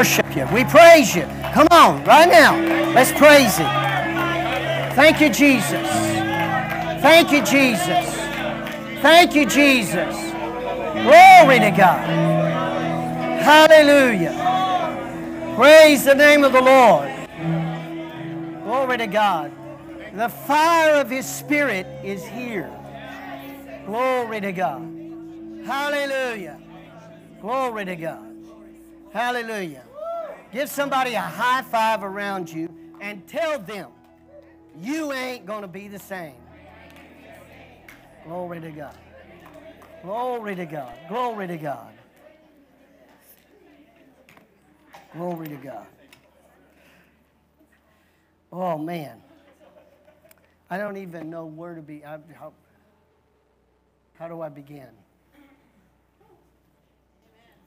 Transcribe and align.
worship 0.00 0.34
you. 0.34 0.46
We 0.46 0.64
praise 0.64 1.14
you. 1.14 1.24
Come 1.52 1.68
on, 1.70 2.02
right 2.04 2.26
now. 2.26 2.56
Let's 2.94 3.12
praise 3.12 3.58
Him. 3.58 3.68
Thank 4.94 5.20
you, 5.20 5.28
Jesus. 5.28 5.86
Thank 7.02 7.30
you, 7.30 7.44
Jesus. 7.44 8.06
Thank 9.02 9.34
you, 9.34 9.44
Jesus. 9.44 10.16
Glory 11.04 11.58
to 11.60 11.70
God. 11.76 12.08
Hallelujah. 13.42 14.32
Praise 15.54 16.04
the 16.04 16.14
name 16.14 16.44
of 16.44 16.54
the 16.54 16.62
Lord. 16.62 17.12
Glory 18.64 18.96
to 18.96 19.06
God. 19.06 19.52
The 20.14 20.30
fire 20.30 20.94
of 20.94 21.10
His 21.10 21.26
Spirit 21.26 21.86
is 22.02 22.24
here. 22.24 22.70
Glory 23.84 24.40
to 24.40 24.52
God. 24.52 24.80
Hallelujah. 25.66 26.58
Glory 27.42 27.84
to 27.84 27.96
God. 27.96 28.34
Hallelujah. 29.12 29.82
Give 30.52 30.68
somebody 30.68 31.14
a 31.14 31.20
high 31.20 31.62
five 31.62 32.02
around 32.02 32.52
you 32.52 32.74
and 33.00 33.26
tell 33.28 33.58
them 33.58 33.90
you 34.80 35.12
ain't 35.12 35.46
going 35.46 35.62
to 35.62 35.68
be 35.68 35.86
the 35.88 35.98
same. 35.98 36.34
Glory 38.24 38.60
to 38.60 38.70
God. 38.70 38.98
Glory 40.02 40.56
to 40.56 40.66
God. 40.66 40.94
Glory 41.08 41.46
to 41.46 41.56
God. 41.56 41.92
Glory 45.12 45.48
to 45.48 45.56
God. 45.56 45.86
Oh, 48.52 48.76
man. 48.78 49.22
I 50.68 50.78
don't 50.78 50.96
even 50.96 51.30
know 51.30 51.46
where 51.46 51.74
to 51.74 51.82
be. 51.82 52.04
I, 52.04 52.18
how, 52.34 52.52
how 54.18 54.28
do 54.28 54.40
I 54.40 54.48
begin? 54.48 54.88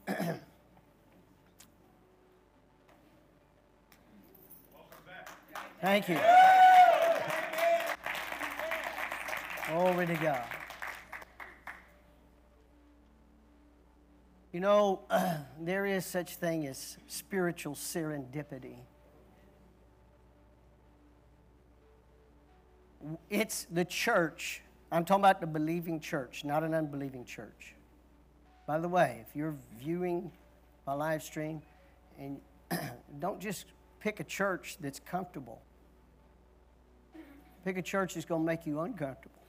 Thank 5.84 6.08
you. 6.08 6.18
Glory 9.68 10.08
to 10.08 10.14
God. 10.14 10.46
You 14.54 14.62
know, 14.62 15.02
uh, 15.10 15.40
there 15.60 15.86
is 15.86 16.06
such 16.06 16.38
thing 16.38 16.66
as 16.68 16.96
spiritual 17.08 17.76
serendipity. 17.76 18.78
It's 23.30 23.68
the 23.70 23.84
church. 23.84 24.62
I'm 24.90 25.04
talking 25.04 25.26
about 25.26 25.42
the 25.42 25.48
believing 25.48 26.00
church, 26.00 26.46
not 26.46 26.64
an 26.64 26.74
unbelieving 26.74 27.26
church. 27.26 27.76
By 28.66 28.80
the 28.80 28.88
way, 28.88 29.26
if 29.28 29.36
you're 29.36 29.58
viewing 29.82 30.32
my 30.88 30.94
live 30.94 31.24
stream, 31.24 31.62
and 32.18 32.40
don't 33.20 33.42
just 33.42 33.66
pick 34.00 34.22
a 34.22 34.24
church 34.24 34.78
that's 34.80 35.02
comfortable. 35.02 35.62
Pick 37.66 37.78
a 37.78 37.82
church 37.82 38.16
that's 38.16 38.26
going 38.26 38.42
to 38.42 38.46
make 38.46 38.66
you 38.66 38.82
uncomfortable. 38.82 39.40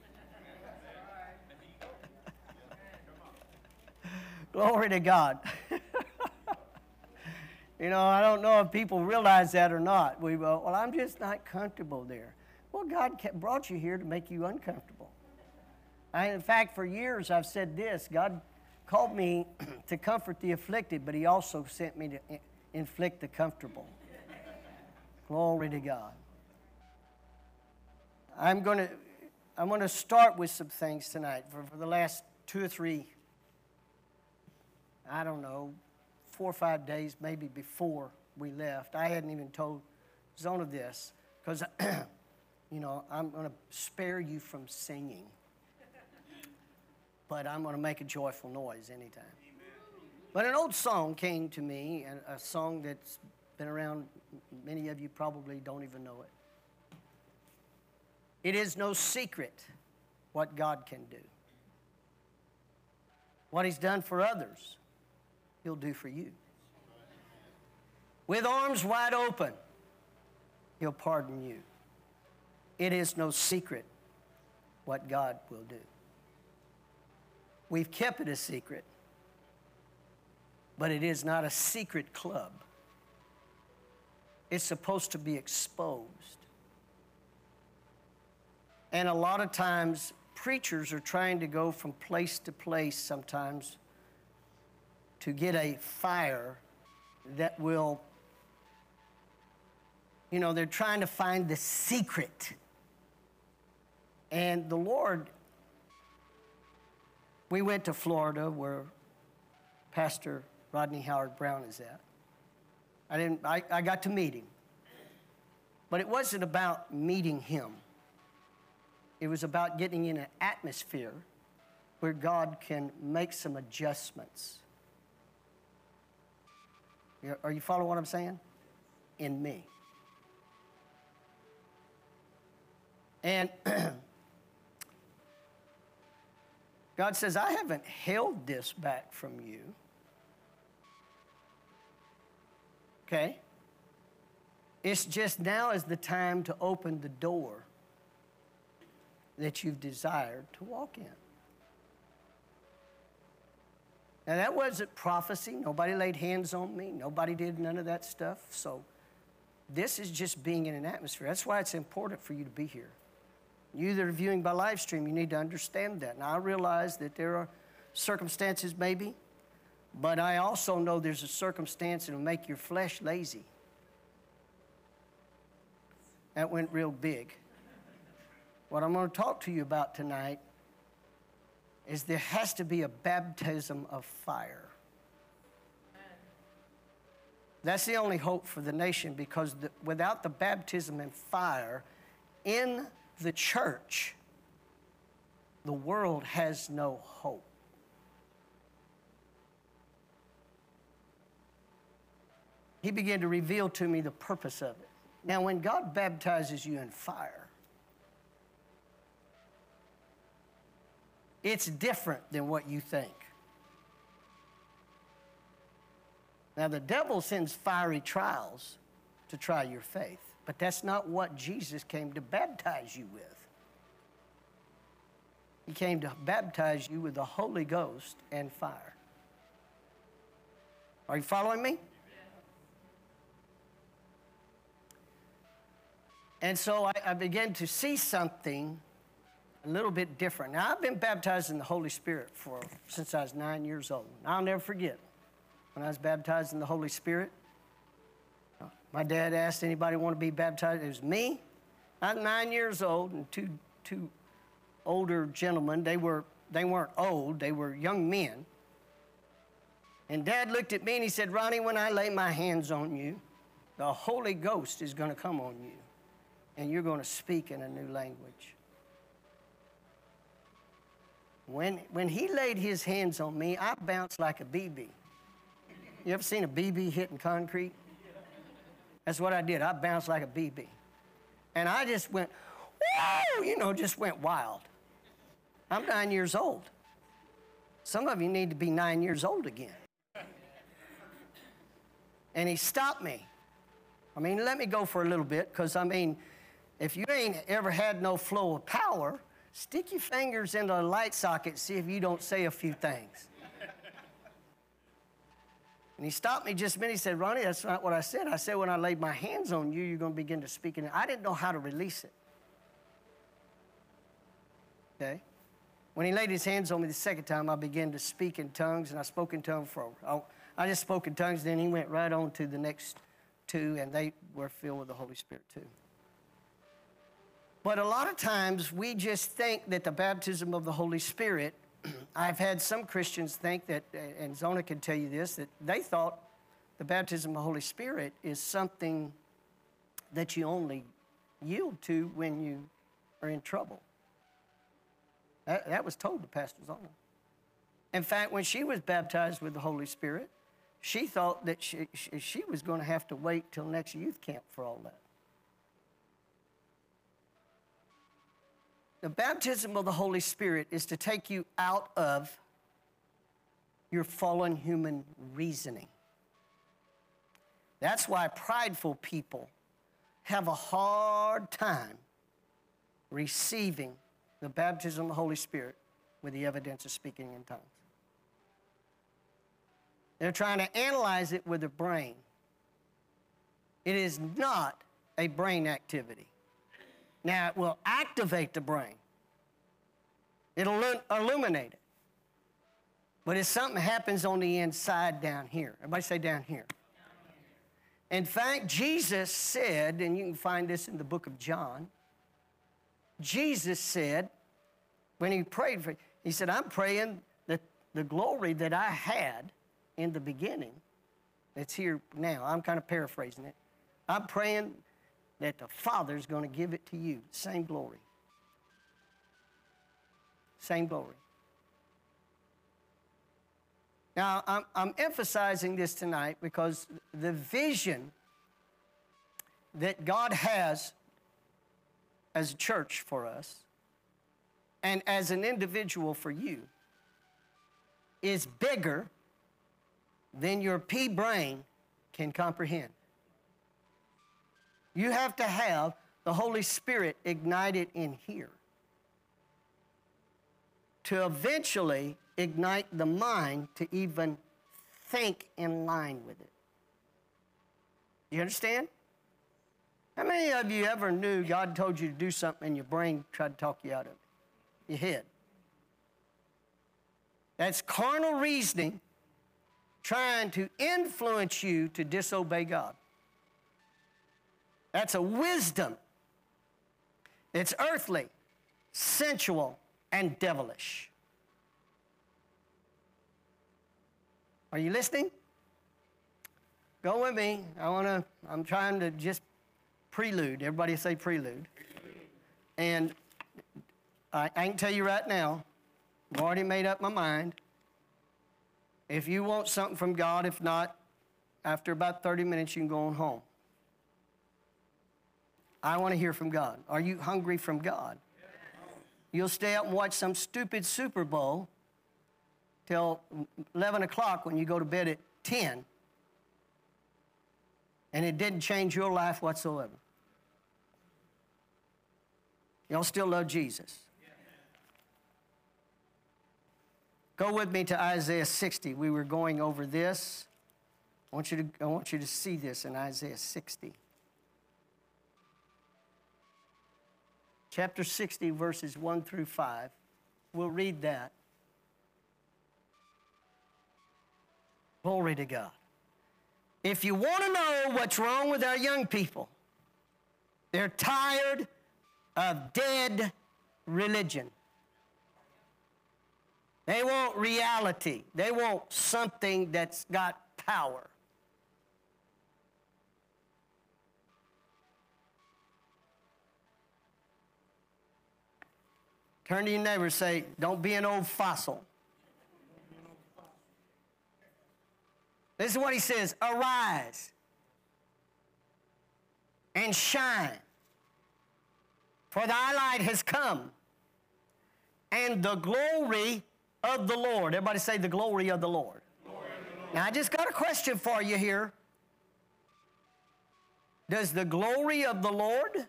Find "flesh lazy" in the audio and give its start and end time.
172.57-173.45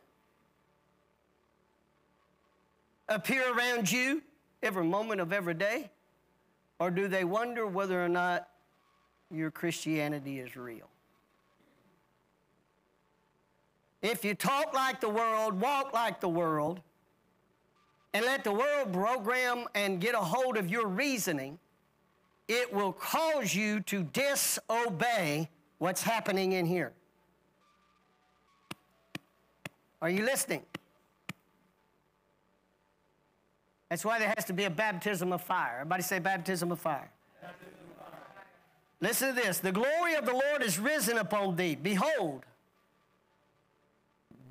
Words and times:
appear 3.09 3.53
around 3.53 3.91
you 3.91 4.23
every 4.63 4.85
moment 4.85 5.21
of 5.21 5.33
every 5.33 5.55
day? 5.55 5.91
Or 6.79 6.91
do 6.91 7.09
they 7.09 7.25
wonder 7.25 7.67
whether 7.67 8.05
or 8.05 8.09
not 8.09 8.49
your 9.31 9.51
Christianity 9.51 10.41
is 10.41 10.57
real? 10.57 10.89
If 14.03 14.25
you 14.25 14.35
talk 14.35 14.75
like 14.75 15.01
the 15.01 15.09
world, 15.09 15.61
walk 15.61 15.93
like 15.93 16.21
the 16.21 16.29
world, 16.29 16.81
and 18.13 18.25
let 18.25 18.45
the 18.45 18.53
world 18.53 18.93
program 18.93 19.67
and 19.75 20.01
get 20.01 20.15
a 20.15 20.19
hold 20.19 20.57
of 20.57 20.71
your 20.71 20.87
reasoning, 20.87 21.59
it 22.49 22.73
will 22.73 22.93
cause 22.93 23.55
you 23.55 23.81
to 23.81 24.05
disobey 24.05 25.49
what's 25.79 26.03
happening 26.03 26.53
in 26.53 26.67
here. 26.67 26.93
Are 30.01 30.11
you 30.11 30.25
listening? 30.25 30.63
That's 33.89 34.05
why 34.05 34.19
there 34.19 34.33
has 34.37 34.45
to 34.47 34.53
be 34.53 34.65
a 34.65 34.71
baptism 34.71 35.33
of 35.33 35.43
fire. 35.43 35.77
Everybody 35.81 36.03
say 36.03 36.19
baptism 36.19 36.73
of 36.73 36.81
fire. 36.81 37.11
Listen 39.01 39.35
to 39.35 39.41
this. 39.41 39.59
The 39.59 39.73
glory 39.73 40.15
of 40.15 40.25
the 40.25 40.33
Lord 40.33 40.63
is 40.63 40.79
risen 40.79 41.19
upon 41.19 41.57
thee. 41.57 41.75
Behold, 41.75 42.45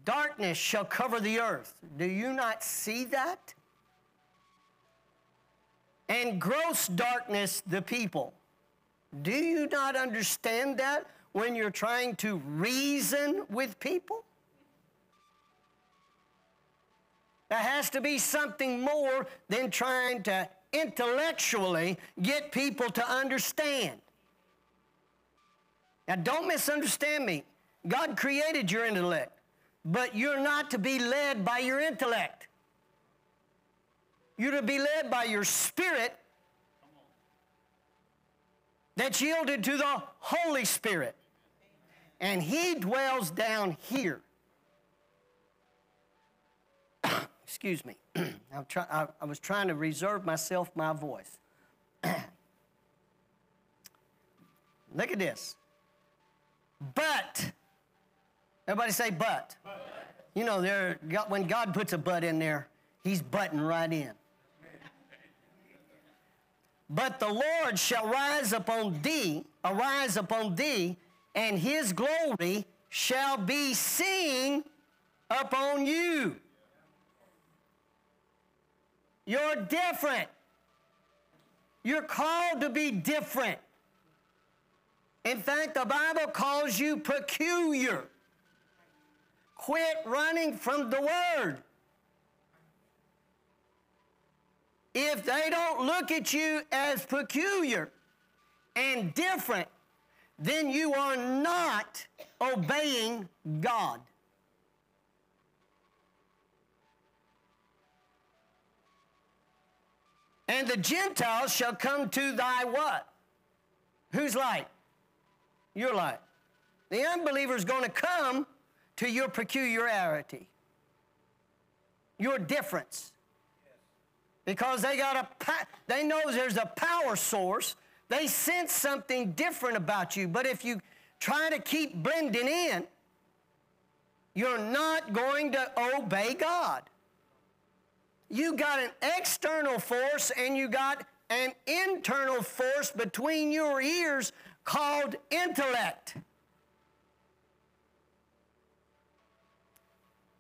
darkness 0.06 0.58
shall 0.58 0.86
cover 0.86 1.20
the 1.20 1.39
earth. 1.39 1.74
Do 1.98 2.06
you 2.06 2.32
not 2.32 2.63
see 2.63 3.06
that? 3.06 3.54
And 6.08 6.39
gross 6.39 6.88
darkness 6.88 7.63
the 7.65 7.82
people. 7.82 8.34
Do 9.24 9.32
you 9.32 9.68
not 9.68 9.96
understand 9.96 10.77
that 10.77 11.08
when 11.32 11.56
you're 11.56 11.72
trying 11.72 12.15
to 12.18 12.38
reason 12.46 13.44
with 13.50 13.80
people? 13.80 14.24
There 17.50 17.60
has 17.60 17.90
to 17.92 18.02
be 18.02 18.18
something 18.18 18.82
more 18.82 19.28
than 19.50 19.70
trying 19.70 20.24
to 20.24 20.50
intellectually 20.74 21.98
get 22.22 22.52
people 22.52 22.90
to 22.90 23.10
understand. 23.10 24.00
Now, 26.08 26.16
don't 26.16 26.48
misunderstand 26.48 27.25
me. 27.25 27.44
God 27.88 28.18
created 28.18 28.72
your 28.72 28.86
intellect, 28.86 29.32
but 29.84 30.16
you're 30.16 30.40
not 30.40 30.72
to 30.72 30.80
be 30.80 31.00
led 31.00 31.46
by 31.46 31.60
your 31.60 31.80
intellect. 31.80 32.48
You're 34.38 34.52
to 34.52 34.62
be 34.62 34.80
led 34.80 35.10
by 35.10 35.24
your 35.25 35.44
spirit 35.44 36.16
that's 38.96 39.22
yielded 39.22 39.64
to 39.66 39.78
the 39.78 40.04
Holy 40.20 40.66
Spirit. 40.66 41.16
And 42.20 42.42
He 42.42 42.75
dwells 42.75 43.30
down 43.30 43.78
here. 43.90 44.22
Excuse 47.56 47.86
me. 47.86 47.96
try, 48.68 48.86
I, 48.92 49.08
I 49.22 49.26
was 49.26 49.40
trying 49.40 49.70
to 49.70 49.76
reserve 49.76 50.26
myself 50.26 50.70
my 50.76 50.92
voice. 50.92 51.38
Look 54.94 55.10
at 55.10 55.18
this. 55.18 55.56
But, 56.94 57.54
everybody 58.68 58.92
say 58.92 59.10
but. 59.10 59.56
but. 59.64 59.88
You 60.36 60.44
know, 60.44 60.96
when 61.30 61.48
God 61.48 61.74
puts 61.74 61.94
a 61.94 61.98
but 61.98 62.26
in 62.26 62.40
there, 62.40 62.68
he's 63.06 63.22
butting 63.22 63.62
right 63.62 63.94
in. 63.94 64.12
But 66.90 67.22
the 67.22 67.30
Lord 67.30 67.80
shall 67.80 68.06
rise 68.06 68.52
upon 68.52 69.02
thee, 69.02 69.46
arise 69.64 70.18
upon 70.18 70.56
thee, 70.56 70.98
and 71.34 71.58
his 71.58 71.94
glory 71.94 72.66
shall 72.90 73.38
be 73.38 73.74
seen 73.74 74.66
upon 75.30 75.86
you. 75.86 76.36
You're 79.25 79.55
different. 79.55 80.27
You're 81.84 82.03
called 82.03 82.62
to 82.62 82.70
be 82.70 82.91
different. 82.91 83.60
In 85.24 85.39
fact, 85.39 85.74
the 85.74 85.86
Bible 85.86 86.32
calls 86.32 86.79
you 86.79 86.98
peculiar. 86.98 88.05
Quit 89.55 89.98
running 90.05 90.55
from 90.55 90.89
the 90.89 91.01
Word. 91.01 91.58
If 94.94 95.25
they 95.25 95.50
don't 95.50 95.86
look 95.86 96.12
at 96.12 96.32
you 96.32 96.62
as 96.72 97.05
peculiar 97.05 97.91
and 98.75 99.13
different, 99.13 99.67
then 100.38 100.70
you 100.70 100.94
are 100.94 101.17
not 101.17 102.05
obeying 102.39 103.27
God. 103.60 104.00
And 110.48 110.68
the 110.68 110.78
Gentiles 110.78 111.54
shall 111.54 111.75
come 111.75 112.10
to 112.10 112.36
thy 112.36 112.66
what? 112.66 113.08
Whose 114.12 114.36
light? 114.36 114.68
Your 115.74 115.94
light. 115.94 116.20
The 116.90 117.04
unbeliever 117.04 117.56
is 117.56 117.66
going 117.66 117.84
to 117.84 117.90
come 117.90 118.46
to 118.98 119.10
your 119.10 119.28
peculiarity, 119.28 120.48
your 122.18 122.38
difference. 122.38 123.12
Because 124.46 124.84
they 124.84 124.96
got 124.96 125.16
a, 125.16 125.52
they 125.88 126.04
know 126.04 126.22
there's 126.32 126.58
a 126.58 126.72
power 126.75 127.16
source. 127.16 127.75
They 128.08 128.28
sense 128.28 128.72
something 128.72 129.32
different 129.32 129.75
about 129.75 130.16
you. 130.16 130.28
But 130.28 130.46
if 130.46 130.64
you 130.64 130.80
try 131.20 131.50
to 131.50 131.60
keep 131.60 131.96
blending 131.96 132.48
in, 132.48 132.84
you're 134.36 134.60
not 134.60 135.14
going 135.14 135.54
to 135.54 135.72
obey 135.96 136.36
God. 136.36 136.84
You 138.29 138.55
got 138.55 138.79
an 138.79 138.89
external 139.17 139.79
force 139.79 140.32
and 140.38 140.58
you 140.58 140.67
got 140.67 141.05
an 141.29 141.53
internal 141.67 142.41
force 142.41 142.91
between 142.91 143.51
your 143.51 143.82
ears 143.82 144.32
called 144.63 145.15
intellect. 145.32 146.17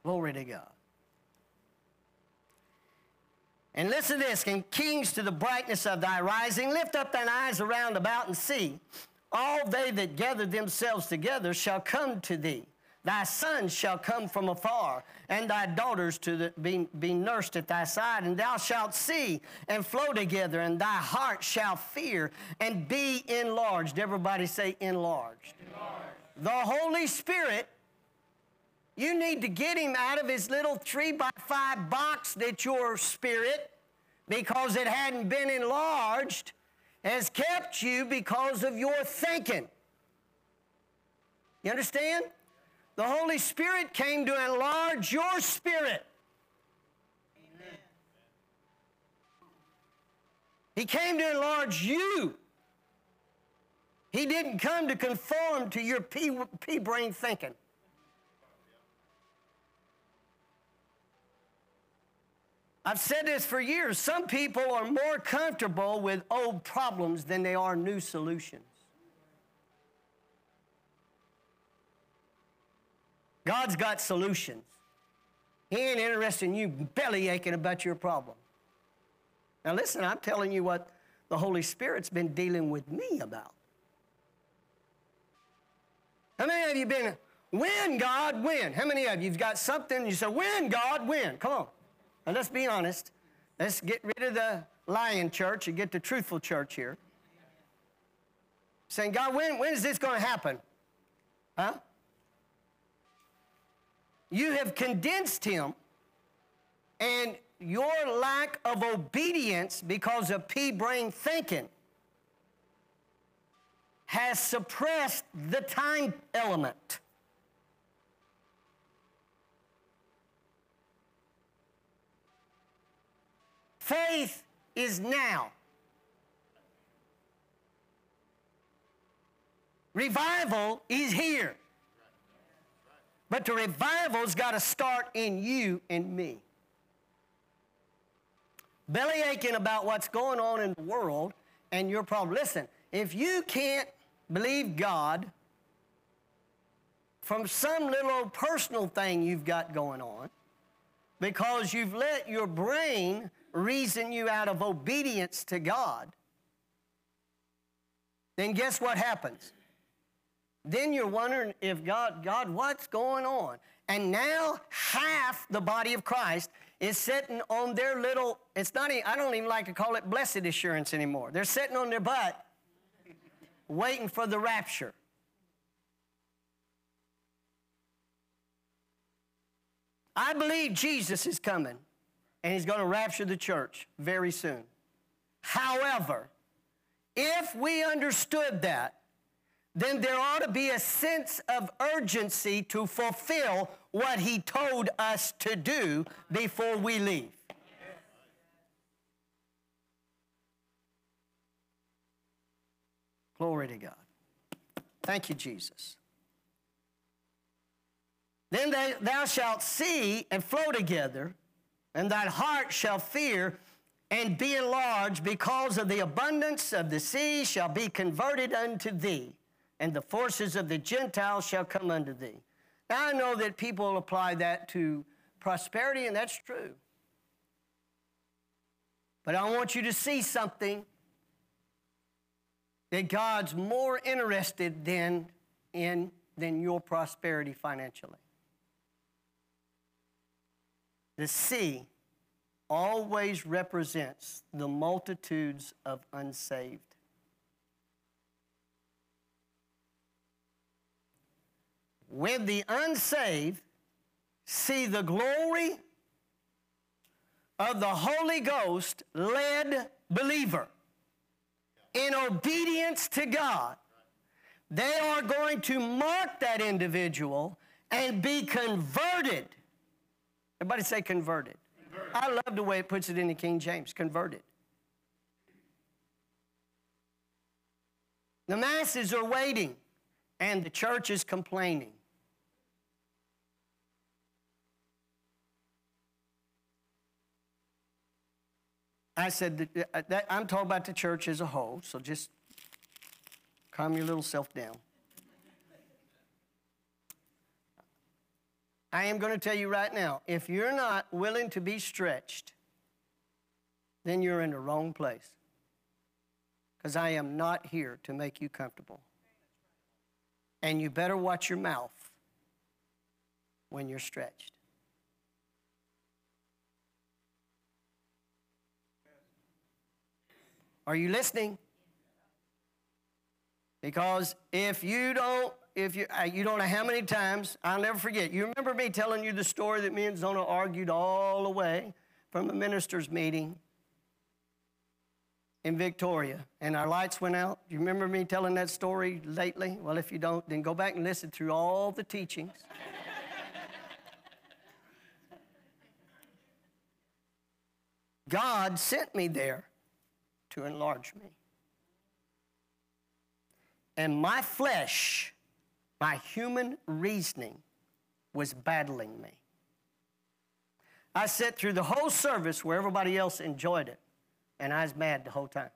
Glory 0.03 0.33
to 0.33 0.43
God. 0.43 0.67
And 3.73 3.89
listen 3.89 4.19
to 4.19 4.25
this, 4.25 4.43
and 4.45 4.69
kings 4.71 5.11
to 5.13 5.21
the 5.21 5.31
brightness 5.31 5.85
of 5.85 5.99
thy 5.99 6.21
rising, 6.21 6.69
lift 6.69 6.95
up 6.95 7.11
thine 7.11 7.27
eyes 7.27 7.59
around 7.59 7.97
about 7.97 8.27
and 8.27 8.37
see. 8.37 8.79
all 9.35 9.67
they 9.67 9.91
that 9.91 10.15
gather 10.15 10.45
themselves 10.45 11.07
together 11.07 11.53
shall 11.53 11.81
come 11.81 12.21
to 12.21 12.37
thee. 12.37 12.63
Thy 13.03 13.23
sons 13.23 13.73
shall 13.73 13.97
come 13.97 14.27
from 14.27 14.49
afar, 14.49 15.03
and 15.29 15.49
thy 15.49 15.65
daughters 15.65 16.17
to 16.19 16.37
the, 16.37 16.53
be, 16.61 16.87
be 16.99 17.13
nursed 17.13 17.55
at 17.55 17.67
thy 17.67 17.83
side, 17.83 18.23
and 18.23 18.37
thou 18.37 18.57
shalt 18.57 18.93
see 18.93 19.41
and 19.67 19.85
flow 19.85 20.13
together, 20.13 20.61
and 20.61 20.79
thy 20.79 20.85
heart 20.85 21.43
shall 21.43 21.75
fear 21.75 22.31
and 22.59 22.87
be 22.87 23.23
enlarged. 23.27 23.99
Everybody 23.99 24.45
say 24.45 24.75
enlarged. 24.79 25.53
enlarged. 25.65 25.95
The 26.37 26.49
Holy 26.49 27.07
Spirit, 27.07 27.67
you 28.95 29.17
need 29.17 29.41
to 29.41 29.47
get 29.47 29.77
him 29.77 29.95
out 29.97 30.19
of 30.19 30.29
his 30.29 30.49
little 30.49 30.75
three 30.75 31.11
by 31.11 31.29
five 31.47 31.89
box 31.89 32.33
that 32.35 32.65
your 32.65 32.97
spirit, 32.97 33.71
because 34.27 34.75
it 34.75 34.87
hadn't 34.87 35.29
been 35.29 35.49
enlarged, 35.49 36.51
has 37.03 37.29
kept 37.29 37.81
you 37.81 38.05
because 38.05 38.63
of 38.63 38.77
your 38.77 39.03
thinking. 39.03 39.67
You 41.63 41.71
understand? 41.71 42.25
The 42.95 43.03
Holy 43.03 43.37
Spirit 43.37 43.93
came 43.93 44.25
to 44.25 44.45
enlarge 44.45 45.11
your 45.11 45.39
spirit. 45.39 46.05
Amen. 47.37 47.77
He 50.75 50.85
came 50.85 51.17
to 51.17 51.31
enlarge 51.31 51.83
you. 51.83 52.35
He 54.11 54.25
didn't 54.25 54.59
come 54.59 54.87
to 54.87 54.95
conform 54.95 55.69
to 55.71 55.81
your 55.81 55.99
pea 55.99 56.79
brain 56.79 57.11
thinking. 57.11 57.53
I've 62.85 62.99
said 62.99 63.25
this 63.25 63.45
for 63.45 63.59
years. 63.59 63.97
Some 63.97 64.27
people 64.27 64.71
are 64.71 64.85
more 64.85 65.17
comfortable 65.17 65.99
with 65.99 66.21
old 66.29 66.63
problems 66.63 67.25
than 67.25 67.43
they 67.43 67.55
are 67.55 67.75
new 67.75 67.99
solutions. 67.99 68.74
God's 73.45 73.75
got 73.75 74.01
solutions. 74.01 74.63
He 75.69 75.77
ain't 75.77 75.99
interested 75.99 76.45
in 76.45 76.55
you 76.55 76.67
belly 76.67 77.29
aching 77.29 77.53
about 77.53 77.85
your 77.85 77.95
problem. 77.95 78.35
Now, 79.63 79.73
listen, 79.73 80.03
I'm 80.03 80.19
telling 80.19 80.51
you 80.51 80.63
what 80.63 80.89
the 81.29 81.37
Holy 81.37 81.61
Spirit's 81.61 82.09
been 82.09 82.33
dealing 82.33 82.69
with 82.69 82.89
me 82.89 83.19
about. 83.19 83.51
How 86.37 86.45
many 86.45 86.71
of 86.71 86.77
you 86.77 86.85
been, 86.85 87.17
when, 87.51 87.97
God, 87.97 88.43
when? 88.43 88.73
How 88.73 88.85
many 88.85 89.05
of 89.05 89.21
you 89.21 89.29
have 89.29 89.39
got 89.39 89.57
something, 89.57 90.05
you 90.05 90.11
say, 90.11 90.27
when, 90.27 90.67
God, 90.69 91.07
when? 91.07 91.37
Come 91.37 91.51
on. 91.51 91.67
Now, 92.27 92.33
let's 92.33 92.49
be 92.49 92.67
honest. 92.67 93.11
Let's 93.59 93.81
get 93.81 94.03
rid 94.03 94.27
of 94.27 94.33
the 94.33 94.63
lying 94.87 95.31
church 95.31 95.67
and 95.67 95.77
get 95.77 95.91
the 95.91 95.99
truthful 95.99 96.39
church 96.39 96.75
here. 96.75 96.97
Saying, 98.87 99.11
God, 99.11 99.33
when, 99.33 99.57
when 99.57 99.73
is 99.73 99.81
this 99.81 99.97
going 99.97 100.19
to 100.19 100.25
happen? 100.25 100.59
Huh? 101.57 101.73
You 104.35 104.51
have 104.51 104.75
condensed 104.75 105.45
him, 105.45 105.73
and 106.99 107.37
your 107.57 108.19
lack 108.19 108.59
of 108.65 108.83
obedience 108.83 109.81
because 109.81 110.29
of 110.29 110.45
pea 110.49 110.73
brain 110.73 111.09
thinking 111.09 111.69
has 114.07 114.37
suppressed 114.37 115.23
the 115.49 115.61
time 115.61 116.13
element. 116.33 116.99
Faith 123.79 124.43
is 124.75 124.99
now. 124.99 125.53
Revival 129.93 130.81
is 130.89 131.13
here. 131.13 131.55
But 133.29 133.45
the 133.45 133.53
revival's 133.53 134.35
got 134.35 134.51
to 134.51 134.59
start 134.59 135.07
in 135.13 135.41
you 135.43 135.81
and 135.89 136.15
me. 136.15 136.39
Belly 138.87 139.23
aching 139.23 139.55
about 139.55 139.85
what's 139.85 140.07
going 140.07 140.39
on 140.39 140.61
in 140.61 140.73
the 140.73 140.83
world 140.83 141.33
and 141.71 141.89
your 141.89 142.03
problem. 142.03 142.35
Listen, 142.35 142.67
if 142.91 143.15
you 143.15 143.43
can't 143.47 143.89
believe 144.31 144.75
God 144.75 145.25
from 147.21 147.47
some 147.47 147.87
little 147.87 148.11
old 148.11 148.33
personal 148.33 148.87
thing 148.87 149.23
you've 149.23 149.45
got 149.45 149.73
going 149.73 150.01
on, 150.01 150.29
because 151.19 151.73
you've 151.73 151.95
let 151.95 152.29
your 152.29 152.45
brain 152.45 153.31
reason 153.53 154.11
you 154.11 154.29
out 154.29 154.47
of 154.47 154.61
obedience 154.61 155.43
to 155.45 155.59
God, 155.59 156.09
then 158.35 158.53
guess 158.53 158.79
what 158.79 158.97
happens? 158.97 159.53
Then 160.65 160.93
you're 160.93 161.07
wondering 161.07 161.53
if 161.61 161.83
God, 161.83 162.23
God, 162.23 162.49
what's 162.49 162.87
going 162.87 163.25
on? 163.25 163.57
And 163.87 164.11
now 164.11 164.59
half 164.69 165.47
the 165.49 165.61
body 165.61 165.93
of 165.93 166.03
Christ 166.03 166.49
is 166.79 166.97
sitting 166.97 167.41
on 167.49 167.75
their 167.75 168.01
little, 168.01 168.39
it's 168.55 168.73
not, 168.73 168.91
even, 168.91 169.03
I 169.05 169.15
don't 169.15 169.35
even 169.35 169.47
like 169.47 169.65
to 169.65 169.73
call 169.73 169.95
it 169.95 170.09
blessed 170.09 170.37
assurance 170.37 170.93
anymore. 170.93 171.29
They're 171.31 171.43
sitting 171.43 171.77
on 171.77 171.89
their 171.89 171.99
butt 171.99 172.43
waiting 173.67 174.07
for 174.07 174.27
the 174.27 174.39
rapture. 174.39 174.93
I 180.15 180.33
believe 180.33 180.73
Jesus 180.73 181.27
is 181.27 181.39
coming 181.39 181.77
and 182.43 182.53
he's 182.53 182.65
going 182.65 182.79
to 182.79 182.85
rapture 182.85 183.25
the 183.25 183.37
church 183.37 183.87
very 183.99 184.31
soon. 184.31 184.63
However, 185.41 186.29
if 187.15 187.55
we 187.55 187.83
understood 187.83 188.61
that, 188.63 188.95
then 189.75 189.99
there 189.99 190.17
ought 190.17 190.41
to 190.41 190.49
be 190.49 190.69
a 190.69 190.79
sense 190.79 191.41
of 191.49 191.69
urgency 191.93 192.63
to 192.63 192.87
fulfill 192.87 193.69
what 193.91 194.19
he 194.19 194.39
told 194.39 194.89
us 194.97 195.33
to 195.39 195.55
do 195.57 196.05
before 196.31 196.77
we 196.77 196.97
leave. 196.97 197.29
Glory 203.37 203.67
to 203.67 203.77
God. 203.77 203.95
Thank 205.03 205.27
you, 205.27 205.35
Jesus. 205.35 205.97
Then 208.49 208.73
thou 209.01 209.25
shalt 209.25 209.61
see 209.61 210.25
and 210.31 210.41
flow 210.41 210.71
together, 210.71 211.35
and 211.93 212.09
thine 212.09 212.27
heart 212.27 212.71
shall 212.71 212.99
fear 212.99 213.59
and 214.09 214.37
be 214.37 214.55
enlarged 214.55 215.21
because 215.21 215.77
of 215.77 215.89
the 215.89 215.99
abundance 215.99 216.71
of 216.71 216.89
the 216.89 216.99
sea 217.01 217.43
shall 217.43 217.67
be 217.67 217.89
converted 217.89 218.53
unto 218.53 218.91
thee 218.91 219.33
and 219.79 219.93
the 219.93 220.01
forces 220.01 220.55
of 220.55 220.69
the 220.69 220.77
Gentiles 220.77 221.45
shall 221.45 221.65
come 221.65 221.91
unto 221.91 222.13
thee. 222.13 222.41
Now, 222.89 223.07
I 223.07 223.13
know 223.13 223.35
that 223.35 223.57
people 223.57 223.97
apply 223.97 224.35
that 224.35 224.67
to 224.69 225.03
prosperity, 225.39 226.07
and 226.07 226.15
that's 226.15 226.37
true. 226.45 226.71
But 229.23 229.35
I 229.35 229.49
want 229.49 229.75
you 229.75 229.81
to 229.83 229.93
see 229.93 230.21
something 230.21 230.85
that 232.91 233.09
God's 233.09 233.55
more 233.55 233.99
interested 234.05 234.85
than 234.85 235.27
in 235.73 236.11
than 236.37 236.61
your 236.61 236.79
prosperity 236.79 237.53
financially. 237.53 238.19
The 241.17 241.27
sea 241.27 241.85
always 242.69 243.45
represents 243.45 244.43
the 244.53 244.67
multitudes 244.67 245.73
of 245.85 246.05
unsaved. 246.11 246.84
When 252.15 252.45
the 252.45 252.63
unsaved 252.69 253.61
see 254.45 254.85
the 254.85 255.01
glory 255.01 255.71
of 257.59 257.81
the 257.81 257.89
Holy 257.89 258.39
Ghost 258.39 259.03
led 259.13 259.89
believer 260.09 260.69
in 261.93 262.15
obedience 262.15 263.09
to 263.09 263.25
God, 263.25 263.75
they 264.71 264.93
are 264.93 265.21
going 265.23 265.59
to 265.61 265.77
mark 265.77 266.39
that 266.39 266.61
individual 266.61 267.59
and 267.91 268.21
be 268.21 268.43
converted. 268.43 269.49
Everybody 270.61 270.83
say 270.83 271.01
converted. 271.01 271.55
converted. 271.91 272.15
I 272.15 272.31
love 272.31 272.55
the 272.55 272.63
way 272.63 272.79
it 272.79 272.87
puts 272.87 273.09
it 273.09 273.17
in 273.17 273.27
the 273.27 273.33
King 273.33 273.59
James 273.59 273.91
converted. 273.91 274.41
The 278.47 278.55
masses 278.55 279.13
are 279.13 279.25
waiting 279.25 279.75
and 280.39 280.63
the 280.63 280.69
church 280.69 281.09
is 281.09 281.25
complaining. 281.25 281.91
I 289.17 289.29
said, 289.29 289.57
that, 289.57 289.89
uh, 289.93 290.01
that, 290.09 290.25
I'm 290.29 290.45
talking 290.45 290.65
about 290.65 290.85
the 290.85 290.93
church 290.93 291.27
as 291.27 291.39
a 291.39 291.45
whole, 291.45 291.81
so 291.83 291.99
just 291.99 292.29
calm 293.71 293.95
your 293.95 294.05
little 294.05 294.21
self 294.21 294.53
down. 294.53 294.75
I 298.91 299.05
am 299.05 299.17
going 299.17 299.33
to 299.33 299.37
tell 299.37 299.55
you 299.55 299.67
right 299.67 299.93
now 299.93 300.21
if 300.25 300.47
you're 300.47 300.75
not 300.75 301.05
willing 301.11 301.49
to 301.51 301.61
be 301.61 301.79
stretched, 301.79 302.53
then 304.05 304.21
you're 304.21 304.41
in 304.41 304.51
the 304.51 304.59
wrong 304.59 304.93
place. 304.93 305.31
Because 306.77 306.95
I 306.95 307.09
am 307.09 307.35
not 307.35 307.65
here 307.65 307.99
to 308.03 308.13
make 308.13 308.39
you 308.39 308.47
comfortable. 308.47 309.01
And 310.61 310.81
you 310.81 310.89
better 310.89 311.17
watch 311.17 311.49
your 311.49 311.59
mouth 311.59 311.91
when 313.69 313.89
you're 313.89 313.99
stretched. 313.99 314.54
Are 320.87 320.95
you 320.95 321.09
listening? 321.09 321.57
Because 323.81 324.35
if 324.51 324.83
you 324.83 325.13
don't, 325.13 325.53
if 325.75 325.95
you, 325.95 326.05
uh, 326.09 326.23
you 326.23 326.43
don't 326.43 326.57
know 326.57 326.65
how 326.65 326.83
many 326.83 327.01
times, 327.01 327.57
I'll 327.63 327.81
never 327.81 327.97
forget. 327.97 328.31
You 328.31 328.47
remember 328.47 328.73
me 328.73 328.89
telling 328.89 329.23
you 329.23 329.31
the 329.31 329.43
story 329.43 329.81
that 329.81 329.93
me 329.93 330.05
and 330.05 330.17
Zona 330.17 330.43
argued 330.43 330.89
all 330.89 331.43
the 331.43 331.49
way 331.49 331.93
from 332.31 332.49
a 332.49 332.53
minister's 332.53 333.11
meeting 333.11 333.57
in 335.63 335.77
Victoria, 335.77 336.45
and 336.61 336.75
our 336.75 336.87
lights 336.87 337.19
went 337.19 337.35
out. 337.35 337.59
You 337.69 337.79
remember 337.79 338.07
me 338.07 338.25
telling 338.25 338.53
that 338.55 338.69
story 338.69 339.21
lately? 339.25 339.77
Well, 339.81 339.97
if 339.97 340.11
you 340.11 340.19
don't, 340.19 340.47
then 340.47 340.61
go 340.61 340.75
back 340.75 340.95
and 340.95 341.03
listen 341.03 341.31
through 341.31 341.51
all 341.51 341.91
the 341.91 342.03
teachings. 342.03 342.53
God 348.29 348.77
sent 348.79 349.13
me 349.15 349.27
there 349.27 349.65
to 350.55 350.65
enlarge 350.65 351.13
me. 351.21 351.29
And 353.97 354.15
my 354.15 354.41
flesh, 354.41 355.33
my 355.99 356.15
human 356.15 356.77
reasoning, 356.87 357.57
was 358.33 358.53
battling 358.53 359.21
me. 359.21 359.31
I 361.13 361.27
sat 361.27 361.57
through 361.57 361.73
the 361.73 361.83
whole 361.83 362.09
service 362.09 362.63
where 362.65 362.77
everybody 362.77 363.17
else 363.17 363.39
enjoyed 363.39 363.87
it, 363.87 363.99
and 364.59 364.73
I 364.73 364.83
was 364.83 364.95
mad 364.95 365.25
the 365.25 365.31
whole 365.31 365.47
time. 365.47 365.69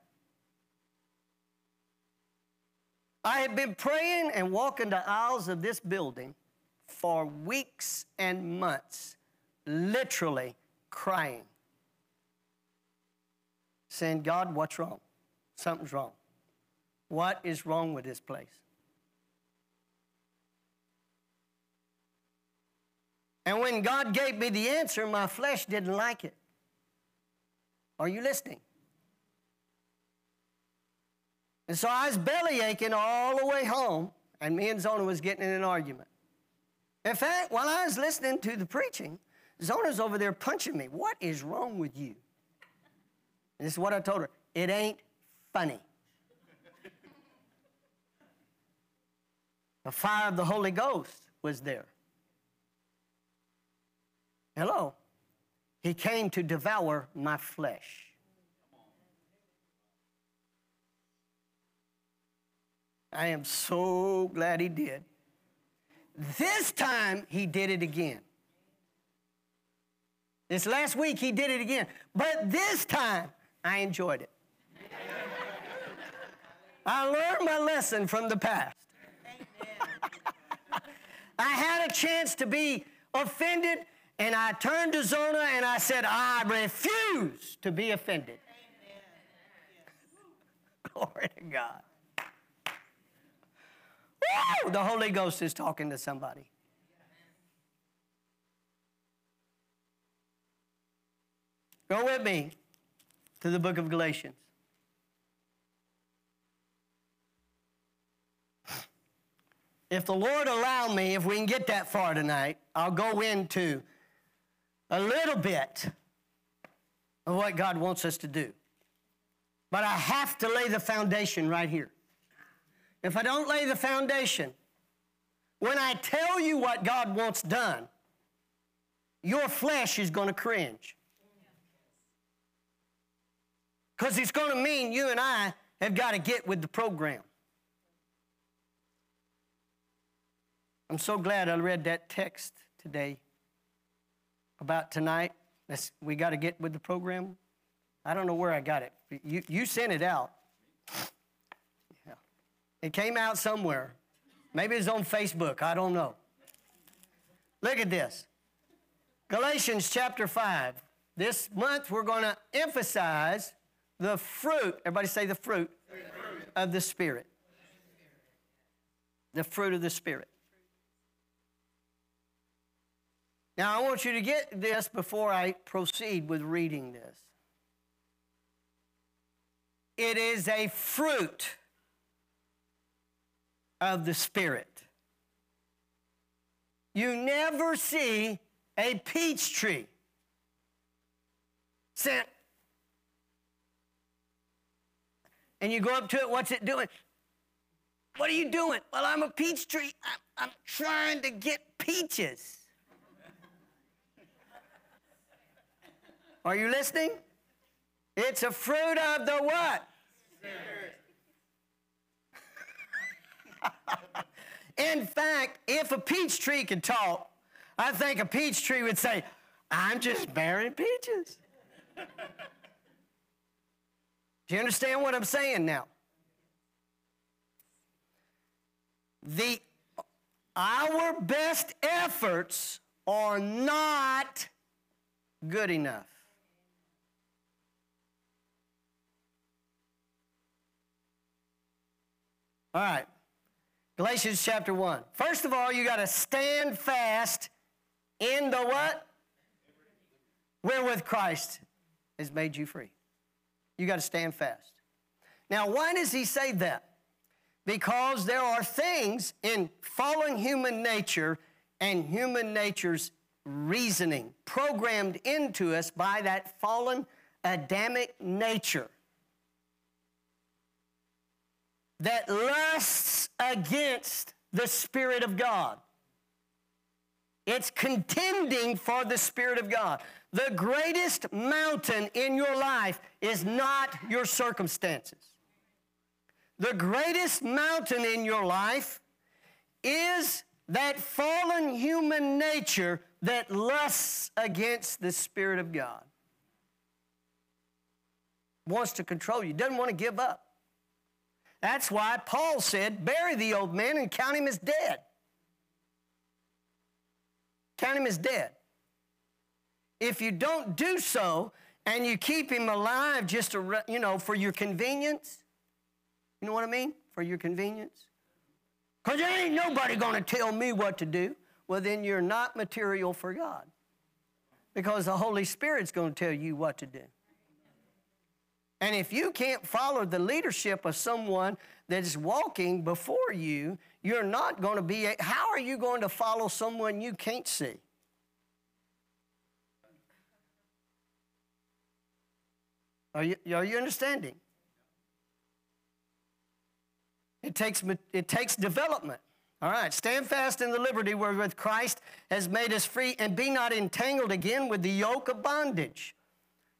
I 3.22 3.40
had 3.40 3.54
been 3.54 3.74
praying 3.74 4.30
and 4.34 4.50
walking 4.50 4.90
the 4.90 5.06
aisles 5.06 5.48
of 5.48 5.60
this 5.60 5.78
building 5.78 6.34
for 6.86 7.26
weeks 7.26 8.06
and 8.18 8.58
months, 8.58 9.16
literally 9.66 10.56
crying 10.88 11.42
saying, 13.90 14.22
God, 14.22 14.54
what's 14.54 14.78
wrong? 14.78 15.00
Something's 15.56 15.92
wrong. 15.92 16.12
What 17.08 17.40
is 17.42 17.66
wrong 17.66 17.92
with 17.92 18.04
this 18.04 18.20
place? 18.20 18.48
And 23.44 23.58
when 23.58 23.82
God 23.82 24.14
gave 24.14 24.38
me 24.38 24.48
the 24.48 24.68
answer, 24.68 25.06
my 25.06 25.26
flesh 25.26 25.66
didn't 25.66 25.92
like 25.92 26.24
it. 26.24 26.34
Are 27.98 28.08
you 28.08 28.22
listening? 28.22 28.60
And 31.66 31.76
so 31.76 31.88
I 31.90 32.06
was 32.06 32.16
belly 32.16 32.60
aching 32.60 32.92
all 32.92 33.38
the 33.38 33.46
way 33.46 33.64
home, 33.64 34.12
and 34.40 34.56
me 34.56 34.70
and 34.70 34.80
Zona 34.80 35.04
was 35.04 35.20
getting 35.20 35.44
in 35.44 35.50
an 35.50 35.64
argument. 35.64 36.08
In 37.04 37.16
fact, 37.16 37.50
while 37.50 37.68
I 37.68 37.84
was 37.84 37.98
listening 37.98 38.38
to 38.40 38.56
the 38.56 38.66
preaching, 38.66 39.18
Zona's 39.62 39.98
over 39.98 40.16
there 40.16 40.32
punching 40.32 40.76
me. 40.76 40.86
What 40.90 41.16
is 41.20 41.42
wrong 41.42 41.78
with 41.78 41.96
you? 41.96 42.14
This 43.60 43.74
is 43.74 43.78
what 43.78 43.92
I 43.92 44.00
told 44.00 44.22
her 44.22 44.30
it 44.54 44.70
ain't 44.70 44.98
funny. 45.52 45.78
the 49.84 49.92
fire 49.92 50.28
of 50.28 50.36
the 50.36 50.44
Holy 50.44 50.70
Ghost 50.70 51.12
was 51.42 51.60
there. 51.60 51.84
Hello. 54.56 54.94
He 55.82 55.94
came 55.94 56.30
to 56.30 56.42
devour 56.42 57.08
my 57.14 57.36
flesh. 57.36 58.06
I 63.12 63.28
am 63.28 63.44
so 63.44 64.30
glad 64.32 64.60
he 64.60 64.68
did. 64.68 65.04
This 66.38 66.72
time 66.72 67.24
he 67.28 67.46
did 67.46 67.70
it 67.70 67.82
again. 67.82 68.20
This 70.48 70.66
last 70.66 70.96
week 70.96 71.18
he 71.18 71.32
did 71.32 71.50
it 71.50 71.60
again. 71.60 71.86
But 72.14 72.50
this 72.50 72.84
time 72.84 73.30
I 73.64 73.78
enjoyed 73.78 74.22
it. 74.22 74.30
I 76.86 77.04
learned 77.06 77.44
my 77.44 77.58
lesson 77.58 78.06
from 78.06 78.28
the 78.28 78.36
past. 78.36 78.76
I 81.38 81.48
had 81.48 81.90
a 81.90 81.92
chance 81.92 82.34
to 82.36 82.46
be 82.46 82.84
offended, 83.14 83.80
and 84.18 84.34
I 84.34 84.52
turned 84.52 84.92
to 84.94 85.04
Zona 85.04 85.46
and 85.52 85.64
I 85.64 85.78
said, 85.78 86.04
I 86.06 86.42
refuse 86.46 87.56
to 87.62 87.70
be 87.72 87.90
offended. 87.90 88.38
Glory 90.92 91.28
to 91.36 91.44
God. 91.44 91.82
Woo! 94.64 94.70
The 94.70 94.82
Holy 94.82 95.10
Ghost 95.10 95.42
is 95.42 95.54
talking 95.54 95.90
to 95.90 95.98
somebody. 95.98 96.44
Go 101.88 102.04
with 102.04 102.22
me 102.22 102.52
to 103.40 103.50
the 103.50 103.58
book 103.58 103.78
of 103.78 103.88
Galatians. 103.88 104.34
If 109.90 110.06
the 110.06 110.14
Lord 110.14 110.46
allow 110.46 110.92
me, 110.94 111.14
if 111.14 111.24
we 111.24 111.34
can 111.34 111.46
get 111.46 111.66
that 111.66 111.90
far 111.90 112.14
tonight, 112.14 112.58
I'll 112.76 112.92
go 112.92 113.20
into 113.20 113.82
a 114.88 115.00
little 115.00 115.36
bit 115.36 115.90
of 117.26 117.34
what 117.34 117.56
God 117.56 117.76
wants 117.76 118.04
us 118.04 118.16
to 118.18 118.28
do. 118.28 118.52
But 119.72 119.82
I 119.82 119.94
have 119.94 120.38
to 120.38 120.48
lay 120.48 120.68
the 120.68 120.78
foundation 120.78 121.48
right 121.48 121.68
here. 121.68 121.90
If 123.02 123.16
I 123.16 123.22
don't 123.22 123.48
lay 123.48 123.64
the 123.64 123.76
foundation, 123.76 124.52
when 125.58 125.78
I 125.78 125.94
tell 125.94 126.38
you 126.38 126.58
what 126.58 126.84
God 126.84 127.16
wants 127.16 127.42
done, 127.42 127.88
your 129.22 129.48
flesh 129.48 129.98
is 129.98 130.10
going 130.10 130.28
to 130.28 130.34
cringe. 130.34 130.96
Because 134.00 134.16
it's 134.16 134.32
going 134.32 134.50
to 134.50 134.56
mean 134.56 134.92
you 134.92 135.10
and 135.10 135.20
I 135.20 135.52
have 135.78 135.94
got 135.94 136.12
to 136.12 136.18
get 136.18 136.46
with 136.48 136.62
the 136.62 136.68
program. 136.68 137.20
I'm 140.88 140.96
so 140.96 141.18
glad 141.18 141.50
I 141.50 141.56
read 141.56 141.84
that 141.84 142.08
text 142.08 142.54
today 142.82 143.18
about 144.58 144.90
tonight. 144.90 145.32
we 146.00 146.16
got 146.16 146.30
to 146.30 146.38
get 146.38 146.58
with 146.58 146.72
the 146.72 146.78
program. 146.78 147.36
I 148.02 148.14
don't 148.14 148.26
know 148.26 148.34
where 148.34 148.52
I 148.52 148.62
got 148.62 148.82
it. 148.82 148.92
You, 149.22 149.42
you 149.46 149.66
sent 149.66 149.92
it 149.92 150.02
out. 150.02 150.30
Yeah. 152.06 152.14
It 152.80 152.94
came 152.94 153.18
out 153.18 153.36
somewhere. 153.36 153.92
Maybe 154.54 154.76
it's 154.76 154.88
on 154.88 155.04
Facebook. 155.04 155.60
I 155.60 155.74
don't 155.74 155.92
know. 155.92 156.14
Look 157.60 157.78
at 157.78 157.90
this 157.90 158.24
Galatians 159.28 159.90
chapter 159.90 160.26
5. 160.26 160.74
This 161.18 161.50
month 161.54 161.90
we're 161.90 162.02
going 162.02 162.22
to 162.22 162.34
emphasize 162.54 163.52
the 164.00 164.16
fruit, 164.16 164.80
everybody 164.84 165.06
say 165.06 165.26
the 165.26 165.34
fruit, 165.34 165.70
of 166.56 166.72
the 166.72 166.80
Spirit. 166.80 167.26
The 169.34 169.44
fruit 169.44 169.74
of 169.74 169.82
the 169.82 169.90
Spirit. 169.90 170.26
Now, 173.56 173.78
I 173.78 173.82
want 173.82 174.04
you 174.04 174.12
to 174.12 174.22
get 174.22 174.60
this 174.60 174.88
before 174.88 175.30
I 175.30 175.54
proceed 175.66 176.28
with 176.28 176.40
reading 176.40 176.92
this. 176.92 177.18
It 179.98 180.16
is 180.16 180.48
a 180.48 180.68
fruit 180.68 181.56
of 183.82 184.06
the 184.06 184.14
Spirit. 184.14 184.82
You 186.94 187.14
never 187.14 187.76
see 187.76 188.38
a 188.78 188.94
peach 189.04 189.54
tree 189.54 189.86
sent 191.94 192.26
and 195.60 195.72
you 195.72 195.80
go 195.80 195.94
up 195.94 196.08
to 196.10 196.16
it, 196.16 196.28
what's 196.28 196.50
it 196.50 196.64
doing? 196.64 196.88
What 198.16 198.30
are 198.30 198.34
you 198.34 198.50
doing? 198.50 198.80
Well, 198.92 199.04
I'm 199.04 199.22
a 199.22 199.30
peach 199.30 199.68
tree. 199.68 199.92
I'm, 200.04 200.18
I'm 200.44 200.50
trying 200.66 201.22
to 201.22 201.30
get 201.30 201.60
peaches. 201.78 202.58
Are 206.44 206.56
you 206.56 206.68
listening? 206.70 207.10
It's 208.16 208.42
a 208.42 208.50
fruit 208.50 208.98
of 208.98 209.26
the 209.26 209.38
what? 209.38 209.86
In 214.78 215.06
fact, 215.06 215.60
if 215.68 215.92
a 215.92 215.98
peach 215.98 216.40
tree 216.40 216.64
could 216.64 216.82
talk, 216.82 217.30
I 217.78 217.92
think 217.92 218.18
a 218.20 218.24
peach 218.24 218.64
tree 218.64 218.82
would 218.82 218.98
say, 218.98 219.22
I'm 219.70 220.00
just 220.00 220.32
bearing 220.32 220.72
peaches. 220.72 221.38
Do 224.50 224.56
you 224.56 224.60
understand 224.62 225.00
what 225.00 225.14
I'm 225.14 225.22
saying 225.22 225.64
now? 225.64 225.84
The 229.22 229.60
our 230.56 231.20
best 231.20 231.72
efforts 231.84 232.80
are 233.06 233.38
not 233.38 234.48
good 235.46 235.70
enough. 235.70 236.08
All 242.74 242.82
right. 242.82 243.06
Galatians 243.98 244.44
chapter 244.44 244.74
1. 244.74 245.04
First 245.12 245.44
of 245.44 245.52
all, 245.52 245.72
you 245.72 245.84
got 245.84 245.96
to 245.96 246.08
stand 246.08 246.76
fast 246.76 247.50
in 248.18 248.50
the 248.50 248.58
what? 248.58 249.06
Wherewith 250.64 251.04
Christ 251.04 251.60
has 252.18 252.32
made 252.32 252.56
you 252.56 252.66
free. 252.66 252.90
You 253.80 253.86
got 253.86 253.96
to 253.96 254.02
stand 254.02 254.34
fast. 254.34 254.72
Now, 255.48 255.70
why 255.70 255.94
does 255.94 256.12
he 256.12 256.26
say 256.26 256.52
that? 256.52 256.84
Because 257.64 258.26
there 258.26 258.42
are 258.42 258.62
things 258.62 259.32
in 259.42 259.70
fallen 259.80 260.36
human 260.36 260.82
nature 260.82 261.38
and 261.80 262.04
human 262.04 262.52
nature's 262.52 263.10
reasoning 263.46 264.34
programmed 264.44 265.16
into 265.24 265.74
us 265.74 265.90
by 265.90 266.20
that 266.22 266.60
fallen 266.60 267.06
Adamic 267.42 268.14
nature 268.20 268.90
that 272.00 272.28
lusts 272.28 273.30
against 273.38 274.34
the 274.52 274.66
Spirit 274.66 275.22
of 275.22 275.38
God. 275.38 275.78
It's 277.46 277.70
contending 277.70 278.76
for 278.76 279.06
the 279.06 279.16
Spirit 279.16 279.58
of 279.58 279.70
God. 279.70 280.02
The 280.32 280.52
greatest 280.54 281.32
mountain 281.32 282.08
in 282.14 282.36
your 282.36 282.56
life 282.56 283.00
is 283.20 283.44
not 283.44 283.96
your 284.08 284.24
circumstances. 284.24 285.18
The 286.58 286.74
greatest 286.74 287.42
mountain 287.42 288.04
in 288.04 288.24
your 288.24 288.44
life 288.44 289.00
is 289.82 290.44
that 290.68 291.00
fallen 291.00 291.74
human 291.74 292.38
nature 292.38 293.00
that 293.22 293.50
lusts 293.50 294.30
against 294.36 295.00
the 295.00 295.10
Spirit 295.10 295.58
of 295.58 295.72
God. 295.72 296.04
Wants 298.66 298.92
to 298.92 299.04
control 299.04 299.42
you, 299.42 299.52
doesn't 299.52 299.76
want 299.76 299.90
to 299.90 299.96
give 299.96 300.20
up. 300.20 300.44
That's 301.60 301.90
why 301.90 302.18
Paul 302.24 302.60
said, 302.60 303.04
bury 303.04 303.34
the 303.34 303.54
old 303.54 303.74
man 303.74 303.96
and 303.98 304.10
count 304.10 304.36
him 304.36 304.46
as 304.46 304.58
dead. 304.58 304.98
Count 307.76 307.98
him 307.98 308.06
as 308.06 308.16
dead. 308.16 308.52
If 310.00 310.20
you 310.20 310.32
don't 310.32 310.76
do 310.76 310.98
so 310.98 311.52
and 311.86 312.06
you 312.06 312.16
keep 312.16 312.50
him 312.50 312.68
alive 312.68 313.26
just 313.26 313.52
to, 313.52 313.82
you 313.86 313.98
know, 313.98 314.18
for 314.18 314.34
your 314.34 314.52
convenience, 314.52 315.38
you 316.40 316.48
know 316.48 316.54
what 316.54 316.64
I 316.64 316.68
mean? 316.68 316.94
For 317.14 317.22
your 317.22 317.38
convenience. 317.38 318.06
Because 319.04 319.20
there 319.20 319.44
ain't 319.44 319.54
nobody 319.54 319.96
going 319.96 320.14
to 320.14 320.36
tell 320.36 320.52
me 320.52 320.72
what 320.72 320.98
to 320.98 321.06
do. 321.06 321.36
Well, 321.68 321.80
then 321.80 322.02
you're 322.02 322.22
not 322.22 322.56
material 322.56 323.12
for 323.12 323.32
God. 323.32 323.64
Because 324.74 325.04
the 325.04 325.16
Holy 325.16 325.44
Spirit's 325.44 325.92
going 325.92 326.14
to 326.14 326.24
tell 326.24 326.32
you 326.32 326.56
what 326.56 326.78
to 326.78 326.86
do. 326.86 327.02
And 328.80 328.96
if 328.96 329.12
you 329.12 329.30
can't 329.30 329.66
follow 329.66 330.04
the 330.04 330.18
leadership 330.18 330.86
of 330.86 330.96
someone 330.96 331.58
that 331.88 332.02
is 332.02 332.16
walking 332.16 332.82
before 332.82 333.32
you, 333.34 333.76
you're 334.02 334.22
not 334.22 334.62
going 334.62 334.76
to 334.76 334.82
be, 334.82 335.06
how 335.20 335.50
are 335.50 335.58
you 335.58 335.76
going 335.76 336.00
to 336.00 336.08
follow 336.08 336.48
someone 336.48 337.00
you 337.00 337.12
can't 337.12 337.46
see? 337.46 337.74
Are 343.14 343.24
you, 343.24 343.36
are 343.54 343.64
you 343.64 343.76
understanding? 343.76 344.34
It 347.42 347.54
takes, 347.54 347.82
it 348.12 348.28
takes 348.28 348.56
development. 348.56 349.20
All 349.62 349.70
right, 349.70 349.92
stand 349.92 350.26
fast 350.26 350.62
in 350.62 350.70
the 350.70 350.78
liberty 350.78 351.14
wherewith 351.14 351.56
Christ 351.56 352.00
has 352.30 352.48
made 352.48 352.72
us 352.72 352.86
free, 352.86 353.14
and 353.18 353.36
be 353.36 353.50
not 353.50 353.72
entangled 353.72 354.32
again 354.32 354.68
with 354.68 354.82
the 354.82 354.90
yoke 354.90 355.28
of 355.28 355.42
bondage. 355.42 356.14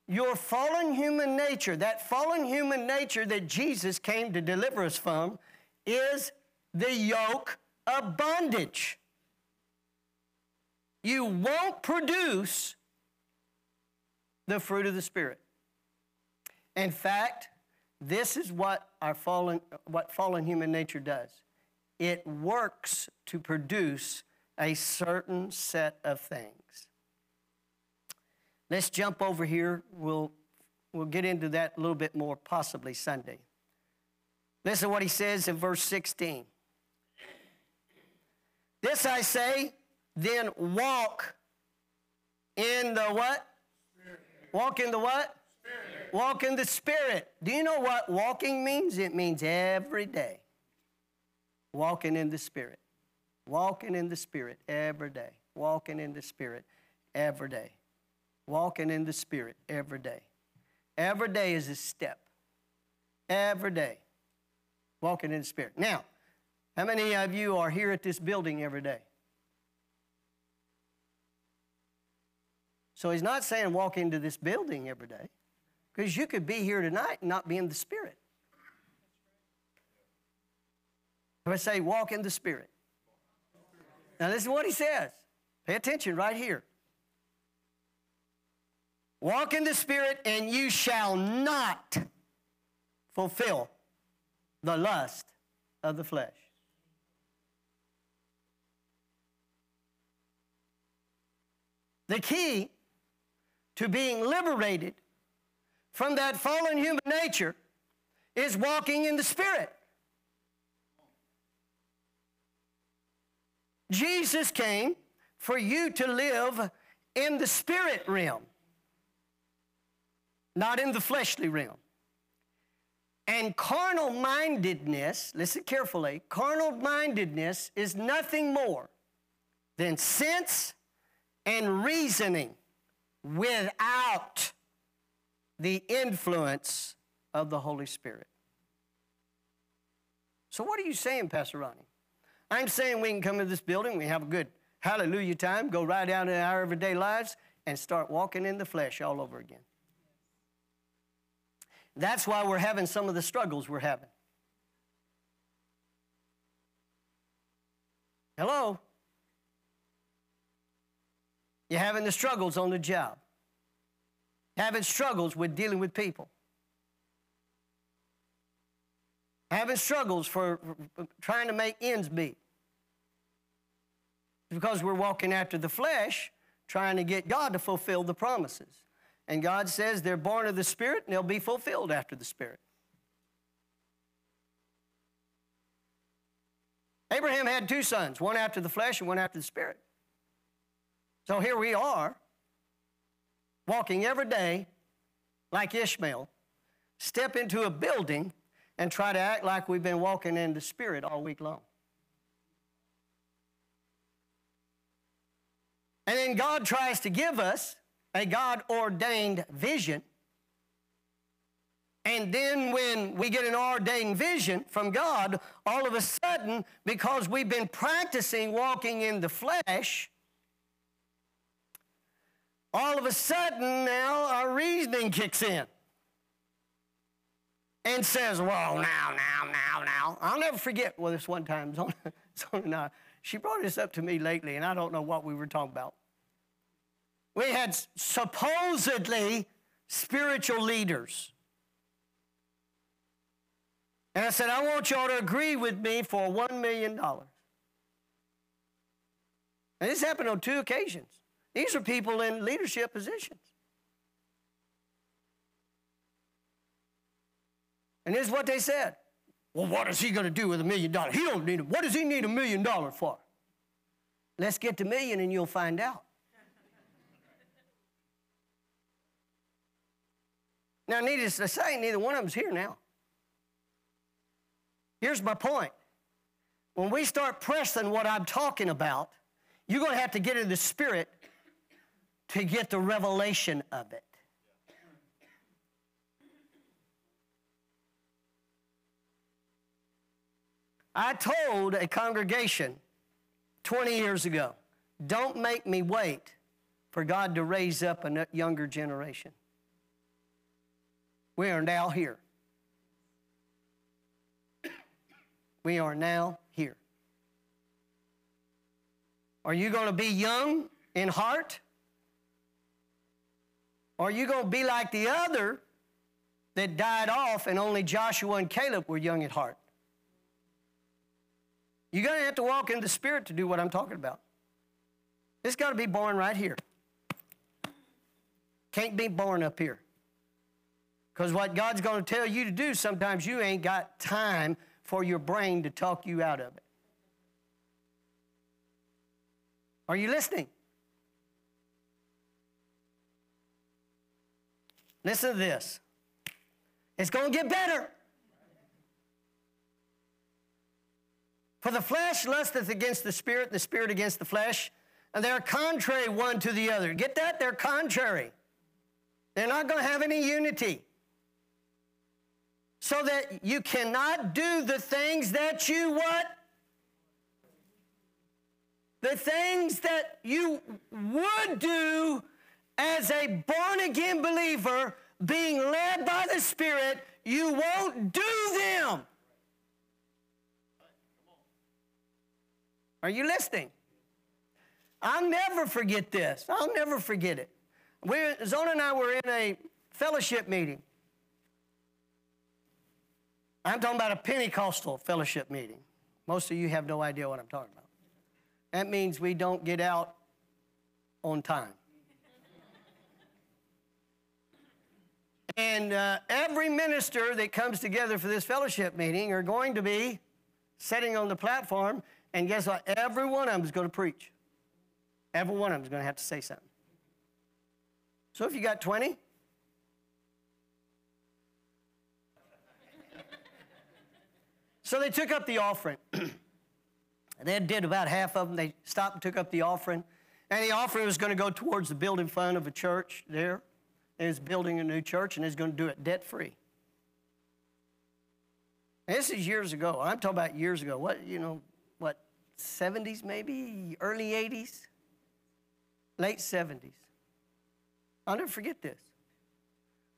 Your 0.08 0.34
fallen 0.34 0.94
human 0.94 1.36
nature, 1.36 1.76
that 1.76 2.08
fallen 2.08 2.44
human 2.44 2.86
nature 2.86 3.26
that 3.26 3.46
Jesus 3.46 3.98
came 3.98 4.32
to 4.32 4.40
deliver 4.40 4.82
us 4.82 4.96
from, 4.96 5.38
is 5.86 6.32
the 6.72 6.92
yoke 6.92 7.58
of 7.86 8.16
bondage. 8.16 8.98
You 11.02 11.26
won't 11.26 11.82
produce 11.82 12.76
the 14.46 14.58
fruit 14.58 14.86
of 14.86 14.94
the 14.94 15.02
Spirit. 15.02 15.38
In 16.76 16.90
fact, 16.90 17.48
this 18.00 18.36
is 18.36 18.52
what 18.52 18.88
our 19.02 19.14
fallen, 19.14 19.60
what 19.86 20.12
fallen 20.12 20.46
human 20.46 20.72
nature 20.72 21.00
does. 21.00 21.30
It 21.98 22.26
works 22.26 23.10
to 23.26 23.38
produce 23.38 24.22
a 24.58 24.74
certain 24.74 25.50
set 25.50 25.98
of 26.04 26.20
things. 26.20 26.86
Let's 28.70 28.88
jump 28.88 29.20
over 29.20 29.44
here. 29.44 29.82
We'll, 29.92 30.32
we'll 30.92 31.06
get 31.06 31.24
into 31.24 31.48
that 31.50 31.74
a 31.76 31.80
little 31.80 31.94
bit 31.94 32.14
more 32.14 32.36
possibly 32.36 32.94
Sunday. 32.94 33.40
Listen 34.64 34.88
to 34.88 34.92
what 34.92 35.02
he 35.02 35.08
says 35.08 35.48
in 35.48 35.56
verse 35.56 35.82
16. 35.82 36.44
This 38.82 39.04
I 39.04 39.20
say, 39.20 39.74
then 40.16 40.50
walk 40.56 41.34
in 42.56 42.94
the 42.94 43.02
what? 43.02 43.46
Walk 44.52 44.80
in 44.80 44.90
the 44.90 44.98
what? 44.98 45.34
Walk 46.12 46.42
in 46.42 46.56
the 46.56 46.64
Spirit. 46.64 47.28
Do 47.42 47.52
you 47.52 47.62
know 47.62 47.80
what 47.80 48.08
walking 48.08 48.64
means? 48.64 48.98
It 48.98 49.14
means 49.14 49.42
every 49.42 50.06
day. 50.06 50.40
Walking 51.72 52.16
in 52.16 52.30
the 52.30 52.38
Spirit. 52.38 52.78
Walking 53.46 53.94
in 53.94 54.08
the 54.08 54.16
Spirit 54.16 54.58
every 54.68 55.10
day. 55.10 55.30
Walking 55.54 56.00
in 56.00 56.12
the 56.12 56.22
Spirit 56.22 56.64
every 57.14 57.48
day. 57.48 57.72
Walking 58.46 58.90
in 58.90 59.04
the 59.04 59.12
Spirit 59.12 59.56
every 59.68 59.98
day. 59.98 60.20
Every 60.98 61.28
day 61.28 61.54
is 61.54 61.68
a 61.68 61.74
step. 61.74 62.18
Every 63.28 63.70
day. 63.70 63.98
Walking 65.00 65.32
in 65.32 65.38
the 65.40 65.44
Spirit. 65.44 65.72
Now, 65.76 66.04
how 66.76 66.84
many 66.84 67.14
of 67.14 67.34
you 67.34 67.56
are 67.56 67.70
here 67.70 67.90
at 67.90 68.02
this 68.02 68.18
building 68.18 68.62
every 68.62 68.80
day? 68.80 68.98
So 72.94 73.10
he's 73.10 73.22
not 73.22 73.44
saying 73.44 73.72
walk 73.72 73.96
into 73.96 74.18
this 74.18 74.36
building 74.36 74.88
every 74.88 75.06
day. 75.06 75.28
Because 75.94 76.16
you 76.16 76.26
could 76.26 76.46
be 76.46 76.62
here 76.62 76.80
tonight 76.80 77.18
and 77.20 77.28
not 77.28 77.48
be 77.48 77.56
in 77.56 77.68
the 77.68 77.74
Spirit. 77.74 78.16
If 81.46 81.52
I 81.52 81.56
say 81.56 81.80
walk 81.80 82.12
in 82.12 82.22
the 82.22 82.30
Spirit. 82.30 82.70
Now, 84.18 84.28
this 84.28 84.42
is 84.42 84.48
what 84.48 84.66
he 84.66 84.72
says. 84.72 85.10
Pay 85.66 85.74
attention 85.74 86.14
right 86.14 86.36
here. 86.36 86.62
Walk 89.20 89.54
in 89.54 89.64
the 89.64 89.74
Spirit, 89.74 90.20
and 90.24 90.48
you 90.50 90.70
shall 90.70 91.16
not 91.16 91.96
fulfill 93.14 93.70
the 94.62 94.76
lust 94.76 95.26
of 95.82 95.96
the 95.96 96.04
flesh. 96.04 96.32
The 102.08 102.20
key 102.20 102.70
to 103.76 103.88
being 103.88 104.26
liberated 104.26 104.94
from 106.00 106.14
that 106.14 106.34
fallen 106.34 106.78
human 106.78 106.98
nature 107.04 107.54
is 108.34 108.56
walking 108.56 109.04
in 109.04 109.16
the 109.16 109.22
Spirit. 109.22 109.70
Jesus 113.92 114.50
came 114.50 114.96
for 115.36 115.58
you 115.58 115.90
to 115.90 116.10
live 116.10 116.70
in 117.14 117.36
the 117.36 117.46
spirit 117.46 118.02
realm, 118.08 118.40
not 120.56 120.80
in 120.80 120.92
the 120.92 121.02
fleshly 121.02 121.50
realm. 121.50 121.76
And 123.26 123.54
carnal 123.54 124.08
mindedness, 124.08 125.34
listen 125.34 125.64
carefully, 125.64 126.22
carnal 126.30 126.70
mindedness 126.70 127.72
is 127.76 127.94
nothing 127.94 128.54
more 128.54 128.88
than 129.76 129.98
sense 129.98 130.72
and 131.44 131.84
reasoning 131.84 132.54
without 133.22 134.50
the 135.60 135.84
influence 135.88 136.94
of 137.34 137.50
the 137.50 137.60
Holy 137.60 137.84
Spirit. 137.84 138.26
So, 140.48 140.64
what 140.64 140.80
are 140.80 140.84
you 140.84 140.94
saying, 140.94 141.28
Pastor 141.28 141.58
Ronnie? 141.58 141.86
I'm 142.50 142.66
saying 142.66 143.00
we 143.00 143.10
can 143.10 143.20
come 143.20 143.38
to 143.38 143.44
this 143.44 143.60
building, 143.60 143.96
we 143.96 144.06
have 144.06 144.22
a 144.22 144.26
good 144.26 144.48
hallelujah 144.80 145.34
time, 145.34 145.68
go 145.68 145.84
right 145.84 146.08
out 146.08 146.28
in 146.28 146.34
our 146.34 146.62
everyday 146.62 146.94
lives, 146.94 147.36
and 147.66 147.78
start 147.78 148.10
walking 148.10 148.46
in 148.46 148.56
the 148.58 148.64
flesh 148.64 149.00
all 149.02 149.20
over 149.20 149.38
again. 149.38 149.60
That's 151.94 152.26
why 152.26 152.44
we're 152.44 152.58
having 152.58 152.86
some 152.86 153.08
of 153.08 153.14
the 153.14 153.22
struggles 153.22 153.68
we're 153.68 153.80
having. 153.80 154.08
Hello? 158.38 158.80
You're 161.68 161.80
having 161.80 162.04
the 162.04 162.12
struggles 162.12 162.56
on 162.56 162.70
the 162.70 162.78
job 162.78 163.18
having 164.60 164.82
struggles 164.82 165.34
with 165.34 165.56
dealing 165.56 165.78
with 165.78 165.94
people, 165.94 166.28
having 169.50 169.76
struggles 169.76 170.26
for, 170.26 170.60
for 170.94 171.06
trying 171.22 171.46
to 171.46 171.54
make 171.54 171.76
ends 171.80 172.10
meet. 172.10 172.36
Because 174.50 174.82
we're 174.82 174.92
walking 174.92 175.32
after 175.32 175.56
the 175.56 175.70
flesh, 175.70 176.30
trying 176.68 176.96
to 176.96 177.04
get 177.04 177.26
God 177.26 177.54
to 177.54 177.58
fulfill 177.58 178.04
the 178.04 178.12
promises. 178.12 178.84
And 179.26 179.42
God 179.42 179.68
says 179.68 180.02
they're 180.02 180.18
born 180.18 180.46
of 180.46 180.56
the 180.56 180.64
Spirit 180.64 181.04
and 181.06 181.14
they'll 181.14 181.22
be 181.22 181.38
fulfilled 181.38 181.90
after 181.90 182.14
the 182.14 182.24
Spirit. 182.24 182.58
Abraham 187.10 187.46
had 187.46 187.66
two 187.66 187.82
sons, 187.82 188.20
one 188.20 188.36
after 188.36 188.60
the 188.60 188.68
flesh 188.68 189.00
and 189.00 189.08
one 189.08 189.18
after 189.18 189.38
the 189.38 189.42
spirit. 189.42 189.78
So 191.26 191.40
here 191.40 191.56
we 191.56 191.74
are, 191.74 192.16
walking 193.70 194.04
every 194.04 194.24
day 194.24 194.66
like 195.52 195.76
Ishmael, 195.76 196.28
step 196.98 197.36
into 197.36 197.62
a 197.62 197.70
building 197.70 198.32
and 198.78 198.90
try 198.90 199.12
to 199.12 199.18
act 199.18 199.44
like 199.44 199.68
we've 199.68 199.82
been 199.82 200.00
walking 200.00 200.36
in 200.36 200.54
the 200.54 200.60
spirit 200.60 201.04
all 201.04 201.22
week 201.22 201.40
long. 201.40 201.60
And 206.08 206.18
then 206.18 206.34
God 206.34 206.64
tries 206.64 206.98
to 207.00 207.10
give 207.10 207.38
us 207.38 207.76
a 208.12 208.26
God 208.26 208.64
ordained 208.68 209.44
vision. 209.52 210.02
And 212.04 212.34
then 212.34 212.72
when 212.72 213.14
we 213.14 213.30
get 213.30 213.44
an 213.44 213.54
ordained 213.54 214.16
vision 214.16 214.64
from 214.68 214.90
God, 214.90 215.38
all 215.64 215.86
of 215.86 215.94
a 215.94 216.00
sudden, 216.00 216.64
because 216.84 217.28
we've 217.28 217.48
been 217.48 217.68
practicing 217.68 218.50
walking 218.50 219.02
in 219.02 219.20
the 219.20 219.28
flesh, 219.28 220.10
all 222.72 222.98
of 222.98 223.06
a 223.06 223.12
sudden 223.12 223.84
now 223.84 224.24
our 224.26 224.54
reasoning 224.54 225.10
kicks 225.10 225.42
in 225.42 225.66
and 227.84 228.04
says, 228.04 228.40
Well, 228.40 228.76
now, 228.76 229.14
now, 229.14 229.50
now, 229.50 229.84
now. 229.84 230.18
I'll 230.20 230.38
never 230.38 230.58
forget, 230.58 230.98
well, 230.98 231.12
this 231.12 231.26
one 231.26 231.44
time, 231.44 231.74
Zona, 231.74 231.94
Zona 232.52 232.90
she 233.22 233.36
brought 233.36 233.62
this 233.62 233.78
up 233.78 233.92
to 233.94 234.02
me 234.02 234.18
lately, 234.18 234.56
and 234.56 234.64
I 234.64 234.74
don't 234.74 234.92
know 234.92 235.02
what 235.02 235.24
we 235.24 235.34
were 235.34 235.46
talking 235.46 235.72
about. 235.72 235.94
We 237.34 237.44
had 237.50 237.76
supposedly 237.96 239.46
spiritual 239.88 240.62
leaders. 240.62 241.32
And 244.14 244.24
I 244.24 244.30
said, 244.30 244.50
I 244.50 244.62
want 244.62 244.90
y'all 244.90 245.06
to 245.06 245.18
agree 245.18 245.54
with 245.54 245.78
me 245.78 246.02
for 246.02 246.28
$1 246.28 246.60
million. 246.60 246.98
And 249.80 249.90
this 249.90 250.02
happened 250.02 250.28
on 250.28 250.40
two 250.40 250.58
occasions. 250.58 251.19
These 251.54 251.74
are 251.74 251.80
people 251.80 252.20
in 252.20 252.44
leadership 252.44 252.92
positions. 252.92 253.40
And 258.06 258.14
here's 258.14 258.30
what 258.30 258.46
they 258.46 258.58
said. 258.58 258.96
Well, 259.52 259.66
what 259.66 259.88
is 259.88 260.00
he 260.00 260.10
going 260.10 260.24
to 260.24 260.30
do 260.30 260.48
with 260.48 260.60
a 260.60 260.64
million 260.64 260.92
dollars? 260.92 261.14
He 261.14 261.24
don't 261.24 261.44
need 261.44 261.60
it. 261.60 261.66
What 261.66 261.82
does 261.82 261.94
he 261.94 262.04
need 262.04 262.24
a 262.24 262.28
million 262.28 262.62
dollars 262.62 262.94
for? 262.96 263.18
Let's 264.38 264.58
get 264.58 264.76
to 264.78 264.84
million 264.84 265.20
and 265.20 265.32
you'll 265.32 265.46
find 265.46 265.80
out. 265.80 266.02
now, 270.88 271.00
needless 271.00 271.36
to 271.36 271.46
say, 271.46 271.76
neither 271.80 271.98
one 271.98 272.14
of 272.14 272.20
them's 272.20 272.34
here 272.34 272.50
now. 272.50 272.78
Here's 275.00 275.22
my 275.22 275.34
point. 275.34 275.72
When 276.74 276.90
we 276.90 277.04
start 277.04 277.40
pressing 277.40 277.90
what 277.90 278.06
I'm 278.06 278.24
talking 278.24 278.70
about, 278.70 279.10
you're 279.68 279.80
going 279.80 279.92
to 279.92 279.98
have 279.98 280.10
to 280.12 280.18
get 280.18 280.36
in 280.36 280.48
the 280.48 280.56
spirit 280.56 281.08
to 282.30 282.44
get 282.44 282.70
the 282.70 282.78
revelation 282.78 283.62
of 283.72 283.92
it. 283.92 284.04
I 290.94 291.14
told 291.14 291.74
a 291.74 291.86
congregation 291.86 292.76
20 293.64 293.96
years 293.96 294.26
ago, 294.26 294.54
don't 295.04 295.36
make 295.36 295.66
me 295.66 295.82
wait 295.82 296.34
for 296.90 297.04
God 297.04 297.36
to 297.36 297.44
raise 297.44 297.82
up 297.82 298.04
a 298.04 298.26
younger 298.32 298.66
generation. 298.66 299.32
We 301.36 301.50
are 301.50 301.62
now 301.62 301.88
here. 301.88 302.18
We 305.64 305.78
are 305.78 305.94
now 305.94 306.38
here. 306.50 306.76
Are 309.44 309.54
you 309.54 309.70
going 309.70 309.86
to 309.86 309.92
be 309.92 310.08
young 310.08 310.68
in 310.94 311.08
heart? 311.08 311.60
Or 314.00 314.08
are 314.08 314.10
you 314.10 314.26
going 314.26 314.44
to 314.44 314.48
be 314.48 314.64
like 314.64 314.92
the 314.92 315.08
other 315.08 315.60
that 316.54 316.78
died 316.78 317.10
off 317.10 317.46
and 317.46 317.58
only 317.58 317.82
Joshua 317.82 318.36
and 318.36 318.48
Caleb 318.48 318.86
were 318.88 318.96
young 318.96 319.24
at 319.24 319.30
heart? 319.30 319.58
You're 321.92 322.04
going 322.06 322.18
to 322.18 322.24
have 322.24 322.36
to 322.36 322.42
walk 322.42 322.70
in 322.70 322.80
the 322.80 322.88
Spirit 322.88 323.26
to 323.26 323.34
do 323.34 323.46
what 323.46 323.60
I'm 323.60 323.68
talking 323.68 323.96
about. 323.96 324.20
It's 325.44 325.54
got 325.54 325.68
to 325.68 325.74
be 325.74 325.84
born 325.84 326.16
right 326.16 326.34
here. 326.34 326.56
Can't 328.72 328.96
be 328.96 329.08
born 329.08 329.42
up 329.42 329.58
here. 329.58 329.80
Because 331.12 331.34
what 331.34 331.54
God's 331.54 331.82
going 331.82 332.02
to 332.02 332.14
tell 332.14 332.24
you 332.24 332.44
to 332.44 332.50
do, 332.50 332.72
sometimes 332.72 333.26
you 333.26 333.42
ain't 333.42 333.60
got 333.60 334.00
time 334.00 334.56
for 334.82 335.04
your 335.04 335.18
brain 335.18 335.62
to 335.64 335.68
talk 335.68 336.06
you 336.06 336.22
out 336.22 336.40
of 336.40 336.56
it. 336.56 336.62
Are 339.90 339.96
you 339.96 340.08
listening? 340.08 340.46
Listen 345.04 345.32
to 345.32 345.38
this. 345.38 345.80
It's 346.98 347.10
going 347.10 347.32
to 347.32 347.36
get 347.36 347.48
better. 347.48 347.88
For 351.60 351.70
the 351.70 351.82
flesh 351.82 352.26
lusteth 352.26 352.68
against 352.68 353.04
the 353.04 353.12
spirit, 353.12 353.52
the 353.52 353.58
spirit 353.58 353.90
against 353.90 354.18
the 354.18 354.24
flesh, 354.24 354.70
and 355.14 355.24
they're 355.24 355.40
contrary 355.40 356.08
one 356.08 356.38
to 356.40 356.52
the 356.52 356.70
other. 356.70 356.94
Get 356.94 357.14
that? 357.16 357.38
They're 357.38 357.52
contrary. 357.52 358.30
They're 359.34 359.48
not 359.48 359.68
going 359.68 359.82
to 359.82 359.86
have 359.86 360.02
any 360.02 360.26
unity. 360.26 360.82
So 362.80 363.02
that 363.02 363.44
you 363.44 363.60
cannot 363.60 364.34
do 364.34 364.62
the 364.64 364.78
things 364.78 365.32
that 365.32 365.68
you 365.68 365.92
what? 365.92 366.26
The 369.02 369.16
things 369.16 369.80
that 369.80 370.18
you 370.22 370.60
would 370.90 371.58
do 371.58 372.22
as 372.80 373.10
a 373.10 373.26
born 373.46 373.80
again 373.80 374.22
believer, 374.22 374.96
being 375.24 375.58
led 375.58 376.06
by 376.06 376.26
the 376.32 376.40
Spirit, 376.40 377.04
you 377.24 377.52
won't 377.52 378.12
do 378.12 378.22
them. 378.56 379.02
Are 383.02 383.10
you 383.10 383.26
listening? 383.26 383.70
I'll 385.02 385.28
never 385.28 385.66
forget 385.66 386.10
this. 386.10 386.46
I'll 386.48 386.72
never 386.74 386.98
forget 386.98 387.38
it. 387.38 387.50
We, 388.04 388.16
Zona 388.46 388.72
and 388.72 388.80
I 388.80 388.92
were 388.94 389.12
in 389.12 389.28
a 389.28 389.56
fellowship 389.90 390.48
meeting. 390.48 390.82
I'm 393.64 393.78
talking 393.80 393.96
about 393.96 394.12
a 394.12 394.16
Pentecostal 394.16 394.98
fellowship 394.98 395.50
meeting. 395.50 395.80
Most 396.26 396.50
of 396.50 396.56
you 396.56 396.68
have 396.70 396.86
no 396.86 397.02
idea 397.02 397.28
what 397.28 397.38
I'm 397.38 397.46
talking 397.46 397.72
about. 397.72 397.88
That 398.72 398.88
means 398.88 399.20
we 399.20 399.34
don't 399.34 399.64
get 399.64 399.80
out 399.80 400.14
on 401.22 401.42
time. 401.42 401.74
And 405.56 405.92
uh, 405.92 406.18
every 406.28 406.68
minister 406.68 407.34
that 407.34 407.52
comes 407.52 407.80
together 407.80 408.18
for 408.18 408.28
this 408.28 408.44
fellowship 408.44 408.96
meeting 408.96 409.32
are 409.32 409.42
going 409.42 409.74
to 409.74 409.82
be 409.82 410.20
sitting 410.78 411.16
on 411.16 411.28
the 411.28 411.36
platform, 411.36 412.02
and 412.32 412.48
guess 412.48 412.66
what? 412.66 412.82
Every 412.86 413.26
one 413.26 413.48
of 413.48 413.54
them 413.54 413.64
is 413.64 413.70
going 413.70 413.86
to 413.86 413.92
preach. 413.92 414.32
Every 415.34 415.54
one 415.54 415.72
of 415.72 415.76
them 415.76 415.82
is 415.84 415.88
going 415.88 416.00
to 416.00 416.06
have 416.06 416.16
to 416.16 416.24
say 416.24 416.40
something. 416.40 416.64
So 418.32 418.46
if 418.46 418.54
you 418.54 418.60
got 418.60 418.80
20, 418.80 419.16
so 424.82 425.00
they 425.00 425.10
took 425.10 425.30
up 425.30 425.46
the 425.46 425.58
offering. 425.58 425.96
they 427.42 427.60
did 427.60 427.84
about 427.84 428.08
half 428.08 428.36
of 428.36 428.48
them. 428.48 428.56
They 428.56 428.74
stopped 428.84 429.14
and 429.14 429.22
took 429.22 429.36
up 429.36 429.50
the 429.50 429.62
offering. 429.62 430.04
And 430.50 430.64
the 430.64 430.72
offering 430.72 431.06
was 431.06 431.18
going 431.18 431.30
to 431.30 431.36
go 431.36 431.50
towards 431.50 431.88
the 431.88 431.94
building 431.94 432.26
fund 432.26 432.56
of 432.56 432.66
a 432.66 432.70
church 432.70 433.24
there 433.28 433.62
is 434.20 434.38
building 434.38 434.78
a 434.78 434.84
new 434.84 435.00
church 435.00 435.36
and 435.36 435.46
is 435.46 435.54
going 435.56 435.70
to 435.70 435.76
do 435.76 435.86
it 435.86 436.04
debt 436.04 436.22
free. 436.24 436.52
This 439.08 439.30
is 439.30 439.46
years 439.46 439.72
ago. 439.72 439.98
I'm 440.00 440.20
talking 440.20 440.38
about 440.38 440.54
years 440.54 440.82
ago. 440.82 440.98
What, 440.98 441.26
you 441.26 441.38
know, 441.38 441.62
what, 441.98 442.18
70s 442.58 443.24
maybe? 443.24 443.96
Early 444.00 444.30
80s? 444.32 444.82
Late 446.18 446.38
70s. 446.38 446.92
I'll 448.26 448.36
never 448.36 448.48
forget 448.48 448.82
this. 448.82 449.00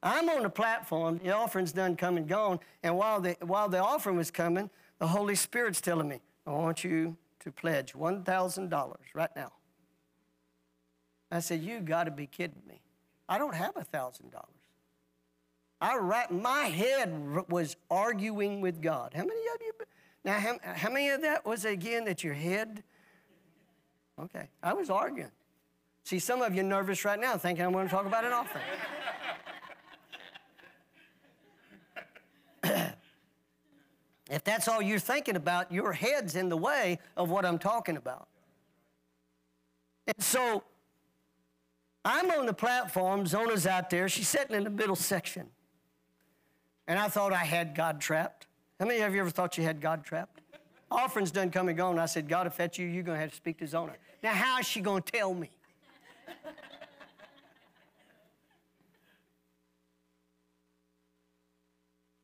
I'm 0.03 0.29
on 0.29 0.43
the 0.43 0.51
platform, 0.51 1.21
the 1.23 1.31
offering's 1.31 1.73
done 1.73 1.95
come 1.95 2.17
and 2.17 2.27
gone, 2.27 2.59
and 2.83 2.97
while 2.97 3.21
the, 3.21 3.37
while 3.41 3.69
the 3.69 3.79
offering 3.79 4.17
was 4.17 4.33
coming, 4.33 4.69
the 4.99 5.07
Holy 5.07 5.37
Spirit's 5.37 5.81
telling 5.81 6.09
me, 6.09 6.21
I 6.45 6.51
want 6.51 6.83
you 6.83 7.17
to 7.41 7.53
pledge 7.53 7.93
$1,000 7.93 8.97
right 9.15 9.31
now. 9.37 9.53
I 11.31 11.39
said, 11.39 11.63
You 11.63 11.81
got 11.81 12.05
to 12.05 12.11
be 12.11 12.27
kidding 12.27 12.63
me. 12.69 12.82
I 13.33 13.39
don't 13.39 13.55
have 13.55 13.79
a 13.79 13.83
thousand 13.83 14.31
dollars. 14.31 14.47
I 15.81 16.27
my 16.31 16.65
head 16.65 17.49
was 17.49 17.77
arguing 17.91 18.61
with 18.61 18.83
God. 18.83 19.15
How 19.15 19.25
many 19.25 19.41
of 19.55 19.63
you? 19.63 19.73
Now, 20.23 20.39
how, 20.39 20.59
how 20.63 20.91
many 20.91 21.09
of 21.09 21.23
that 21.23 21.47
was 21.47 21.65
again 21.65 22.05
that 22.05 22.23
your 22.23 22.35
head? 22.35 22.83
Okay, 24.21 24.49
I 24.63 24.75
was 24.75 24.91
arguing. 24.91 25.31
See, 26.05 26.19
some 26.19 26.43
of 26.43 26.55
you 26.55 26.63
nervous 26.63 27.07
right 27.07 27.19
now, 27.19 27.39
thinking 27.39 27.65
I'm 27.65 27.73
going 27.73 27.87
to 27.87 27.91
talk 27.91 28.05
about 28.05 28.27
an 28.27 28.33
offering. 28.33 28.65
If 34.31 34.45
that's 34.45 34.67
all 34.67 34.81
you're 34.81 34.99
thinking 34.99 35.37
about, 35.37 35.71
your 35.71 35.93
head's 35.93 36.37
in 36.37 36.49
the 36.49 36.57
way 36.57 36.99
of 37.19 37.29
what 37.29 37.45
I'm 37.45 37.59
talking 37.59 37.99
about. 37.99 38.29
And 40.07 40.23
so 40.23 40.65
I'm 42.05 42.31
on 42.31 42.47
the 42.47 42.55
platform, 42.55 43.27
Zona's 43.27 43.67
out 43.67 43.91
there, 43.91 44.09
she's 44.09 44.29
sitting 44.29 44.57
in 44.57 44.65
the 44.65 44.71
middle 44.71 44.97
section. 44.97 45.49
And 46.89 46.99
I 46.99 47.09
thought 47.09 47.33
I 47.33 47.45
had 47.45 47.75
God 47.75 48.01
trapped. 48.01 48.49
How 48.81 48.87
many 48.87 49.01
of 49.01 49.15
you 49.15 49.21
ever 49.21 49.31
thought 49.31 49.57
you 49.57 49.63
had 49.63 49.81
God 49.81 50.05
trapped? 50.05 50.41
Offering's 50.91 51.31
done 51.31 51.51
come 51.51 51.69
and 51.69 51.77
gone. 51.77 51.99
I 51.99 52.07
said, 52.07 52.29
God, 52.29 52.47
if 52.47 52.57
that's 52.57 52.79
you, 52.79 52.87
you're 52.87 53.05
going 53.05 53.17
to 53.17 53.21
have 53.21 53.31
to 53.31 53.37
speak 53.37 53.59
to 53.59 53.67
Zona. 53.67 53.93
Now, 54.23 54.33
how 54.33 54.59
is 54.59 54.67
she 54.67 54.81
going 54.81 55.03
to 55.03 55.13
tell 55.13 55.33
me? 55.33 55.51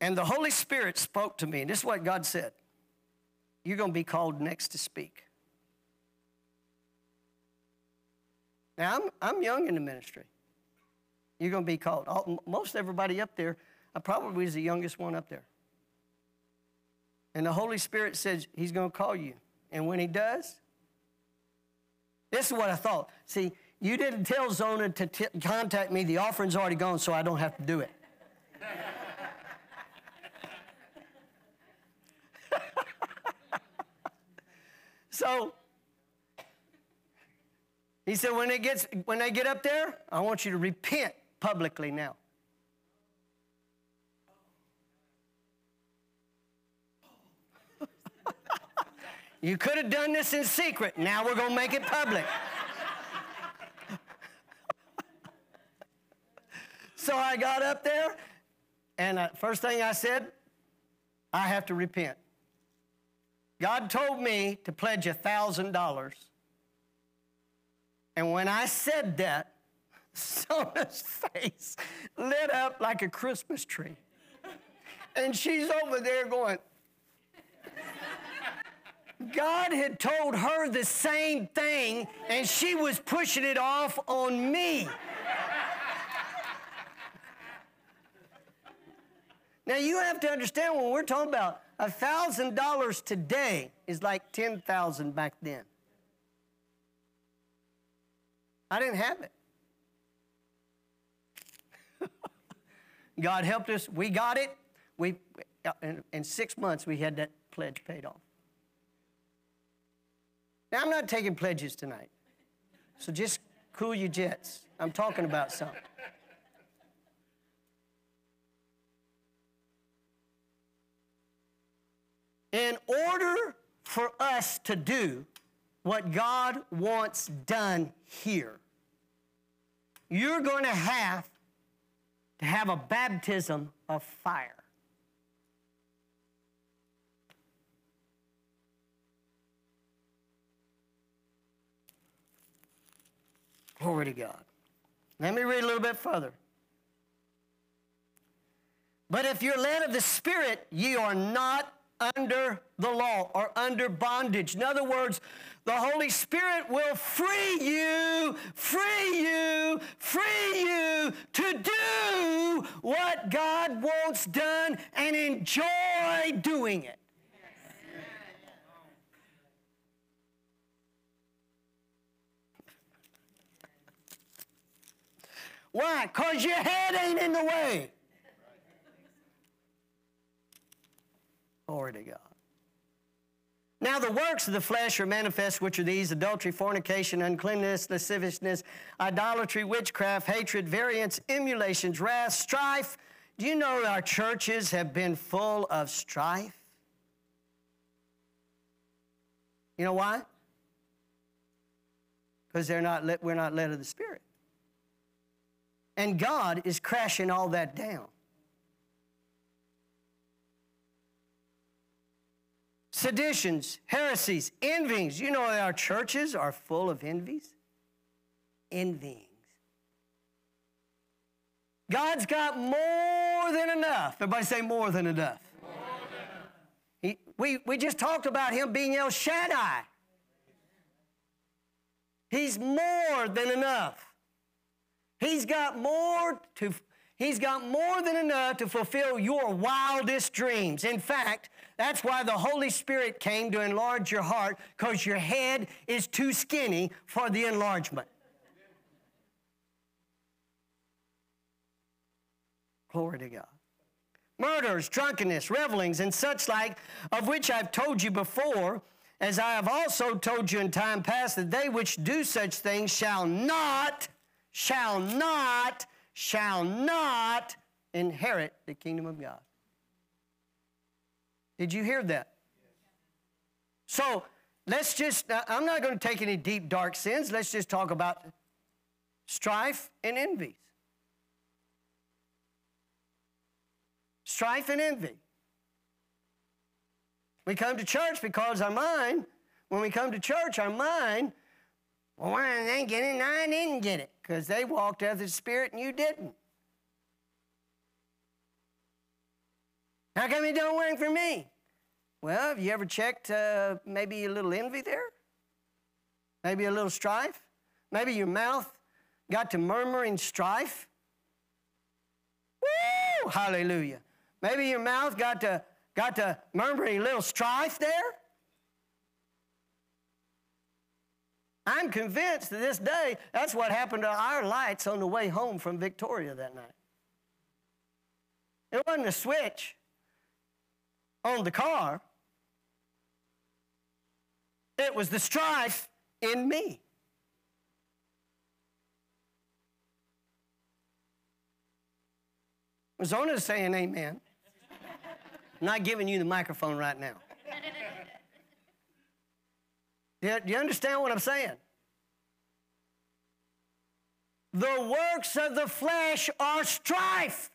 and 0.01 0.17
the 0.17 0.25
Holy 0.25 0.51
Spirit 0.51 0.97
spoke 0.97 1.37
to 1.39 1.47
me, 1.47 1.61
and 1.61 1.69
this 1.69 1.79
is 1.79 1.85
what 1.85 2.03
God 2.03 2.25
said 2.25 2.51
You're 3.63 3.77
going 3.77 3.91
to 3.91 3.93
be 3.93 4.03
called 4.03 4.41
next 4.41 4.69
to 4.69 4.77
speak. 4.77 5.23
Now, 8.79 8.95
I'm, 8.95 9.01
I'm 9.21 9.43
young 9.43 9.67
in 9.67 9.75
the 9.75 9.81
ministry. 9.81 10.23
You're 11.37 11.51
going 11.51 11.65
to 11.65 11.67
be 11.67 11.77
called. 11.77 12.07
All, 12.07 12.41
most 12.47 12.77
everybody 12.77 13.19
up 13.19 13.35
there, 13.35 13.57
I 13.93 13.99
probably 13.99 14.45
was 14.45 14.53
the 14.53 14.61
youngest 14.61 14.97
one 14.97 15.15
up 15.15 15.27
there. 15.27 15.43
And 17.35 17.45
the 17.45 17.51
Holy 17.51 17.77
Spirit 17.77 18.15
says 18.15 18.47
He's 18.55 18.71
going 18.71 18.89
to 18.89 18.97
call 18.97 19.17
you. 19.17 19.33
And 19.71 19.85
when 19.85 19.99
He 19.99 20.07
does, 20.07 20.55
this 22.31 22.47
is 22.47 22.53
what 22.53 22.69
I 22.69 22.75
thought. 22.75 23.09
See, 23.25 23.51
you 23.81 23.97
didn't 23.97 24.23
tell 24.23 24.49
Zona 24.49 24.87
to 24.89 25.07
t- 25.07 25.25
contact 25.41 25.91
me. 25.91 26.05
The 26.05 26.17
offering's 26.17 26.55
already 26.55 26.75
gone, 26.75 26.99
so 26.99 27.11
I 27.11 27.21
don't 27.21 27.37
have 27.37 27.57
to 27.57 27.63
do 27.63 27.81
it. 27.81 27.91
so 35.09 35.53
he 38.09 38.15
said, 38.15 38.31
when 38.31 38.49
they, 38.49 38.57
gets, 38.57 38.87
when 39.05 39.19
they 39.19 39.29
get 39.29 39.45
up 39.45 39.61
there, 39.61 39.99
I 40.11 40.19
want 40.21 40.43
you 40.43 40.49
to 40.49 40.57
repent 40.57 41.13
publicly 41.39 41.91
now. 41.91 42.15
you 49.41 49.59
could 49.59 49.77
have 49.77 49.91
done 49.91 50.11
this 50.11 50.33
in 50.33 50.43
secret. 50.43 50.97
Now 50.97 51.23
we're 51.23 51.35
going 51.35 51.49
to 51.49 51.55
make 51.55 51.73
it 51.73 51.83
public. 51.83 52.25
so 56.95 57.15
I 57.15 57.37
got 57.37 57.61
up 57.61 57.83
there, 57.83 58.15
and 58.97 59.19
uh, 59.19 59.29
first 59.35 59.61
thing 59.61 59.83
I 59.83 59.91
said, 59.91 60.31
I 61.31 61.47
have 61.47 61.67
to 61.67 61.75
repent. 61.75 62.17
God 63.61 63.91
told 63.91 64.19
me 64.19 64.57
to 64.63 64.71
pledge 64.71 65.05
a 65.05 65.13
$1,000 65.13 66.13
and 68.19 68.33
when 68.33 68.49
I 68.49 68.65
said 68.65 69.15
that, 69.15 69.53
Zona's 70.13 71.01
face 71.01 71.77
lit 72.17 72.53
up 72.53 72.81
like 72.81 73.01
a 73.01 73.07
Christmas 73.07 73.63
tree. 73.63 73.95
And 75.15 75.33
she's 75.33 75.69
over 75.69 76.01
there 76.01 76.27
going, 76.27 76.57
God 79.33 79.71
had 79.71 80.01
told 80.01 80.35
her 80.35 80.69
the 80.69 80.83
same 80.83 81.47
thing, 81.47 82.09
and 82.27 82.45
she 82.45 82.75
was 82.75 82.99
pushing 82.99 83.45
it 83.45 83.57
off 83.57 83.97
on 84.05 84.51
me. 84.51 84.89
now, 89.65 89.77
you 89.77 89.97
have 89.99 90.19
to 90.19 90.29
understand 90.29 90.75
when 90.75 90.91
we're 90.91 91.03
talking 91.03 91.29
about 91.29 91.61
$1,000 91.79 93.05
today 93.05 93.71
is 93.87 94.03
like 94.03 94.29
10000 94.33 95.15
back 95.15 95.35
then. 95.41 95.63
I 98.71 98.79
didn't 98.79 98.95
have 98.95 99.17
it. 99.21 99.31
God 103.19 103.45
helped 103.45 103.69
us. 103.69 103.89
We 103.89 104.09
got 104.09 104.37
it. 104.37 104.55
We, 104.97 105.15
in, 105.81 106.03
in 106.13 106.23
six 106.23 106.57
months, 106.57 106.85
we 106.85 106.97
had 106.97 107.15
that 107.17 107.31
pledge 107.51 107.83
paid 107.85 108.05
off. 108.05 108.21
Now, 110.71 110.81
I'm 110.81 110.89
not 110.89 111.07
taking 111.07 111.35
pledges 111.35 111.75
tonight. 111.75 112.09
So 112.99 113.11
just 113.11 113.39
cool 113.73 113.95
your 113.95 114.09
jets. 114.09 114.61
I'm 114.79 114.91
talking 114.91 115.25
about 115.25 115.51
something. 115.51 115.77
In 122.51 122.77
order 122.87 123.55
for 123.83 124.11
us 124.19 124.59
to 124.59 124.75
do 124.75 125.25
what 125.83 126.11
God 126.11 126.61
wants 126.71 127.27
done 127.45 127.91
here, 128.09 128.59
you're 130.09 130.41
going 130.41 130.63
to 130.63 130.69
have 130.69 131.29
to 132.39 132.45
have 132.45 132.69
a 132.69 132.75
baptism 132.75 133.71
of 133.87 134.03
fire. 134.03 134.55
Glory 143.79 144.05
to 144.05 144.13
God. 144.13 144.43
Let 145.19 145.33
me 145.33 145.43
read 145.43 145.63
a 145.63 145.67
little 145.67 145.81
bit 145.81 145.97
further. 145.97 146.33
But 149.09 149.25
if 149.25 149.41
you're 149.41 149.59
led 149.59 149.83
of 149.83 149.93
the 149.93 150.01
Spirit, 150.01 150.67
ye 150.69 150.95
are 150.95 151.15
not 151.15 151.73
under 152.15 152.61
the 152.77 152.89
law 152.89 153.31
or 153.33 153.51
under 153.57 153.89
bondage. 153.89 154.55
In 154.55 154.63
other 154.63 154.83
words, 154.83 155.19
the 155.69 155.75
Holy 155.75 156.09
Spirit 156.09 156.67
will 156.67 156.95
free 156.95 157.59
you, 157.61 158.35
free 158.55 159.19
you, 159.19 159.79
free 159.99 160.23
you 160.55 161.13
to 161.31 161.59
do 161.59 162.67
what 162.81 163.29
God 163.29 163.83
wants 163.83 164.25
done 164.25 164.79
and 164.95 165.15
enjoy 165.15 166.31
doing 166.41 166.85
it. 166.85 166.97
Why? 175.71 176.07
Because 176.07 176.43
your 176.43 176.55
head 176.55 176.95
ain't 176.95 177.19
in 177.19 177.31
the 177.31 177.43
way. 177.43 177.91
Glory 181.67 181.93
to 181.93 182.01
God. 182.01 182.28
Now, 183.81 183.97
the 183.97 184.11
works 184.11 184.47
of 184.47 184.53
the 184.53 184.61
flesh 184.61 184.99
are 184.99 185.05
manifest, 185.05 185.61
which 185.61 185.79
are 185.79 185.83
these 185.83 186.11
adultery, 186.11 186.51
fornication, 186.51 187.21
uncleanness, 187.21 187.89
lasciviousness, 187.89 188.63
idolatry, 188.99 189.63
witchcraft, 189.63 190.27
hatred, 190.27 190.67
variance, 190.67 191.21
emulations, 191.29 192.01
wrath, 192.01 192.33
strife. 192.33 192.97
Do 193.37 193.45
you 193.45 193.55
know 193.55 193.85
our 193.85 194.01
churches 194.01 194.71
have 194.71 194.93
been 194.93 195.15
full 195.15 195.65
of 195.69 195.89
strife? 195.89 196.59
You 199.77 199.85
know 199.85 199.93
why? 199.93 200.23
Because 202.51 202.67
they're 202.67 202.81
not 202.81 203.23
we're 203.23 203.35
not 203.35 203.55
led 203.55 203.71
of 203.71 203.77
the 203.77 203.85
Spirit. 203.85 204.21
And 205.95 206.19
God 206.19 206.61
is 206.65 206.81
crashing 206.81 207.31
all 207.31 207.47
that 207.49 207.77
down. 207.77 208.07
Seditions, 212.99 213.79
heresies, 213.85 214.51
envyings. 214.61 215.19
You 215.19 215.31
know 215.31 215.43
our 215.43 215.73
churches 215.73 216.35
are 216.35 216.51
full 216.51 216.89
of 216.89 217.03
envies, 217.03 217.53
envyings. 218.71 219.25
God's 221.91 222.25
got 222.25 222.57
more 222.57 223.51
than 223.51 223.77
enough. 223.77 224.17
Everybody 224.19 224.45
say 224.45 224.61
more 224.61 224.91
than 224.91 225.07
enough. 225.07 225.39
More 225.61 225.71
than 226.11 226.19
enough. 226.21 226.47
He, 227.01 227.17
we, 227.37 227.57
we 227.65 227.77
just 227.77 227.97
talked 227.97 228.27
about 228.27 228.53
him 228.53 228.71
being 228.71 228.95
El 228.95 229.09
Shaddai. 229.09 229.81
He's 232.29 232.59
more 232.59 233.27
than 233.27 233.49
enough. 233.49 234.05
He's 235.19 235.45
got 235.45 235.79
more 235.79 236.39
to 236.55 236.73
He's 237.19 237.37
got 237.37 237.67
more 237.67 238.01
than 238.01 238.15
enough 238.15 238.55
to 238.57 238.67
fulfill 238.67 239.19
your 239.19 239.53
wildest 239.53 240.31
dreams. 240.31 240.85
In 240.85 241.01
fact, 241.01 241.49
that's 241.79 242.03
why 242.03 242.23
the 242.23 242.33
Holy 242.33 242.69
Spirit 242.69 243.19
came 243.19 243.49
to 243.51 243.61
enlarge 243.61 244.11
your 244.11 244.21
heart, 244.21 244.59
because 244.77 245.05
your 245.05 245.17
head 245.17 245.67
is 245.87 246.05
too 246.05 246.33
skinny 246.33 246.91
for 247.05 247.29
the 247.29 247.45
enlargement. 247.45 248.07
Glory 252.91 253.17
to 253.19 253.29
God. 253.29 253.47
Murders, 254.37 254.89
drunkenness, 254.89 255.49
revelings, 255.49 256.01
and 256.01 256.13
such 256.13 256.47
like, 256.47 256.77
of 257.11 257.27
which 257.27 257.49
I've 257.49 257.71
told 257.71 258.03
you 258.03 258.11
before, 258.11 258.81
as 259.21 259.39
I 259.39 259.51
have 259.51 259.67
also 259.67 260.15
told 260.15 260.51
you 260.51 260.59
in 260.59 260.71
time 260.71 261.01
past, 261.01 261.37
that 261.37 261.49
they 261.49 261.69
which 261.69 262.03
do 262.03 262.23
such 262.23 262.55
things 262.55 262.93
shall 262.93 263.25
not, 263.25 264.07
shall 264.51 264.99
not 264.99 265.85
shall 266.19 266.65
not 266.65 267.55
inherit 267.93 268.51
the 268.65 268.73
kingdom 268.73 269.05
of 269.05 269.21
God. 269.21 269.39
Did 271.59 271.73
you 271.73 271.83
hear 271.83 272.01
that? 272.03 272.29
So 273.85 274.23
let's 274.65 274.93
just, 274.93 275.25
I'm 275.49 275.65
not 275.65 275.83
going 275.83 275.99
to 275.99 276.07
take 276.07 276.21
any 276.21 276.37
deep, 276.37 276.69
dark 276.69 276.95
sins. 276.95 277.33
Let's 277.33 277.51
just 277.51 277.69
talk 277.69 277.91
about 277.91 278.23
strife 279.27 279.91
and 280.01 280.17
envies. 280.17 280.55
Strife 284.23 284.69
and 284.69 284.79
envy. 284.79 285.17
We 287.45 287.55
come 287.55 287.75
to 287.75 287.83
church 287.83 288.21
because 288.21 288.61
our 288.61 288.71
mind, 288.71 289.25
when 289.67 289.81
we 289.81 289.89
come 289.89 290.13
to 290.13 290.19
church, 290.19 290.59
our 290.59 290.69
mind, 290.69 291.33
well, 292.15 292.31
why 292.31 292.53
didn't 292.53 292.67
they 292.67 292.85
get 292.85 293.03
it 293.03 293.15
and 293.15 293.23
I 293.23 293.47
didn't 293.47 293.81
get 293.81 293.99
it? 293.99 294.11
Because 294.21 294.47
they 294.47 294.63
walked 294.63 295.03
out 295.03 295.13
of 295.13 295.19
the 295.19 295.27
Spirit 295.27 295.73
and 295.73 295.81
you 295.81 295.91
didn't. 295.91 296.31
How 300.15 300.27
come 300.27 300.43
it 300.45 300.55
don't 300.55 300.75
work 300.75 300.97
for 300.97 301.09
me? 301.09 301.47
Well, 302.21 302.49
have 302.49 302.59
you 302.59 302.71
ever 302.71 302.85
checked 302.85 303.31
uh, 303.31 303.77
maybe 303.85 304.25
a 304.25 304.29
little 304.29 304.53
envy 304.53 304.81
there? 304.81 305.03
Maybe 306.43 306.65
a 306.65 306.71
little 306.71 306.89
strife? 306.89 307.41
Maybe 307.91 308.13
your 308.13 308.27
mouth 308.27 308.67
got 309.31 309.51
to 309.51 309.57
murmuring 309.57 310.17
strife? 310.17 310.87
Woo! 312.61 313.29
Hallelujah. 313.29 313.99
Maybe 314.41 314.67
your 314.67 314.79
mouth 314.79 315.17
got 315.17 315.41
to 315.41 315.63
got 315.95 316.15
to 316.17 316.37
murmuring 316.53 316.99
a 316.99 317.03
little 317.03 317.21
strife 317.21 317.79
there? 317.79 317.89
I'm 321.65 321.91
convinced 321.91 322.49
to 322.49 322.55
this 322.55 322.79
day 322.79 323.17
that's 323.31 323.53
what 323.53 323.71
happened 323.71 324.03
to 324.03 324.09
our 324.09 324.43
lights 324.43 324.87
on 324.87 324.99
the 324.99 325.07
way 325.07 325.27
home 325.27 325.59
from 325.59 325.77
Victoria 325.77 326.33
that 326.35 326.55
night. 326.55 326.71
It 328.71 328.81
wasn't 328.87 329.07
a 329.07 329.11
switch 329.11 329.75
on 331.23 331.43
the 331.43 331.51
car, 331.51 332.01
it 334.77 334.95
was 334.95 335.09
the 335.09 335.19
strife 335.19 335.89
in 336.21 336.47
me. 336.47 336.79
Zona's 343.03 343.45
saying 343.45 343.73
amen. 343.73 344.19
I'm 344.71 344.77
not 345.65 345.83
giving 345.83 346.07
you 346.07 346.19
the 346.19 346.25
microphone 346.25 346.77
right 346.77 346.99
now. 346.99 347.13
Do 350.21 350.39
you 350.45 350.57
understand 350.57 351.01
what 351.01 351.11
I'm 351.11 351.19
saying? 351.19 351.53
The 354.53 354.95
works 355.13 355.37
of 355.37 355.55
the 355.55 355.67
flesh 355.67 356.29
are 356.39 356.63
strife. 356.63 357.51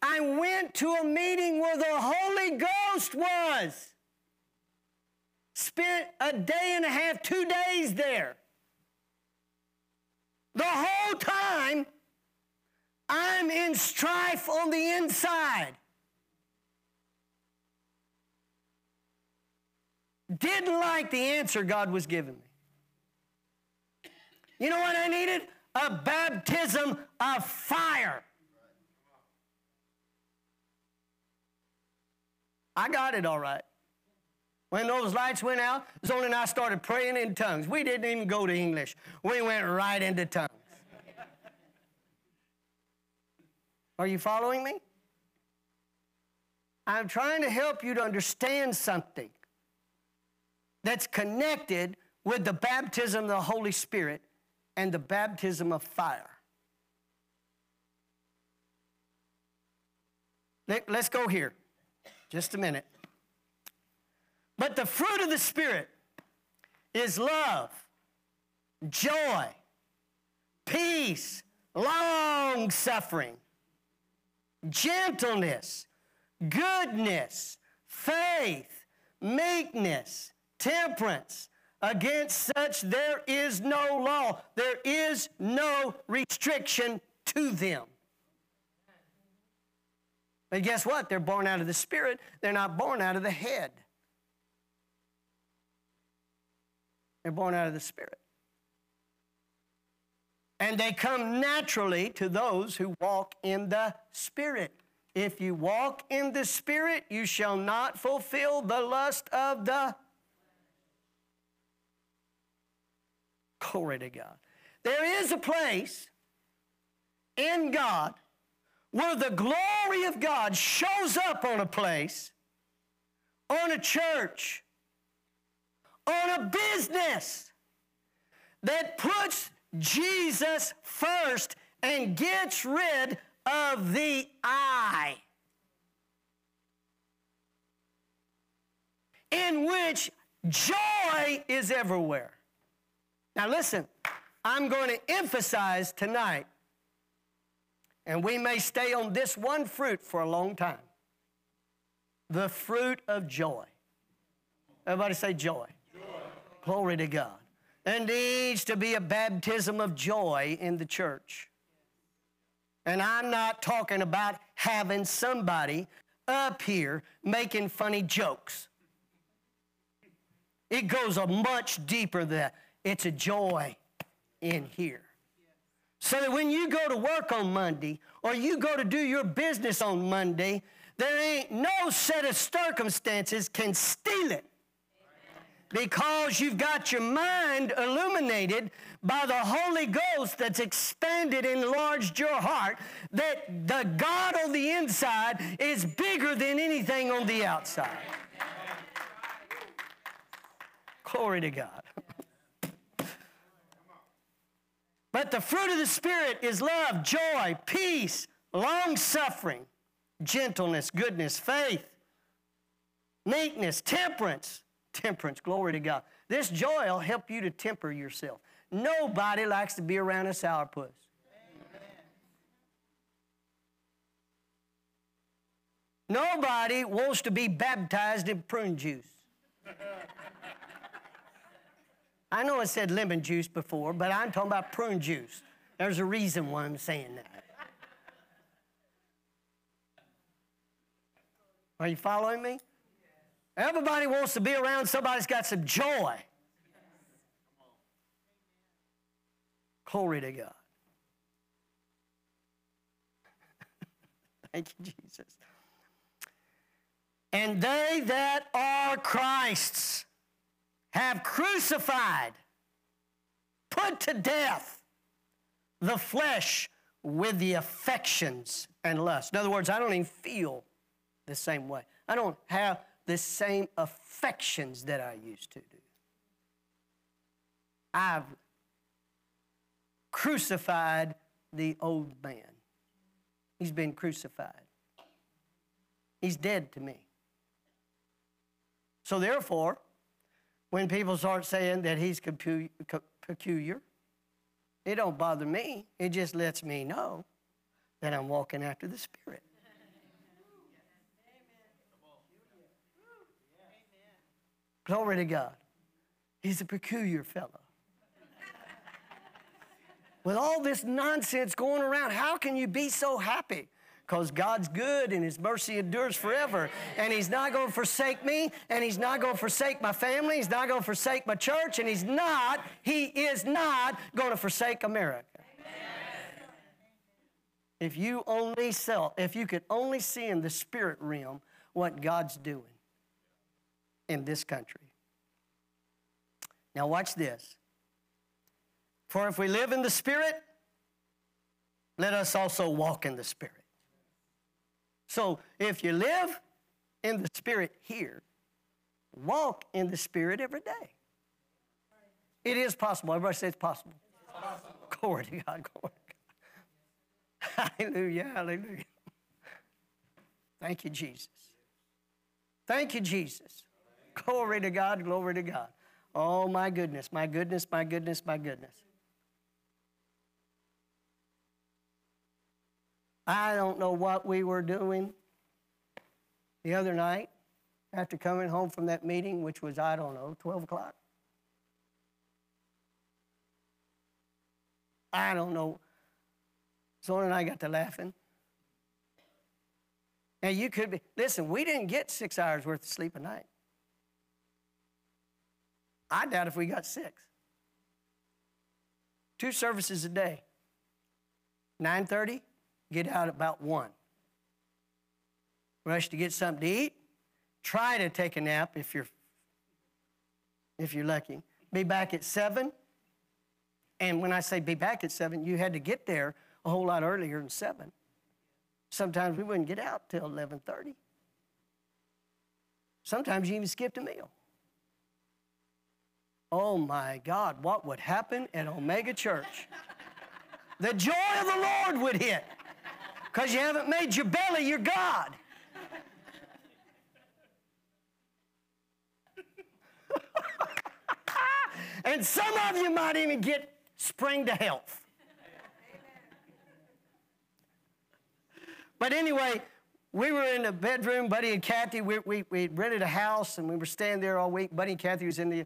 I 0.00 0.20
went 0.20 0.74
to 0.74 0.92
a 0.92 1.04
meeting 1.04 1.60
where 1.60 1.76
the 1.76 1.84
Holy 1.88 2.56
Ghost 2.56 3.14
was. 3.14 3.88
Spent 5.54 6.08
a 6.20 6.32
day 6.32 6.74
and 6.76 6.84
a 6.84 6.88
half, 6.88 7.20
two 7.22 7.44
days 7.44 7.94
there. 7.94 8.36
The 10.54 10.64
whole 10.64 11.14
time, 11.18 11.86
I'm 13.08 13.50
in 13.50 13.74
strife 13.74 14.48
on 14.48 14.70
the 14.70 14.90
inside. 14.96 15.74
Didn't 20.36 20.78
like 20.78 21.10
the 21.10 21.18
answer 21.18 21.62
God 21.62 21.90
was 21.90 22.06
giving 22.06 22.34
me. 22.34 24.10
You 24.58 24.70
know 24.70 24.78
what 24.78 24.94
I 24.96 25.08
needed? 25.08 25.42
A 25.74 25.90
baptism 25.90 26.98
of 27.20 27.44
fire. 27.44 28.22
I 32.78 32.88
got 32.88 33.14
it 33.14 33.26
all 33.26 33.40
right. 33.40 33.62
When 34.70 34.86
those 34.86 35.12
lights 35.12 35.42
went 35.42 35.58
out, 35.58 35.84
Zona 36.06 36.26
and 36.26 36.34
I 36.34 36.44
started 36.44 36.80
praying 36.80 37.16
in 37.16 37.34
tongues. 37.34 37.66
We 37.66 37.82
didn't 37.82 38.08
even 38.08 38.28
go 38.28 38.46
to 38.46 38.54
English. 38.54 38.94
We 39.24 39.42
went 39.42 39.66
right 39.66 40.00
into 40.00 40.24
tongues. 40.26 40.50
Are 43.98 44.06
you 44.06 44.16
following 44.16 44.62
me? 44.62 44.74
I'm 46.86 47.08
trying 47.08 47.42
to 47.42 47.50
help 47.50 47.82
you 47.82 47.94
to 47.94 48.00
understand 48.00 48.76
something 48.76 49.30
that's 50.84 51.08
connected 51.08 51.96
with 52.24 52.44
the 52.44 52.52
baptism 52.52 53.24
of 53.24 53.28
the 53.28 53.40
Holy 53.40 53.72
Spirit 53.72 54.22
and 54.76 54.92
the 54.92 55.00
baptism 55.00 55.72
of 55.72 55.82
fire. 55.82 56.30
Let's 60.86 61.08
go 61.08 61.26
here. 61.26 61.54
Just 62.30 62.54
a 62.54 62.58
minute. 62.58 62.84
But 64.58 64.76
the 64.76 64.84
fruit 64.84 65.20
of 65.22 65.30
the 65.30 65.38
Spirit 65.38 65.88
is 66.92 67.18
love, 67.18 67.70
joy, 68.88 69.46
peace, 70.66 71.42
long 71.74 72.70
suffering, 72.70 73.36
gentleness, 74.68 75.86
goodness, 76.48 77.58
faith, 77.86 78.84
meekness, 79.20 80.32
temperance. 80.58 81.48
Against 81.80 82.50
such 82.56 82.80
there 82.80 83.22
is 83.28 83.60
no 83.60 84.02
law, 84.04 84.40
there 84.56 84.78
is 84.84 85.28
no 85.38 85.94
restriction 86.08 87.00
to 87.26 87.50
them. 87.52 87.84
But 90.50 90.62
guess 90.62 90.86
what? 90.86 91.08
They're 91.08 91.20
born 91.20 91.46
out 91.46 91.60
of 91.60 91.66
the 91.66 91.74
Spirit, 91.74 92.20
they're 92.40 92.52
not 92.52 92.78
born 92.78 93.00
out 93.00 93.16
of 93.16 93.22
the 93.22 93.30
head. 93.30 93.70
They're 97.22 97.32
born 97.32 97.54
out 97.54 97.66
of 97.66 97.74
the 97.74 97.80
Spirit. 97.80 98.18
And 100.60 100.78
they 100.78 100.92
come 100.92 101.40
naturally 101.40 102.10
to 102.10 102.28
those 102.28 102.76
who 102.76 102.94
walk 103.00 103.34
in 103.42 103.68
the 103.68 103.94
Spirit. 104.12 104.72
If 105.14 105.40
you 105.40 105.54
walk 105.54 106.04
in 106.10 106.32
the 106.32 106.44
Spirit, 106.44 107.04
you 107.10 107.26
shall 107.26 107.56
not 107.56 107.98
fulfill 107.98 108.62
the 108.62 108.80
lust 108.80 109.28
of 109.30 109.64
the. 109.64 109.94
Glory 113.60 113.98
to 113.98 114.10
God. 114.10 114.36
There 114.84 115.22
is 115.22 115.32
a 115.32 115.38
place 115.38 116.08
in 117.36 117.70
God 117.70 118.14
where 118.90 119.16
the 119.16 119.30
glory 119.30 120.04
of 120.06 120.20
God 120.20 120.56
shows 120.56 121.16
up 121.16 121.44
on 121.44 121.60
a 121.60 121.66
place, 121.66 122.32
on 123.50 123.70
a 123.70 123.78
church, 123.78 124.64
on 126.06 126.30
a 126.30 126.50
business 126.74 127.52
that 128.62 128.98
puts 128.98 129.50
Jesus 129.78 130.72
first 130.82 131.56
and 131.82 132.16
gets 132.16 132.64
rid 132.64 133.18
of 133.46 133.92
the 133.92 134.26
I. 134.42 135.16
In 139.30 139.66
which 139.66 140.10
joy 140.48 141.44
is 141.48 141.70
everywhere. 141.70 142.30
Now, 143.36 143.48
listen, 143.48 143.86
I'm 144.44 144.68
going 144.68 144.88
to 144.88 144.98
emphasize 145.08 145.92
tonight 145.92 146.46
and 148.08 148.24
we 148.24 148.38
may 148.38 148.58
stay 148.58 148.94
on 148.94 149.12
this 149.12 149.36
one 149.36 149.66
fruit 149.66 150.02
for 150.02 150.22
a 150.22 150.28
long 150.28 150.56
time 150.56 150.78
the 152.30 152.48
fruit 152.48 153.00
of 153.08 153.26
joy. 153.26 153.64
Everybody 154.86 155.14
say 155.14 155.32
joy. 155.32 155.66
joy. 155.94 156.00
Glory 156.62 156.96
to 156.98 157.06
God. 157.06 157.38
There 157.84 158.04
needs 158.04 158.64
to 158.64 158.76
be 158.76 158.94
a 158.94 159.00
baptism 159.00 159.80
of 159.80 159.94
joy 159.94 160.58
in 160.60 160.76
the 160.76 160.84
church. 160.84 161.48
And 162.84 163.00
I'm 163.00 163.30
not 163.30 163.62
talking 163.62 164.02
about 164.02 164.36
having 164.56 165.06
somebody 165.06 165.86
up 166.26 166.60
here 166.60 167.02
making 167.24 167.70
funny 167.70 168.02
jokes. 168.02 168.68
It 170.68 170.86
goes 170.86 171.16
a 171.16 171.26
much 171.26 171.86
deeper 171.86 172.20
than 172.20 172.38
that. 172.40 172.54
It's 172.84 173.06
a 173.06 173.10
joy 173.10 173.74
in 174.42 174.66
here. 174.66 175.07
So 176.00 176.20
that 176.20 176.30
when 176.30 176.50
you 176.50 176.68
go 176.68 176.88
to 176.88 176.96
work 176.96 177.32
on 177.32 177.52
Monday 177.52 178.00
or 178.22 178.34
you 178.34 178.58
go 178.58 178.76
to 178.76 178.84
do 178.84 178.98
your 178.98 179.24
business 179.24 179.82
on 179.82 180.08
Monday, 180.08 180.62
there 180.96 181.18
ain't 181.18 181.50
no 181.50 181.90
set 181.90 182.24
of 182.24 182.36
circumstances 182.36 183.48
can 183.48 183.74
steal 183.74 184.32
it. 184.32 184.44
Because 185.70 186.40
you've 186.40 186.56
got 186.56 186.92
your 186.92 187.02
mind 187.02 187.74
illuminated 187.76 188.70
by 189.02 189.24
the 189.26 189.36
Holy 189.36 189.86
Ghost 189.86 190.38
that's 190.38 190.60
expanded, 190.60 191.44
enlarged 191.44 192.18
your 192.18 192.40
heart, 192.40 192.78
that 193.12 193.66
the 193.66 193.84
God 193.96 194.34
on 194.42 194.52
the 194.52 194.70
inside 194.70 195.38
is 195.60 195.84
bigger 195.84 196.34
than 196.34 196.58
anything 196.58 197.10
on 197.10 197.26
the 197.26 197.44
outside. 197.44 197.98
Glory 201.04 201.40
to 201.42 201.50
God. 201.50 201.82
But 205.18 205.32
the 205.32 205.40
fruit 205.40 205.72
of 205.72 205.78
the 205.78 205.86
Spirit 205.86 206.38
is 206.42 206.62
love, 206.62 207.02
joy, 207.02 207.58
peace, 207.66 208.28
long 208.52 208.96
suffering, 208.96 209.66
gentleness, 210.22 210.92
goodness, 210.92 211.40
faith, 211.40 211.84
meekness, 213.26 213.80
temperance. 213.80 214.62
Temperance, 214.92 215.40
glory 215.40 215.72
to 215.72 215.80
God. 215.80 216.02
This 216.28 216.50
joy 216.50 216.86
will 216.86 217.00
help 217.00 217.32
you 217.32 217.40
to 217.40 217.50
temper 217.50 217.90
yourself. 217.90 218.38
Nobody 218.70 219.44
likes 219.44 219.74
to 219.74 219.82
be 219.82 219.98
around 219.98 220.28
a 220.28 220.30
sourpuss. 220.30 220.92
Nobody 226.08 226.84
wants 226.84 227.22
to 227.22 227.32
be 227.32 227.48
baptized 227.48 228.28
in 228.28 228.42
prune 228.42 228.76
juice. 228.76 229.08
I 232.30 232.42
know 232.42 232.60
I 232.60 232.64
said 232.64 232.90
lemon 232.90 233.22
juice 233.22 233.48
before, 233.48 233.92
but 233.92 234.12
I'm 234.12 234.30
talking 234.30 234.48
about 234.50 234.72
prune 234.72 235.00
juice. 235.00 235.42
There's 235.78 235.98
a 235.98 236.04
reason 236.04 236.50
why 236.50 236.64
I'm 236.64 236.76
saying 236.76 237.14
that. 237.14 237.44
Are 241.80 241.88
you 241.88 241.96
following 241.96 242.42
me? 242.42 242.58
Everybody 243.56 244.06
wants 244.06 244.34
to 244.34 244.40
be 244.40 244.54
around 244.54 244.86
somebody's 244.86 245.26
got 245.26 245.46
some 245.46 245.64
joy. 245.64 246.16
Glory 249.84 250.20
to 250.20 250.32
God. 250.32 250.52
Thank 254.52 254.68
you, 254.78 254.84
Jesus. 254.84 255.26
And 257.32 257.60
they 257.60 258.02
that 258.06 258.46
are 258.54 258.96
Christ's 258.96 260.04
have 260.92 261.22
crucified, 261.22 262.32
put 263.70 264.00
to 264.00 264.14
death 264.14 264.82
the 265.80 265.96
flesh 265.96 266.68
with 267.02 267.38
the 267.38 267.54
affections 267.54 268.68
and 268.84 269.04
lust. 269.04 269.32
In 269.32 269.38
other 269.38 269.50
words, 269.50 269.70
I 269.70 269.78
don't 269.78 269.92
even 269.92 270.04
feel 270.04 270.64
the 271.26 271.34
same 271.34 271.68
way. 271.68 271.82
I 272.08 272.14
don't 272.14 272.36
have 272.46 272.80
the 273.06 273.18
same 273.18 273.68
affections 273.76 274.84
that 274.84 275.00
I 275.00 275.16
used 275.24 275.52
to 275.52 275.60
do. 275.60 275.78
I've 277.94 278.24
crucified 280.10 281.14
the 281.52 281.76
old 281.80 282.12
man. 282.22 282.52
He's 283.58 283.72
been 283.72 283.92
crucified. 283.92 284.52
He's 286.20 286.36
dead 286.36 286.72
to 286.72 286.80
me. 286.80 287.00
So, 289.04 289.18
therefore, 289.18 289.78
when 290.70 290.88
people 290.88 291.16
start 291.16 291.44
saying 291.44 291.82
that 291.82 291.98
he's 291.98 292.20
peculiar, 292.20 293.80
it 294.84 294.94
don't 294.96 295.18
bother 295.18 295.46
me. 295.46 295.86
It 295.98 296.10
just 296.10 296.34
lets 296.34 296.62
me 296.62 296.84
know 296.84 297.24
that 298.00 298.14
I'm 298.14 298.28
walking 298.28 298.62
after 298.62 298.86
the 298.86 298.98
Spirit. 298.98 299.42
Glory 304.84 305.16
to 305.16 305.24
God. 305.24 305.52
He's 306.40 306.60
a 306.60 306.64
peculiar 306.64 307.22
fellow. 307.22 307.60
With 310.24 310.36
all 310.36 310.62
this 310.62 310.84
nonsense 310.84 311.54
going 311.54 311.82
around, 311.82 312.12
how 312.12 312.36
can 312.36 312.56
you 312.56 312.66
be 312.68 312.88
so 312.88 313.18
happy? 313.18 313.68
Because 314.08 314.30
God's 314.30 314.68
good 314.68 315.12
and 315.12 315.22
His 315.22 315.38
mercy 315.38 315.78
endures 315.78 316.16
forever. 316.16 316.70
And 316.96 317.12
He's 317.12 317.28
not 317.28 317.52
going 317.52 317.66
to 317.66 317.72
forsake 317.72 318.24
me, 318.24 318.50
and 318.70 318.82
He's 318.82 318.98
not 318.98 319.20
going 319.20 319.34
to 319.34 319.38
forsake 319.38 319.82
my 319.82 319.92
family, 319.92 320.36
He's 320.36 320.50
not 320.50 320.68
going 320.68 320.80
to 320.80 320.84
forsake 320.84 321.26
my 321.26 321.34
church, 321.34 321.78
and 321.78 321.88
He's 321.88 322.04
not, 322.04 322.64
He 322.82 323.04
is 323.04 323.44
not 323.44 324.00
going 324.14 324.30
to 324.30 324.36
forsake 324.36 324.82
America. 324.82 325.24
If 327.80 327.96
you 327.96 328.24
only 328.26 328.72
sell, 328.72 329.14
if 329.16 329.36
you 329.36 329.46
could 329.46 329.62
only 329.70 330.00
see 330.00 330.26
in 330.26 330.40
the 330.40 330.50
spirit 330.50 330.98
realm 331.00 331.40
what 331.74 332.00
God's 332.00 332.36
doing 332.36 332.64
in 334.08 334.24
this 334.24 334.42
country. 334.42 334.80
Now, 336.74 336.86
watch 336.88 337.14
this. 337.14 337.56
For 339.08 339.28
if 339.28 339.38
we 339.38 339.48
live 339.48 339.72
in 339.72 339.82
the 339.82 339.90
Spirit, 339.90 340.34
let 341.98 342.14
us 342.14 342.34
also 342.34 342.68
walk 342.68 343.06
in 343.06 343.16
the 343.16 343.24
Spirit. 343.24 343.57
So 345.08 345.40
if 345.58 345.82
you 345.82 345.92
live 345.92 346.38
in 347.02 347.22
the 347.22 347.30
Spirit 347.34 347.72
here, 347.82 348.22
walk 349.16 349.64
in 349.72 349.90
the 349.90 349.96
Spirit 349.96 350.40
every 350.40 350.60
day. 350.60 350.90
It 352.44 352.56
is 352.56 352.76
possible. 352.76 353.14
Everybody 353.14 353.34
say 353.34 353.48
it's 353.48 353.56
possible. 353.56 353.94
It's 353.94 354.40
possible. 354.40 354.74
Glory 355.00 355.24
to 355.24 355.30
God. 355.30 355.66
Glory 355.74 355.92
to 356.06 356.14
God. 357.56 357.70
Hallelujah. 357.78 358.30
Hallelujah. 358.34 358.84
Thank 360.60 360.84
you, 360.84 360.90
Jesus. 360.90 361.28
Thank 362.66 362.94
you, 362.94 363.00
Jesus. 363.00 363.64
Glory 364.14 364.60
to 364.60 364.70
God. 364.70 365.04
Glory 365.04 365.34
to 365.34 365.42
God. 365.42 365.68
Oh, 366.14 366.48
my 366.48 366.70
goodness. 366.70 367.10
My 367.12 367.26
goodness. 367.26 367.66
My 367.70 367.84
goodness. 367.84 368.24
My 368.26 368.36
goodness. 368.36 368.74
I 373.28 373.54
don't 373.54 373.78
know 373.78 373.92
what 373.92 374.24
we 374.24 374.42
were 374.42 374.62
doing 374.62 375.12
the 376.64 376.74
other 376.74 376.94
night 376.94 377.28
after 377.92 378.16
coming 378.16 378.48
home 378.48 378.70
from 378.70 378.86
that 378.86 379.04
meeting, 379.04 379.42
which 379.42 379.60
was, 379.60 379.78
I 379.78 379.96
don't 379.96 380.14
know, 380.14 380.34
12 380.40 380.62
o'clock. 380.62 380.94
I 385.12 385.34
don't 385.34 385.52
know. 385.52 385.78
Zona 387.04 387.26
and 387.26 387.34
I 387.34 387.44
got 387.44 387.60
to 387.60 387.68
laughing. 387.68 388.14
And 390.42 390.56
you 390.56 390.70
could 390.70 390.90
be, 390.90 391.02
listen, 391.14 391.48
we 391.48 391.64
didn't 391.64 391.88
get 391.88 392.10
six 392.10 392.38
hours 392.38 392.64
worth 392.64 392.82
of 392.82 392.88
sleep 392.88 393.14
a 393.14 393.20
night. 393.20 393.46
I 396.10 396.24
doubt 396.24 396.46
if 396.46 396.56
we 396.56 396.64
got 396.64 396.86
six. 396.86 397.12
Two 399.38 399.52
services 399.52 400.06
a 400.06 400.08
day. 400.08 400.44
9:30, 401.80 402.40
get 402.92 403.08
out 403.08 403.28
about 403.28 403.62
1. 403.62 403.88
Rush 405.84 406.08
to 406.08 406.16
get 406.16 406.32
something 406.32 406.60
to 406.60 406.66
eat. 406.66 406.92
Try 407.62 407.98
to 407.98 408.08
take 408.08 408.36
a 408.36 408.40
nap 408.40 408.72
if 408.76 408.94
you're 408.94 409.06
if 410.78 410.94
you're 410.94 411.04
lucky. 411.04 411.42
Be 411.72 411.82
back 411.82 412.14
at 412.14 412.22
7. 412.22 412.72
And 414.00 414.22
when 414.22 414.32
I 414.32 414.40
say 414.40 414.60
be 414.60 414.74
back 414.74 415.02
at 415.02 415.10
7, 415.10 415.44
you 415.44 415.56
had 415.56 415.72
to 415.72 415.80
get 415.80 416.06
there 416.06 416.34
a 416.64 416.70
whole 416.70 416.86
lot 416.86 417.02
earlier 417.02 417.40
than 417.40 417.50
7. 417.50 417.90
Sometimes 418.90 419.36
we 419.36 419.44
wouldn't 419.44 419.66
get 419.66 419.78
out 419.78 420.08
till 420.08 420.22
11:30. 420.22 420.94
Sometimes 423.02 423.48
you 423.48 423.56
even 423.56 423.66
skipped 423.66 423.98
a 423.98 424.02
meal. 424.02 424.30
Oh 426.50 426.78
my 426.78 427.20
God, 427.24 427.62
what 427.62 427.84
would 427.86 428.00
happen 428.00 428.48
at 428.54 428.66
Omega 428.66 429.12
Church? 429.12 429.68
the 430.80 430.94
joy 430.94 431.12
of 431.40 431.46
the 431.46 431.56
Lord 431.56 432.02
would 432.02 432.22
hit 432.22 432.44
because 433.32 433.52
you 433.52 433.60
haven't 433.60 433.88
made 433.88 434.14
your 434.16 434.26
belly 434.26 434.66
your 434.68 434.78
God. 434.78 435.34
and 442.04 442.24
some 442.24 442.52
of 442.68 442.76
you 442.76 442.90
might 442.90 443.16
even 443.16 443.40
get 443.40 443.72
spring 443.96 444.46
to 444.46 444.52
health. 444.52 445.00
But 448.98 449.12
anyway, 449.12 449.62
we 450.12 450.32
were 450.32 450.42
in 450.42 450.62
the 450.62 450.72
bedroom, 450.72 451.28
Buddy 451.28 451.52
and 451.52 451.62
Kathy, 451.62 452.00
we, 452.00 452.18
we, 452.20 452.44
we 452.50 452.66
rented 452.68 453.02
a 453.02 453.06
house 453.06 453.58
and 453.58 453.68
we 453.68 453.76
were 453.76 453.86
staying 453.86 454.20
there 454.20 454.38
all 454.38 454.50
week. 454.50 454.74
Buddy 454.74 454.92
and 454.92 455.00
Kathy 455.00 455.26
was 455.26 455.38
in 455.38 455.50
the, 455.50 455.64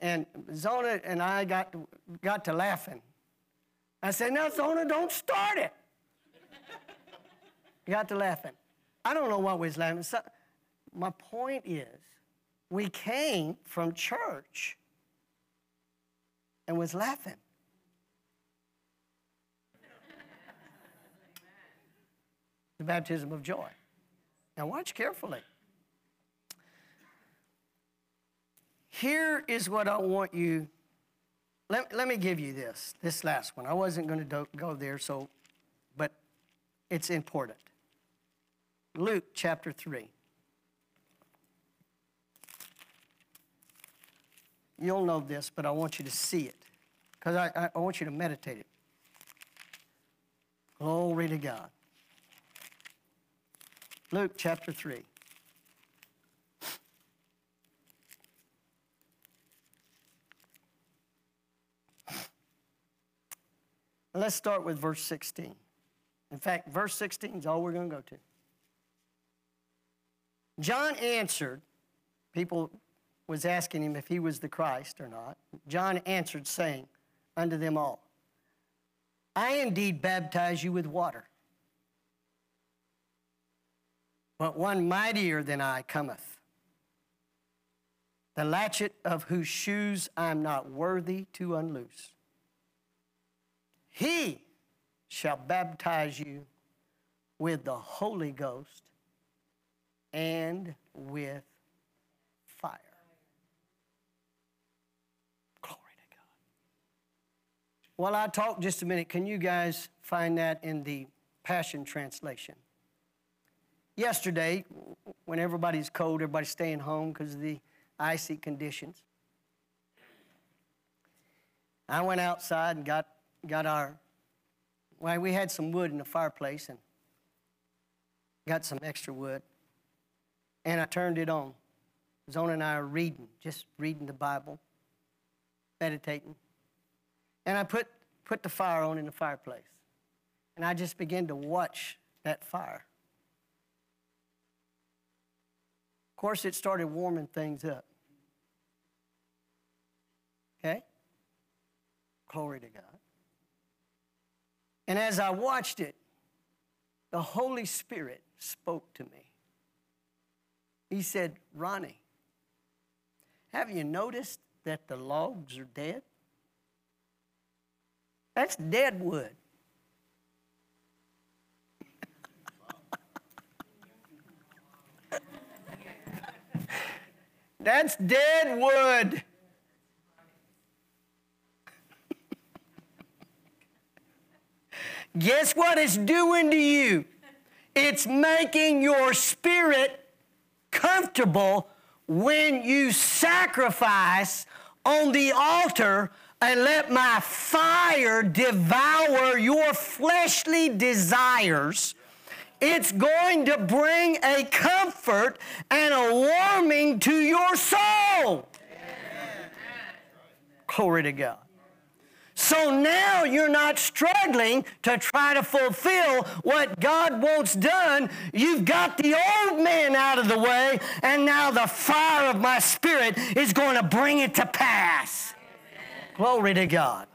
and 0.00 0.26
Zona 0.54 1.00
and 1.04 1.22
I 1.22 1.44
got 1.44 1.74
got 2.20 2.44
to 2.46 2.52
laughing. 2.52 3.00
I 4.02 4.10
said, 4.10 4.32
now 4.32 4.48
Zona, 4.50 4.84
don't 4.86 5.12
start 5.12 5.58
it. 5.58 5.72
Got 7.92 8.08
to 8.08 8.16
laughing. 8.16 8.52
I 9.04 9.14
don't 9.14 9.28
know 9.28 9.38
what 9.38 9.58
we 9.58 9.68
was 9.68 9.76
laughing. 9.76 10.02
So, 10.02 10.20
my 10.94 11.10
point 11.10 11.64
is, 11.66 11.86
we 12.70 12.88
came 12.88 13.56
from 13.64 13.92
church 13.92 14.78
and 16.66 16.78
was 16.78 16.94
laughing. 16.94 17.34
the 22.78 22.84
baptism 22.84 23.32
of 23.32 23.42
joy. 23.42 23.68
Now, 24.56 24.66
watch 24.66 24.94
carefully. 24.94 25.40
Here 28.90 29.44
is 29.48 29.68
what 29.68 29.88
I 29.88 29.98
want 29.98 30.34
you. 30.34 30.68
Let, 31.68 31.94
let 31.94 32.06
me 32.06 32.16
give 32.16 32.38
you 32.38 32.52
this, 32.52 32.94
this 33.02 33.24
last 33.24 33.56
one. 33.56 33.66
I 33.66 33.72
wasn't 33.72 34.06
going 34.06 34.26
to 34.28 34.46
go 34.56 34.74
there, 34.74 34.98
so, 34.98 35.28
but 35.96 36.12
it's 36.90 37.10
important. 37.10 37.58
Luke 38.96 39.24
chapter 39.34 39.72
3. 39.72 40.08
You'll 44.80 45.04
know 45.04 45.20
this, 45.20 45.50
but 45.54 45.66
I 45.66 45.70
want 45.70 45.98
you 45.98 46.04
to 46.04 46.10
see 46.10 46.42
it 46.42 46.56
because 47.12 47.36
I, 47.36 47.70
I 47.74 47.78
want 47.78 48.00
you 48.00 48.04
to 48.04 48.10
meditate 48.10 48.58
it. 48.58 48.66
Glory 50.78 51.28
to 51.28 51.38
God. 51.38 51.70
Luke 54.12 54.32
chapter 54.36 54.72
3. 54.72 55.02
Let's 64.16 64.36
start 64.36 64.64
with 64.64 64.78
verse 64.78 65.02
16. 65.02 65.56
In 66.30 66.38
fact, 66.38 66.68
verse 66.68 66.94
16 66.94 67.34
is 67.34 67.46
all 67.46 67.62
we're 67.62 67.72
going 67.72 67.90
to 67.90 67.96
go 67.96 68.02
to. 68.02 68.16
John 70.60 70.94
answered, 70.96 71.60
people 72.32 72.70
was 73.26 73.44
asking 73.44 73.82
him 73.82 73.96
if 73.96 74.06
he 74.06 74.18
was 74.18 74.38
the 74.38 74.48
Christ 74.48 75.00
or 75.00 75.08
not. 75.08 75.36
John 75.66 75.98
answered, 75.98 76.46
saying 76.46 76.86
unto 77.36 77.56
them 77.56 77.76
all, 77.76 78.02
I 79.34 79.56
indeed 79.56 80.00
baptize 80.00 80.62
you 80.62 80.70
with 80.72 80.86
water, 80.86 81.24
but 84.38 84.56
one 84.56 84.88
mightier 84.88 85.42
than 85.42 85.60
I 85.60 85.82
cometh, 85.82 86.38
the 88.36 88.44
latchet 88.44 88.94
of 89.04 89.24
whose 89.24 89.48
shoes 89.48 90.08
I 90.16 90.30
am 90.30 90.42
not 90.42 90.70
worthy 90.70 91.26
to 91.34 91.56
unloose. 91.56 92.10
He 93.90 94.42
shall 95.08 95.36
baptize 95.36 96.18
you 96.18 96.46
with 97.38 97.64
the 97.64 97.76
Holy 97.76 98.32
Ghost 98.32 98.82
and 100.14 100.72
with 100.94 101.42
fire. 102.46 102.78
Glory 105.60 105.78
to 105.98 106.16
God. 106.16 106.22
While 107.96 108.14
I 108.14 108.28
talk 108.28 108.60
just 108.60 108.80
a 108.82 108.86
minute, 108.86 109.08
can 109.08 109.26
you 109.26 109.38
guys 109.38 109.88
find 110.00 110.38
that 110.38 110.62
in 110.62 110.84
the 110.84 111.08
Passion 111.42 111.84
Translation? 111.84 112.54
Yesterday, 113.96 114.64
when 115.24 115.40
everybody's 115.40 115.90
cold, 115.90 116.22
everybody's 116.22 116.48
staying 116.48 116.78
home 116.78 117.12
because 117.12 117.34
of 117.34 117.40
the 117.40 117.58
icy 117.98 118.36
conditions, 118.36 119.02
I 121.88 122.02
went 122.02 122.20
outside 122.20 122.76
and 122.76 122.86
got, 122.86 123.06
got 123.46 123.66
our, 123.66 123.98
well, 125.00 125.18
we 125.18 125.32
had 125.32 125.50
some 125.50 125.72
wood 125.72 125.90
in 125.90 125.98
the 125.98 126.04
fireplace 126.04 126.68
and 126.68 126.78
got 128.46 128.64
some 128.64 128.78
extra 128.82 129.12
wood 129.12 129.42
and 130.64 130.80
I 130.80 130.84
turned 130.84 131.18
it 131.18 131.28
on. 131.28 131.52
Zona 132.32 132.54
and 132.54 132.64
I 132.64 132.74
are 132.74 132.86
reading, 132.86 133.28
just 133.42 133.66
reading 133.78 134.06
the 134.06 134.12
Bible, 134.12 134.58
meditating. 135.80 136.34
And 137.44 137.58
I 137.58 137.64
put, 137.64 137.86
put 138.24 138.42
the 138.42 138.48
fire 138.48 138.82
on 138.82 138.96
in 138.96 139.04
the 139.04 139.12
fireplace. 139.12 139.62
And 140.56 140.64
I 140.64 140.72
just 140.72 140.96
began 140.96 141.26
to 141.26 141.36
watch 141.36 141.98
that 142.22 142.44
fire. 142.44 142.86
Of 146.12 146.16
course, 146.16 146.44
it 146.44 146.54
started 146.54 146.86
warming 146.86 147.26
things 147.26 147.64
up. 147.64 147.84
Okay? 150.64 150.82
Glory 152.32 152.60
to 152.60 152.68
God. 152.68 152.82
And 154.88 154.98
as 154.98 155.18
I 155.18 155.30
watched 155.30 155.80
it, 155.80 155.94
the 157.10 157.20
Holy 157.20 157.66
Spirit 157.66 158.22
spoke 158.38 158.92
to 158.94 159.04
me. 159.04 159.23
He 160.94 161.02
said, 161.02 161.34
Ronnie, 161.52 161.98
have 163.52 163.68
you 163.68 163.82
noticed 163.82 164.38
that 164.62 164.86
the 164.86 164.94
logs 164.94 165.58
are 165.58 165.64
dead? 165.74 166.02
That's 168.36 168.54
dead 168.54 169.00
wood. 169.00 169.34
That's 177.58 177.96
dead 177.96 178.56
wood. 178.56 179.24
Guess 185.18 185.56
what 185.56 185.76
it's 185.76 185.96
doing 185.96 186.52
to 186.52 186.56
you? 186.56 187.04
It's 187.74 188.06
making 188.06 188.80
your 188.80 189.12
spirit 189.12 190.03
comfortable 190.74 191.70
when 192.06 192.62
you 192.62 192.92
sacrifice 192.92 194.44
on 194.84 195.12
the 195.12 195.32
altar 195.32 196.10
and 196.42 196.60
let 196.60 196.90
my 196.90 197.20
fire 197.22 198.22
devour 198.22 199.38
your 199.38 199.72
fleshly 199.72 200.68
desires. 200.68 201.94
It's 202.60 202.92
going 202.92 203.46
to 203.46 203.58
bring 203.58 204.18
a 204.22 204.44
comfort 204.44 205.38
and 205.70 205.94
a 205.94 206.12
warming 206.12 207.00
to 207.00 207.14
your 207.14 207.56
soul. 207.56 207.78
Amen. 208.20 209.50
Glory 210.66 211.02
to 211.04 211.12
God. 211.12 211.43
So 212.44 212.70
now 212.78 213.24
you're 213.24 213.48
not 213.48 213.78
struggling 213.78 214.66
to 214.82 214.98
try 214.98 215.32
to 215.32 215.42
fulfill 215.42 216.24
what 216.42 216.78
God 216.78 217.22
wants 217.22 217.54
done. 217.54 218.10
You've 218.34 218.66
got 218.66 218.98
the 218.98 219.14
old 219.14 219.62
man 219.62 219.96
out 219.96 220.18
of 220.18 220.28
the 220.28 220.38
way, 220.38 220.78
and 221.02 221.24
now 221.24 221.50
the 221.50 221.66
fire 221.66 222.28
of 222.28 222.42
my 222.42 222.58
spirit 222.58 223.16
is 223.34 223.54
going 223.54 223.76
to 223.76 223.82
bring 223.82 224.18
it 224.18 224.34
to 224.34 224.44
pass. 224.44 225.32
Amen. 225.72 226.16
Glory 226.18 226.52
to 226.52 226.66
God. 226.66 227.08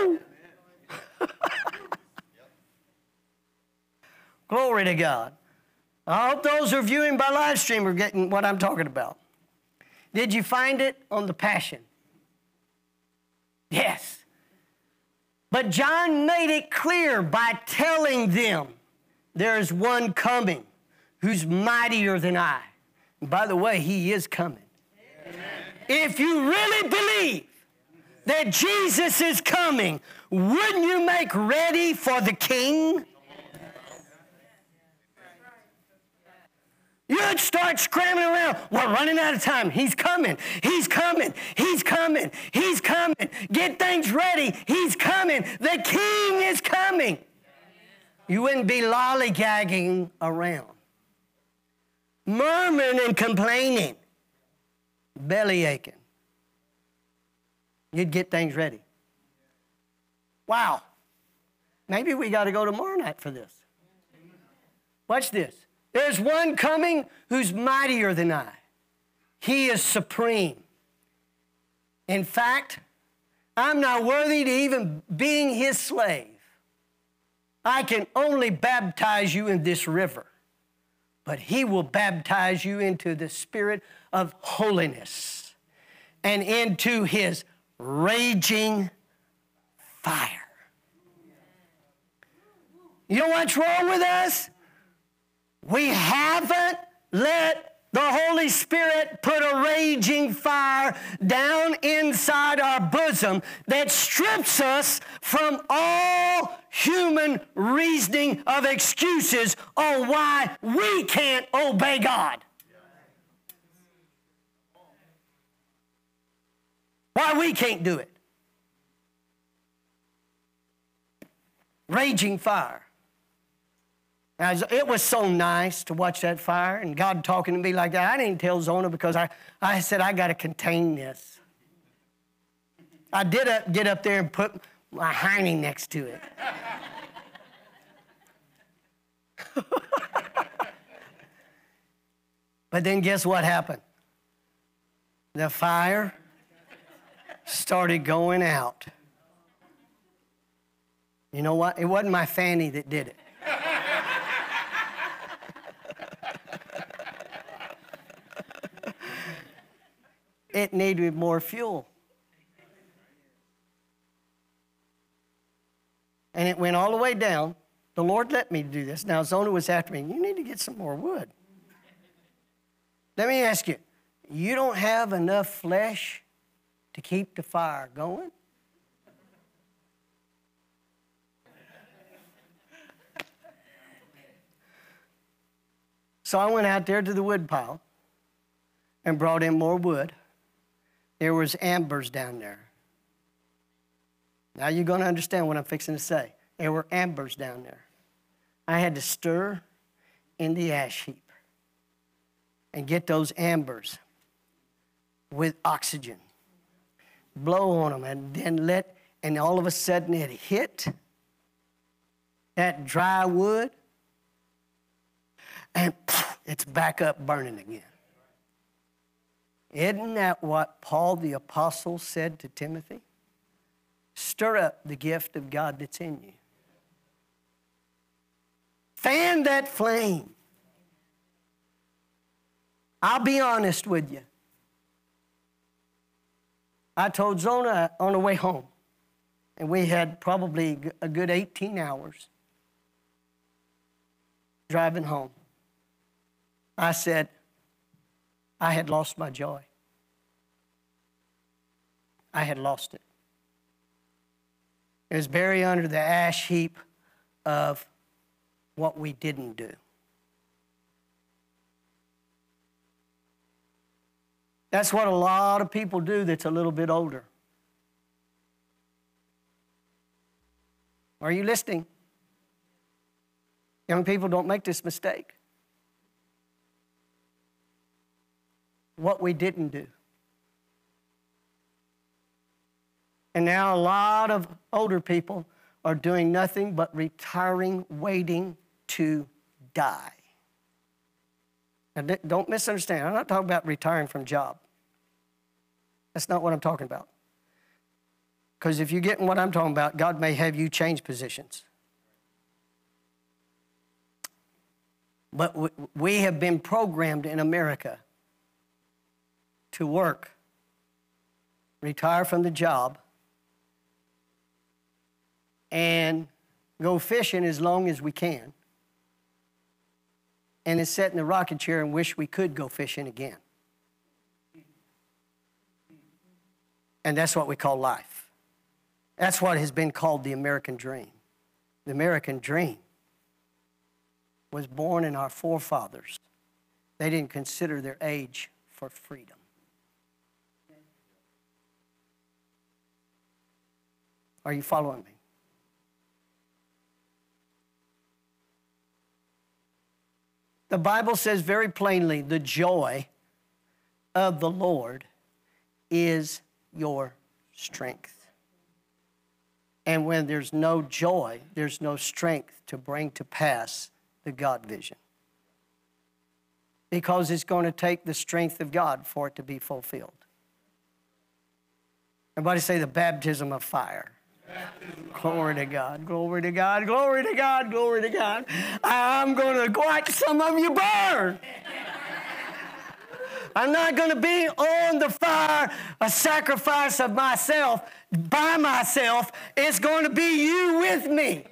Woo! 0.00 0.18
Glory 4.48 4.84
to 4.86 4.94
God. 4.96 5.34
I 6.04 6.30
hope 6.30 6.42
those 6.42 6.72
who 6.72 6.78
are 6.78 6.82
viewing 6.82 7.16
by 7.16 7.30
live 7.30 7.60
stream 7.60 7.86
are 7.86 7.94
getting 7.94 8.28
what 8.28 8.44
I'm 8.44 8.58
talking 8.58 8.88
about. 8.88 9.18
Did 10.12 10.34
you 10.34 10.42
find 10.42 10.80
it 10.80 11.00
on 11.12 11.26
the 11.26 11.34
Passion? 11.34 11.78
Yes. 13.74 14.18
But 15.50 15.70
John 15.70 16.26
made 16.26 16.54
it 16.56 16.70
clear 16.70 17.22
by 17.22 17.58
telling 17.66 18.30
them 18.30 18.68
there's 19.34 19.72
one 19.72 20.12
coming 20.12 20.64
who's 21.18 21.46
mightier 21.46 22.18
than 22.18 22.36
I. 22.36 22.60
And 23.20 23.30
by 23.30 23.46
the 23.46 23.56
way, 23.56 23.80
he 23.80 24.12
is 24.12 24.26
coming. 24.26 24.58
Amen. 25.26 25.40
If 25.88 26.20
you 26.20 26.48
really 26.48 26.88
believe 26.88 27.46
that 28.26 28.50
Jesus 28.50 29.20
is 29.20 29.40
coming, 29.40 30.00
wouldn't 30.30 30.84
you 30.84 31.04
make 31.04 31.34
ready 31.34 31.94
for 31.94 32.20
the 32.20 32.32
king? 32.32 33.04
You'd 37.14 37.38
start 37.38 37.78
scrambling 37.78 38.26
around. 38.26 38.56
We're 38.70 38.92
running 38.92 39.18
out 39.18 39.34
of 39.34 39.42
time. 39.42 39.70
He's 39.70 39.94
coming. 39.94 40.36
He's 40.62 40.88
coming. 40.88 41.32
He's 41.56 41.82
coming. 41.82 42.30
He's 42.52 42.80
coming. 42.80 43.28
Get 43.52 43.78
things 43.78 44.10
ready. 44.10 44.52
He's 44.66 44.96
coming. 44.96 45.44
The 45.60 45.80
king 45.84 46.42
is 46.42 46.60
coming. 46.60 47.18
You 48.26 48.42
wouldn't 48.42 48.66
be 48.66 48.80
lollygagging 48.80 50.10
around, 50.20 50.66
murmuring 52.26 52.98
and 53.04 53.16
complaining, 53.16 53.96
belly 55.14 55.64
aching. 55.64 55.94
You'd 57.92 58.10
get 58.10 58.30
things 58.30 58.56
ready. 58.56 58.80
Wow. 60.46 60.82
Maybe 61.86 62.14
we 62.14 62.30
got 62.30 62.44
to 62.44 62.52
go 62.52 62.64
tomorrow 62.64 62.96
night 62.96 63.20
for 63.20 63.30
this. 63.30 63.52
Watch 65.06 65.30
this. 65.30 65.63
There's 65.94 66.20
one 66.20 66.56
coming 66.56 67.06
who's 67.30 67.52
mightier 67.52 68.12
than 68.12 68.32
I. 68.32 68.52
He 69.40 69.66
is 69.66 69.80
supreme. 69.80 70.56
In 72.08 72.24
fact, 72.24 72.80
I'm 73.56 73.80
not 73.80 74.04
worthy 74.04 74.42
to 74.44 74.50
even 74.50 75.02
being 75.14 75.54
his 75.54 75.78
slave. 75.78 76.26
I 77.64 77.84
can 77.84 78.06
only 78.14 78.50
baptize 78.50 79.34
you 79.34 79.46
in 79.46 79.62
this 79.62 79.86
river, 79.86 80.26
but 81.24 81.38
he 81.38 81.64
will 81.64 81.84
baptize 81.84 82.64
you 82.64 82.80
into 82.80 83.14
the 83.14 83.28
spirit 83.28 83.82
of 84.12 84.34
holiness 84.40 85.54
and 86.24 86.42
into 86.42 87.04
his 87.04 87.44
raging 87.78 88.90
fire. 90.02 90.28
You 93.08 93.20
know 93.20 93.28
what's 93.28 93.56
wrong 93.56 93.88
with 93.88 94.02
us? 94.02 94.50
We 95.66 95.88
haven't 95.88 96.78
let 97.12 97.76
the 97.92 98.00
Holy 98.00 98.48
Spirit 98.48 99.22
put 99.22 99.40
a 99.40 99.62
raging 99.64 100.34
fire 100.34 100.94
down 101.24 101.76
inside 101.82 102.60
our 102.60 102.80
bosom 102.80 103.40
that 103.68 103.90
strips 103.90 104.60
us 104.60 105.00
from 105.22 105.60
all 105.70 106.60
human 106.70 107.40
reasoning 107.54 108.42
of 108.46 108.64
excuses 108.64 109.56
on 109.76 110.08
why 110.08 110.56
we 110.60 111.04
can't 111.04 111.46
obey 111.54 111.98
God. 111.98 112.44
Why 117.14 117.38
we 117.38 117.52
can't 117.52 117.82
do 117.84 117.98
it. 117.98 118.10
Raging 121.88 122.38
fire. 122.38 122.83
It 124.52 124.86
was 124.86 125.02
so 125.02 125.28
nice 125.28 125.84
to 125.84 125.94
watch 125.94 126.20
that 126.20 126.38
fire 126.38 126.76
and 126.76 126.94
God 126.96 127.24
talking 127.24 127.54
to 127.54 127.60
me 127.60 127.72
like 127.72 127.92
that. 127.92 128.12
I 128.12 128.16
didn't 128.18 128.40
tell 128.40 128.60
Zona 128.60 128.90
because 128.90 129.16
I, 129.16 129.30
I 129.62 129.80
said, 129.80 130.00
I 130.00 130.12
got 130.12 130.26
to 130.28 130.34
contain 130.34 130.94
this. 130.94 131.40
I 133.12 133.24
did 133.24 133.48
get 133.72 133.86
up 133.86 134.02
there 134.02 134.18
and 134.18 134.30
put 134.32 134.52
my 134.90 135.12
hiney 135.12 135.56
next 135.56 135.90
to 135.92 136.06
it. 136.06 136.20
but 142.70 142.84
then 142.84 143.00
guess 143.00 143.24
what 143.24 143.44
happened? 143.44 143.80
The 145.34 145.48
fire 145.48 146.12
started 147.44 148.04
going 148.04 148.42
out. 148.42 148.84
You 151.32 151.42
know 151.42 151.54
what? 151.54 151.78
It 151.78 151.86
wasn't 151.86 152.12
my 152.12 152.26
fanny 152.26 152.68
that 152.70 152.88
did 152.88 153.08
it. 153.08 153.16
It 160.54 160.72
needed 160.72 161.14
more 161.14 161.40
fuel. 161.40 161.86
And 166.32 166.48
it 166.48 166.58
went 166.58 166.76
all 166.76 166.92
the 166.92 166.96
way 166.96 167.14
down. 167.14 167.56
The 167.94 168.04
Lord 168.04 168.32
let 168.32 168.50
me 168.50 168.62
do 168.62 168.84
this. 168.84 169.04
Now, 169.04 169.22
Zona 169.22 169.50
was 169.50 169.68
after 169.68 169.92
me, 169.92 170.00
you 170.00 170.20
need 170.20 170.36
to 170.36 170.42
get 170.42 170.60
some 170.60 170.78
more 170.78 170.94
wood. 170.96 171.28
Let 173.16 173.28
me 173.28 173.42
ask 173.42 173.68
you, 173.68 173.76
you 174.30 174.54
don't 174.54 174.76
have 174.76 175.12
enough 175.12 175.48
flesh 175.48 176.22
to 176.94 177.00
keep 177.00 177.36
the 177.36 177.42
fire 177.42 177.88
going? 177.94 178.30
So 186.22 186.38
I 186.38 186.50
went 186.50 186.66
out 186.66 186.86
there 186.86 187.02
to 187.02 187.12
the 187.12 187.22
wood 187.22 187.48
pile 187.48 187.80
and 189.04 189.18
brought 189.18 189.42
in 189.42 189.58
more 189.58 189.76
wood. 189.76 190.12
There 191.18 191.34
was 191.34 191.56
ambers 191.60 192.10
down 192.10 192.38
there. 192.38 192.60
Now 194.56 194.68
you're 194.68 194.84
going 194.84 195.00
to 195.00 195.06
understand 195.06 195.48
what 195.48 195.56
I'm 195.56 195.64
fixing 195.64 195.94
to 195.94 196.02
say. 196.02 196.32
There 196.58 196.72
were 196.72 196.86
ambers 196.90 197.34
down 197.34 197.62
there. 197.62 197.84
I 198.66 198.78
had 198.78 198.94
to 198.94 199.00
stir 199.00 199.60
in 200.38 200.54
the 200.54 200.72
ash 200.72 201.04
heap 201.04 201.30
and 202.72 202.86
get 202.86 203.06
those 203.06 203.32
ambers 203.36 203.98
with 205.32 205.56
oxygen. 205.64 206.16
Blow 207.36 207.78
on 207.78 207.92
them 207.92 208.04
and 208.04 208.34
then 208.34 208.66
let, 208.66 208.96
and 209.22 209.38
all 209.38 209.58
of 209.58 209.66
a 209.66 209.70
sudden 209.70 210.14
it 210.14 210.30
hit 210.30 210.86
that 212.54 212.84
dry 212.84 213.24
wood 213.24 213.70
and 215.74 215.92
it's 216.46 216.64
back 216.64 217.02
up 217.02 217.24
burning 217.26 217.58
again. 217.58 217.82
Isn't 219.74 220.14
that 220.14 220.42
what 220.42 220.80
Paul 220.80 221.16
the 221.16 221.32
Apostle 221.32 221.98
said 221.98 222.38
to 222.38 222.48
Timothy? 222.48 223.00
Stir 224.14 224.56
up 224.56 224.80
the 224.84 224.94
gift 224.94 225.34
of 225.34 225.50
God 225.50 225.80
that's 225.80 225.98
in 225.98 226.20
you. 226.24 226.32
Fan 228.94 229.42
that 229.42 229.68
flame. 229.68 230.30
I'll 233.02 233.22
be 233.22 233.40
honest 233.40 233.88
with 233.88 234.10
you. 234.12 234.20
I 236.96 237.08
told 237.08 237.40
Zona 237.40 237.90
on 237.98 238.12
the 238.12 238.18
way 238.20 238.36
home, 238.36 238.66
and 239.58 239.68
we 239.68 239.86
had 239.86 240.20
probably 240.20 240.78
a 241.02 241.08
good 241.08 241.30
18 241.30 241.78
hours 241.78 242.28
driving 244.68 245.02
home. 245.02 245.30
I 246.78 246.92
said, 246.92 247.28
I 248.60 248.72
had 248.72 248.88
lost 248.88 249.18
my 249.18 249.30
joy. 249.30 249.64
I 252.32 252.44
had 252.44 252.58
lost 252.58 252.94
it. 252.94 253.02
It 255.10 255.16
was 255.16 255.28
buried 255.28 255.64
under 255.64 255.86
the 255.86 255.98
ash 255.98 256.48
heap 256.48 256.76
of 257.44 257.86
what 258.74 258.98
we 258.98 259.12
didn't 259.12 259.56
do. 259.56 259.70
That's 264.70 264.92
what 264.92 265.06
a 265.06 265.14
lot 265.14 265.60
of 265.60 265.70
people 265.70 266.00
do 266.00 266.24
that's 266.24 266.46
a 266.46 266.50
little 266.50 266.72
bit 266.72 266.90
older. 266.90 267.24
Are 271.20 271.30
you 271.30 271.44
listening? 271.44 271.86
Young 273.88 274.04
people, 274.04 274.28
don't 274.28 274.48
make 274.48 274.64
this 274.64 274.84
mistake. 274.84 275.34
What 278.96 279.22
we 279.22 279.32
didn't 279.32 279.68
do. 279.68 279.86
And 283.34 283.44
now 283.44 283.74
a 283.74 283.78
lot 283.78 284.30
of 284.30 284.46
older 284.72 285.00
people 285.00 285.44
are 285.84 285.94
doing 285.94 286.30
nothing 286.30 286.74
but 286.74 286.94
retiring, 286.94 287.84
waiting 287.90 288.56
to 288.88 289.26
die. 289.74 290.12
Now, 291.96 292.16
don't 292.26 292.48
misunderstand. 292.48 293.06
I'm 293.06 293.14
not 293.14 293.28
talking 293.28 293.44
about 293.44 293.66
retiring 293.66 294.06
from 294.06 294.24
job. 294.24 294.58
That's 296.12 296.28
not 296.28 296.42
what 296.42 296.52
I'm 296.52 296.60
talking 296.60 296.86
about. 296.86 297.08
Because 298.58 298.80
if 298.80 298.90
you're 298.90 299.00
getting 299.00 299.26
what 299.26 299.38
I'm 299.38 299.52
talking 299.52 299.72
about, 299.72 299.96
God 299.96 300.20
may 300.20 300.34
have 300.34 300.54
you 300.56 300.68
change 300.68 301.04
positions. 301.04 301.64
But 305.32 305.72
we 305.96 306.20
have 306.20 306.38
been 306.38 306.60
programmed 306.60 307.26
in 307.26 307.40
America 307.40 307.98
to 309.74 309.86
work, 309.86 310.30
retire 311.80 312.24
from 312.24 312.42
the 312.42 312.50
job, 312.50 312.98
and 315.70 316.28
go 316.80 316.98
fishing 316.98 317.44
as 317.44 317.60
long 317.60 317.88
as 317.88 318.00
we 318.00 318.12
can, 318.12 318.52
and 320.64 320.78
then 320.78 320.86
sit 320.86 321.10
in 321.10 321.16
the 321.16 321.24
rocking 321.24 321.58
chair 321.58 321.80
and 321.80 321.92
wish 321.92 322.16
we 322.16 322.26
could 322.26 322.54
go 322.54 322.68
fishing 322.68 323.06
again. 323.06 323.36
And 327.04 327.16
that's 327.16 327.36
what 327.36 327.46
we 327.46 327.56
call 327.56 327.76
life. 327.76 328.28
That's 329.16 329.42
what 329.42 329.58
has 329.58 329.70
been 329.70 329.90
called 329.90 330.24
the 330.24 330.32
American 330.32 330.76
dream. 330.76 331.10
The 331.84 331.92
American 331.92 332.38
dream 332.38 332.78
was 334.52 334.66
born 334.66 335.04
in 335.04 335.16
our 335.16 335.28
forefathers. 335.28 336.18
They 336.98 337.10
didn't 337.10 337.30
consider 337.30 337.80
their 337.80 337.98
age 338.00 338.50
for 338.70 338.88
freedom. 338.88 339.36
Are 344.44 344.52
you 344.52 344.62
following 344.62 345.04
me? 345.04 345.14
The 350.68 350.78
Bible 350.78 351.16
says 351.16 351.40
very 351.40 351.68
plainly 351.68 352.20
the 352.20 352.38
joy 352.38 353.06
of 354.14 354.40
the 354.40 354.50
Lord 354.50 355.04
is 355.90 356.40
your 356.76 357.14
strength. 357.54 358.26
And 359.86 360.06
when 360.06 360.26
there's 360.26 360.52
no 360.52 360.82
joy, 360.82 361.42
there's 361.54 361.80
no 361.80 361.96
strength 361.96 362.62
to 362.66 362.78
bring 362.78 363.10
to 363.12 363.24
pass 363.24 363.90
the 364.24 364.32
God 364.32 364.66
vision. 364.66 364.96
Because 366.90 367.30
it's 367.30 367.44
going 367.44 367.66
to 367.66 367.72
take 367.72 368.04
the 368.04 368.14
strength 368.14 368.60
of 368.60 368.72
God 368.72 369.06
for 369.06 369.28
it 369.28 369.36
to 369.36 369.42
be 369.42 369.58
fulfilled. 369.58 370.12
Everybody 372.36 372.60
say 372.60 372.78
the 372.78 372.86
baptism 372.86 373.52
of 373.52 373.62
fire. 373.62 374.13
Glory 375.20 375.54
to 375.54 375.66
God, 375.66 376.06
glory 376.06 376.42
to 376.42 376.50
God, 376.50 376.86
glory 376.86 377.22
to 377.24 377.34
God, 377.34 377.70
glory 377.70 378.02
to 378.02 378.10
God. 378.10 378.44
I'm 378.82 379.34
going 379.34 379.72
to 379.72 379.80
watch 379.80 380.10
some 380.10 380.40
of 380.40 380.58
you 380.58 380.70
burn. 380.70 381.38
I'm 383.56 383.72
not 383.72 383.96
going 383.96 384.10
to 384.10 384.20
be 384.20 384.48
on 384.48 384.98
the 384.98 385.08
fire, 385.08 385.70
a 386.00 386.10
sacrifice 386.10 387.00
of 387.00 387.14
myself 387.14 387.82
by 388.12 388.56
myself. 388.56 389.30
It's 389.56 389.78
going 389.78 390.04
to 390.04 390.10
be 390.10 390.44
you 390.44 390.78
with 390.78 391.06
me. 391.06 391.44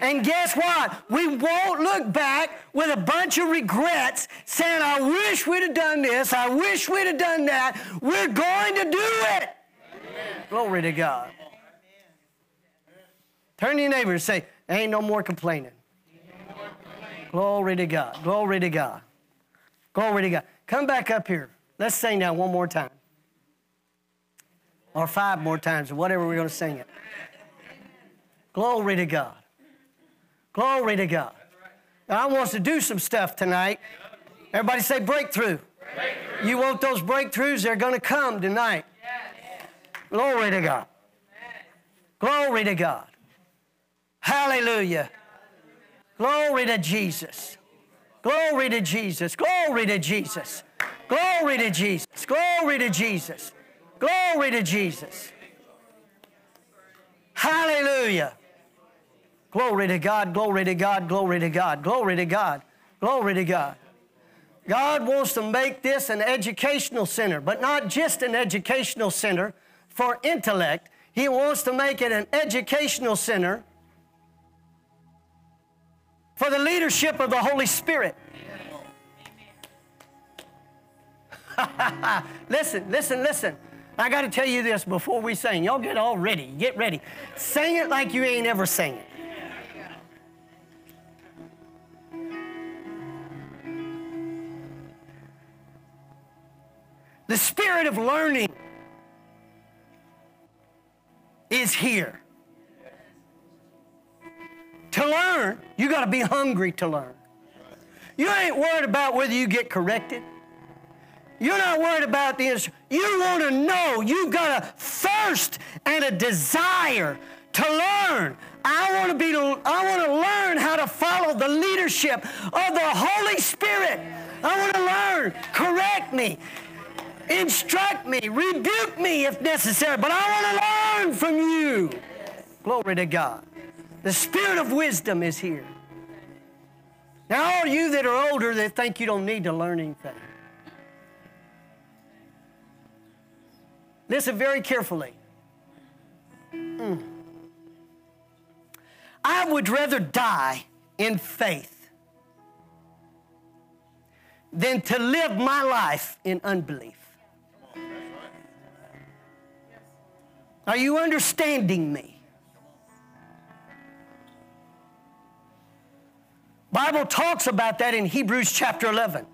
And 0.00 0.24
guess 0.24 0.54
what? 0.56 1.02
We 1.10 1.36
won't 1.36 1.80
look 1.80 2.12
back 2.12 2.58
with 2.72 2.90
a 2.90 3.00
bunch 3.00 3.38
of 3.38 3.48
regrets 3.48 4.28
saying, 4.44 4.82
I 4.82 5.00
wish 5.00 5.46
we'd 5.46 5.62
have 5.62 5.74
done 5.74 6.02
this, 6.02 6.32
I 6.32 6.48
wish 6.48 6.88
we'd 6.88 7.06
have 7.06 7.18
done 7.18 7.46
that. 7.46 7.80
We're 8.00 8.28
going 8.28 8.74
to 8.76 8.90
do 8.90 8.98
it. 8.98 9.48
Amen. 9.92 10.44
Glory 10.50 10.82
to 10.82 10.92
God. 10.92 11.30
Turn 13.64 13.76
to 13.76 13.82
your 13.82 13.90
neighbor 13.90 14.12
and 14.12 14.20
say, 14.20 14.44
Ain't 14.68 14.90
no 14.90 15.00
more 15.00 15.22
complaining. 15.22 15.70
No 16.50 16.54
more 16.54 16.68
complaining. 16.82 17.30
Glory 17.32 17.76
to 17.76 17.86
God. 17.86 18.18
Glory 18.22 18.60
to 18.60 18.68
God. 18.68 19.00
Glory 19.94 20.20
to 20.20 20.30
God. 20.30 20.42
Come 20.66 20.86
back 20.86 21.10
up 21.10 21.26
here. 21.26 21.48
Let's 21.78 21.94
sing 21.94 22.18
now 22.18 22.34
one 22.34 22.52
more 22.52 22.66
time. 22.66 22.90
Or 24.92 25.06
five 25.06 25.40
more 25.40 25.56
times, 25.56 25.90
or 25.90 25.94
whatever 25.94 26.26
we're 26.26 26.36
going 26.36 26.46
to 26.46 26.54
sing 26.54 26.76
it. 26.76 26.86
Glory 28.52 28.96
to 28.96 29.06
God. 29.06 29.34
Glory 30.52 30.96
to 30.96 31.06
God. 31.06 31.32
I 32.06 32.26
want 32.26 32.50
to 32.50 32.60
do 32.60 32.82
some 32.82 32.98
stuff 32.98 33.34
tonight. 33.34 33.80
Everybody 34.52 34.82
say 34.82 35.00
breakthrough. 35.00 35.56
breakthrough. 35.94 36.46
You 36.46 36.58
want 36.58 36.82
those 36.82 37.00
breakthroughs? 37.00 37.62
They're 37.62 37.76
going 37.76 37.94
to 37.94 38.00
come 38.00 38.42
tonight. 38.42 38.84
Yes. 39.02 39.68
Glory 40.10 40.50
to 40.50 40.60
God. 40.60 40.86
Glory 42.18 42.64
to 42.64 42.74
God. 42.74 43.06
Hallelujah. 44.24 45.10
Glory 46.16 46.64
to 46.64 46.78
Jesus. 46.78 47.58
Glory 48.22 48.70
to 48.70 48.80
Jesus. 48.80 49.36
Glory 49.36 49.84
to 49.84 49.98
Jesus. 49.98 50.62
Glory 51.08 51.58
to 51.58 51.70
Jesus. 51.70 52.24
Glory 52.24 52.78
to 52.78 52.88
Jesus. 52.88 53.52
Glory 53.98 54.50
to 54.50 54.62
Jesus. 54.62 55.30
Hallelujah. 57.34 58.32
Glory 59.50 59.88
to 59.88 59.98
God. 59.98 60.32
Glory 60.32 60.64
to 60.64 60.74
God. 60.74 61.06
Glory 61.06 61.38
to 61.40 61.50
God. 61.50 61.82
Glory 61.82 62.16
to 62.16 62.24
God. 62.24 62.62
Glory 63.00 63.34
to 63.34 63.44
God. 63.44 63.76
God 64.66 65.06
wants 65.06 65.34
to 65.34 65.42
make 65.42 65.82
this 65.82 66.08
an 66.08 66.22
educational 66.22 67.04
center, 67.04 67.42
but 67.42 67.60
not 67.60 67.88
just 67.88 68.22
an 68.22 68.34
educational 68.34 69.10
center 69.10 69.52
for 69.90 70.18
intellect. 70.22 70.88
He 71.12 71.28
wants 71.28 71.62
to 71.64 71.74
make 71.74 72.00
it 72.00 72.10
an 72.10 72.26
educational 72.32 73.16
center 73.16 73.62
for 76.34 76.50
the 76.50 76.58
leadership 76.58 77.20
of 77.20 77.30
the 77.30 77.38
Holy 77.38 77.66
Spirit. 77.66 78.16
listen, 82.48 82.90
listen, 82.90 83.22
listen. 83.22 83.56
I 83.96 84.08
got 84.08 84.22
to 84.22 84.28
tell 84.28 84.46
you 84.46 84.62
this 84.62 84.84
before 84.84 85.20
we 85.20 85.36
sing. 85.36 85.62
Y'all 85.62 85.78
get 85.78 85.96
all 85.96 86.18
ready. 86.18 86.52
Get 86.58 86.76
ready. 86.76 87.00
Sing 87.36 87.76
it 87.76 87.88
like 87.88 88.12
you 88.12 88.24
ain't 88.24 88.46
ever 88.46 88.66
sang 88.66 88.94
it. 88.94 89.06
The 97.26 97.36
spirit 97.38 97.86
of 97.86 97.96
learning 97.96 98.52
is 101.48 101.72
here. 101.72 102.20
To 104.94 105.04
learn, 105.04 105.58
you 105.76 105.90
got 105.90 106.04
to 106.04 106.06
be 106.06 106.20
hungry 106.20 106.70
to 106.72 106.86
learn. 106.86 107.14
You 108.16 108.28
ain't 108.30 108.56
worried 108.56 108.84
about 108.84 109.16
whether 109.16 109.32
you 109.32 109.48
get 109.48 109.68
corrected. 109.68 110.22
You're 111.40 111.58
not 111.58 111.80
worried 111.80 112.04
about 112.04 112.38
the. 112.38 112.44
You 112.90 113.20
want 113.20 113.42
to 113.42 113.50
know. 113.50 114.02
You've 114.02 114.32
got 114.32 114.62
a 114.62 114.66
thirst 114.76 115.58
and 115.84 116.04
a 116.04 116.12
desire 116.12 117.18
to 117.54 117.62
learn. 117.62 118.36
I 118.64 118.96
want 119.00 119.10
to 119.10 119.18
be 119.18 119.34
I 119.34 119.84
want 119.84 120.06
to 120.06 120.14
learn 120.14 120.58
how 120.58 120.76
to 120.76 120.86
follow 120.86 121.34
the 121.34 121.48
leadership 121.48 122.24
of 122.44 122.52
the 122.52 122.90
Holy 122.94 123.38
Spirit. 123.38 123.98
I 124.44 124.60
want 124.60 124.74
to 124.74 124.80
learn. 124.80 125.34
Correct 125.52 126.12
me. 126.14 126.38
Instruct 127.28 128.06
me, 128.06 128.20
rebuke 128.28 129.00
me 129.00 129.26
if 129.26 129.40
necessary, 129.40 129.96
but 129.96 130.12
I 130.12 130.30
want 130.30 130.46
to 130.46 131.04
learn 131.08 131.14
from 131.16 131.36
you. 131.36 131.90
Glory 132.62 132.94
to 132.94 133.06
God. 133.06 133.44
The 134.04 134.12
spirit 134.12 134.58
of 134.58 134.70
wisdom 134.70 135.22
is 135.22 135.38
here. 135.38 135.66
Now, 137.30 137.42
all 137.42 137.66
you 137.66 137.90
that 137.92 138.04
are 138.04 138.30
older 138.30 138.54
that 138.54 138.76
think 138.76 139.00
you 139.00 139.06
don't 139.06 139.24
need 139.24 139.44
to 139.44 139.52
learn 139.52 139.80
anything, 139.80 140.14
listen 144.10 144.36
very 144.36 144.60
carefully. 144.60 145.14
Mm. 146.52 147.02
I 149.24 149.50
would 149.50 149.70
rather 149.70 149.98
die 149.98 150.66
in 150.98 151.16
faith 151.16 151.88
than 154.52 154.82
to 154.82 154.98
live 154.98 155.34
my 155.38 155.62
life 155.62 156.18
in 156.24 156.42
unbelief. 156.44 156.98
Are 160.66 160.76
you 160.76 160.98
understanding 160.98 161.90
me? 161.90 162.13
Bible 166.74 167.06
talks 167.06 167.46
about 167.46 167.78
that 167.78 167.94
in 167.94 168.04
Hebrews 168.04 168.52
chapter 168.52 168.88
11. 168.88 169.24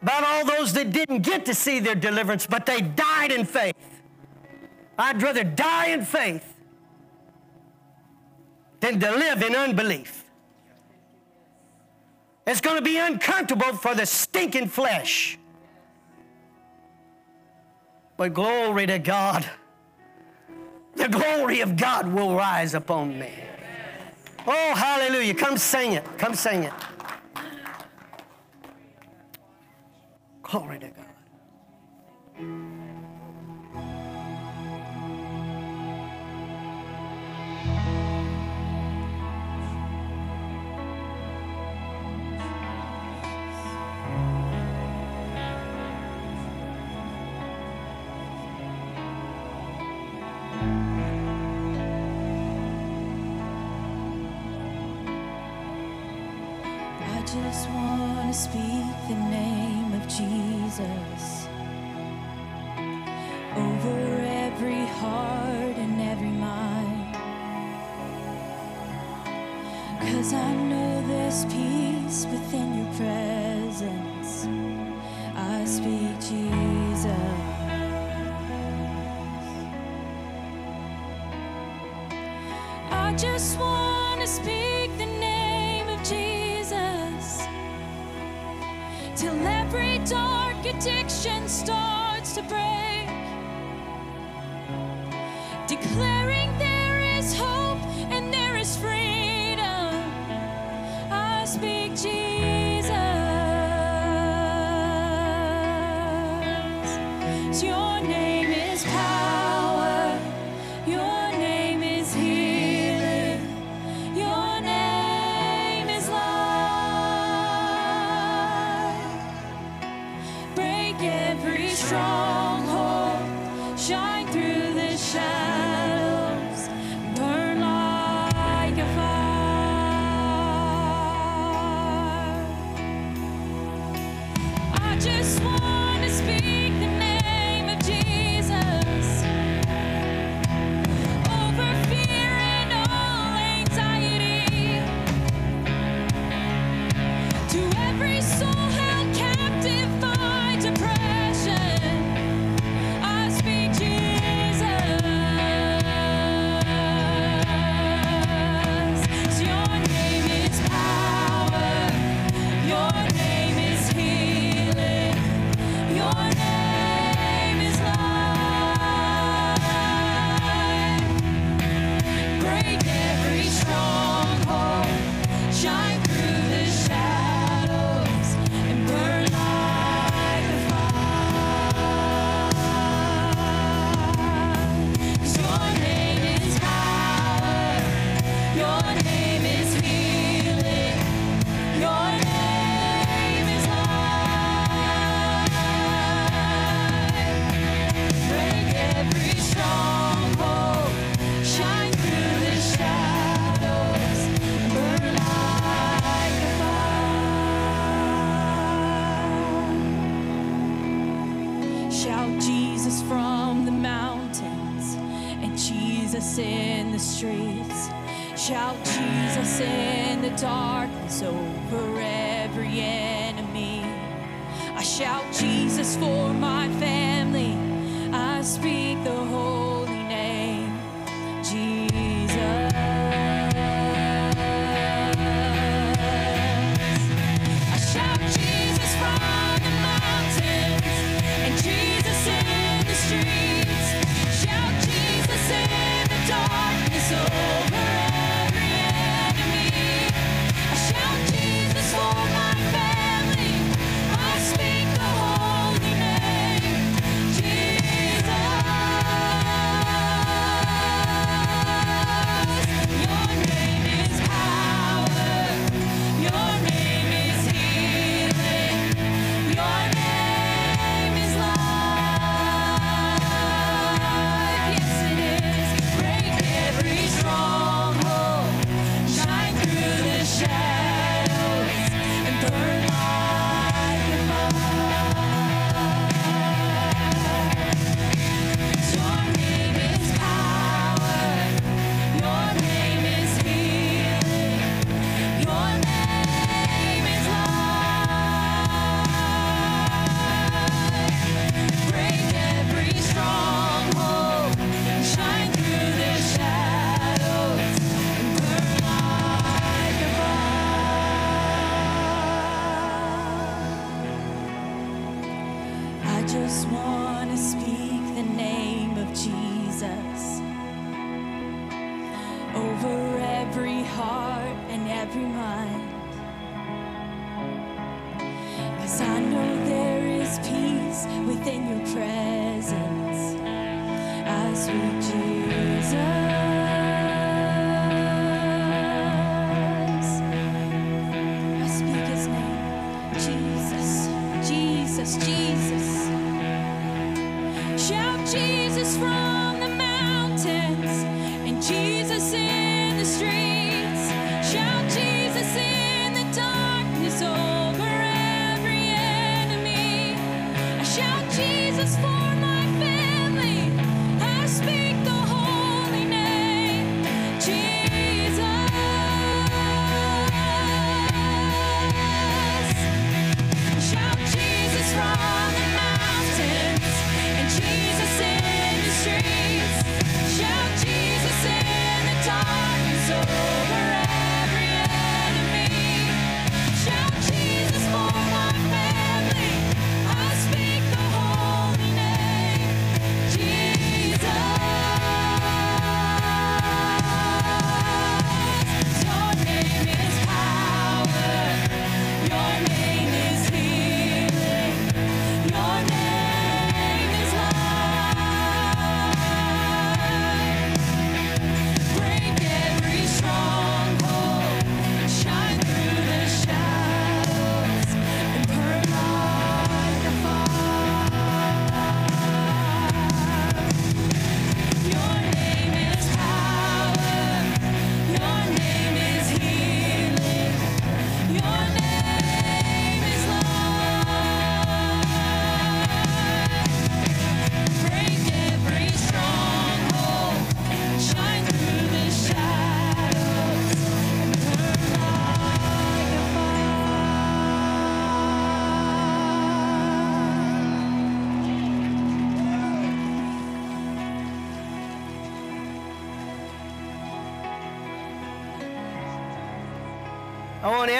About 0.00 0.24
all 0.24 0.44
those 0.44 0.72
that 0.72 0.90
didn't 0.90 1.20
get 1.20 1.44
to 1.46 1.54
see 1.54 1.80
their 1.80 1.94
deliverance, 1.94 2.46
but 2.46 2.64
they 2.64 2.80
died 2.80 3.30
in 3.30 3.44
faith. 3.44 3.76
I'd 4.98 5.22
rather 5.22 5.44
die 5.44 5.88
in 5.88 6.04
faith 6.04 6.54
than 8.80 8.98
to 9.00 9.10
live 9.10 9.42
in 9.42 9.54
unbelief. 9.54 10.24
It's 12.46 12.62
going 12.62 12.76
to 12.76 12.82
be 12.82 12.96
uncomfortable 12.96 13.74
for 13.74 13.94
the 13.94 14.06
stinking 14.06 14.68
flesh. 14.68 15.38
But 18.16 18.32
glory 18.32 18.86
to 18.86 18.98
God 18.98 19.46
the 20.96 21.08
glory 21.08 21.60
of 21.60 21.76
God 21.76 22.08
will 22.08 22.34
rise 22.34 22.74
upon 22.74 23.18
me. 23.18 23.30
Oh, 24.46 24.74
hallelujah. 24.74 25.34
Come 25.34 25.56
sing 25.56 25.92
it. 25.92 26.04
Come 26.18 26.34
sing 26.34 26.64
it. 26.64 26.72
Glory 30.42 30.78
to 30.78 30.88
God. 30.88 31.05
Cause 70.12 70.32
I 70.34 70.54
know 70.54 71.02
there's 71.08 71.44
peace 71.46 72.26
within 72.30 72.78
your 72.78 72.92
presence. 72.94 74.46
I 75.34 75.64
speak 75.64 76.20
Jesus. 76.20 77.10
I 82.90 83.14
just 83.18 83.58
want 83.58 84.20
to 84.20 84.26
speak 84.28 84.96
the 84.98 85.06
name 85.06 85.88
of 85.88 85.98
Jesus 86.00 87.42
till 89.16 89.36
every 89.46 89.98
dark 90.06 90.64
addiction 90.64 91.48
starts 91.48 92.34
to 92.36 92.42
break. 92.42 93.08
Declaring 95.66 96.25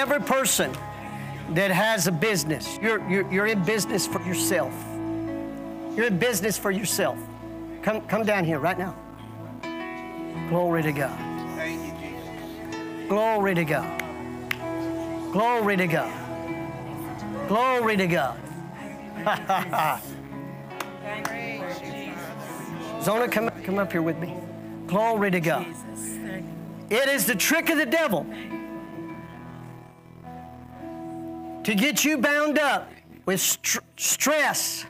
every 0.07 0.25
person 0.25 0.71
that 1.49 1.69
has 1.69 2.07
a 2.07 2.11
business, 2.13 2.77
you're, 2.81 3.05
you're, 3.09 3.29
you're 3.29 3.47
in 3.47 3.61
business 3.63 4.07
for 4.07 4.21
yourself. 4.21 4.73
You're 5.97 6.05
in 6.05 6.17
business 6.17 6.57
for 6.57 6.71
yourself. 6.71 7.19
Come, 7.81 7.99
come 8.07 8.23
down 8.23 8.45
here 8.45 8.57
right 8.59 8.77
now. 8.77 8.95
Glory 10.47 10.81
to 10.83 10.93
God. 10.93 11.19
Glory 13.09 13.53
to 13.53 13.65
God. 13.65 14.01
Glory 15.33 15.75
to 15.75 15.87
God. 15.87 17.47
Glory 17.49 17.97
to 17.97 18.07
God. 18.07 18.39
Zona, 23.03 23.27
come, 23.27 23.49
come 23.63 23.77
up 23.77 23.91
here 23.91 24.01
with 24.01 24.17
me. 24.19 24.37
Glory 24.85 25.31
to 25.31 25.41
God. 25.41 25.67
It 26.89 27.09
is 27.09 27.25
the 27.25 27.35
trick 27.35 27.69
of 27.69 27.77
the 27.77 27.85
devil 27.85 28.25
to 31.67 31.75
get 31.75 32.05
you 32.05 32.17
bound 32.17 32.57
up 32.57 32.89
with 33.25 33.41
st 33.41 33.83
stress, 33.97 34.85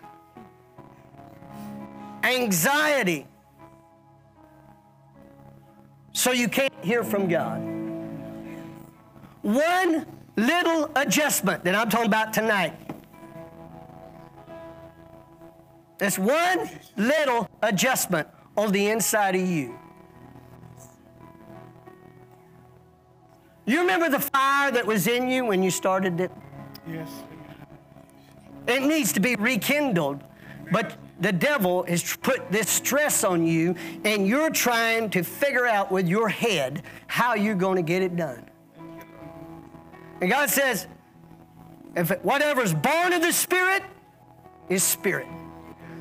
anxiety, 2.21 3.25
so 6.11 6.31
you 6.31 6.47
can't 6.47 6.71
hear 6.83 7.03
from 7.03 7.27
God. 7.27 7.59
One 9.41 10.05
little 10.35 10.91
adjustment 10.95 11.63
that 11.63 11.73
I'm 11.73 11.89
talking 11.89 12.05
about 12.05 12.31
tonight. 12.31 12.75
That's 15.97 16.19
one 16.19 16.69
little 16.95 17.49
adjustment 17.63 18.27
on 18.55 18.71
the 18.71 18.89
inside 18.89 19.33
of 19.33 19.41
you. 19.41 19.79
You 23.65 23.79
remember 23.79 24.09
the 24.09 24.19
fire 24.19 24.69
that 24.69 24.85
was 24.85 25.07
in 25.07 25.27
you 25.27 25.43
when 25.43 25.63
you 25.63 25.71
started 25.71 26.19
it? 26.19 26.31
Yes. 26.91 27.09
It 28.67 28.83
needs 28.83 29.13
to 29.13 29.19
be 29.19 29.35
rekindled. 29.35 30.23
But 30.71 30.97
the 31.19 31.31
devil 31.31 31.83
has 31.83 32.15
put 32.17 32.51
this 32.51 32.69
stress 32.69 33.23
on 33.23 33.47
you, 33.47 33.75
and 34.03 34.27
you're 34.27 34.49
trying 34.49 35.09
to 35.11 35.23
figure 35.23 35.65
out 35.65 35.91
with 35.91 36.07
your 36.07 36.29
head 36.29 36.83
how 37.07 37.35
you're 37.35 37.55
going 37.55 37.77
to 37.77 37.81
get 37.81 38.01
it 38.01 38.15
done. 38.15 38.43
And 40.21 40.29
God 40.29 40.49
says, 40.49 40.87
if 41.95 42.11
it, 42.11 42.23
whatever's 42.23 42.73
born 42.73 43.13
of 43.13 43.21
the 43.21 43.31
Spirit 43.31 43.83
is 44.69 44.83
spirit. 44.83 45.27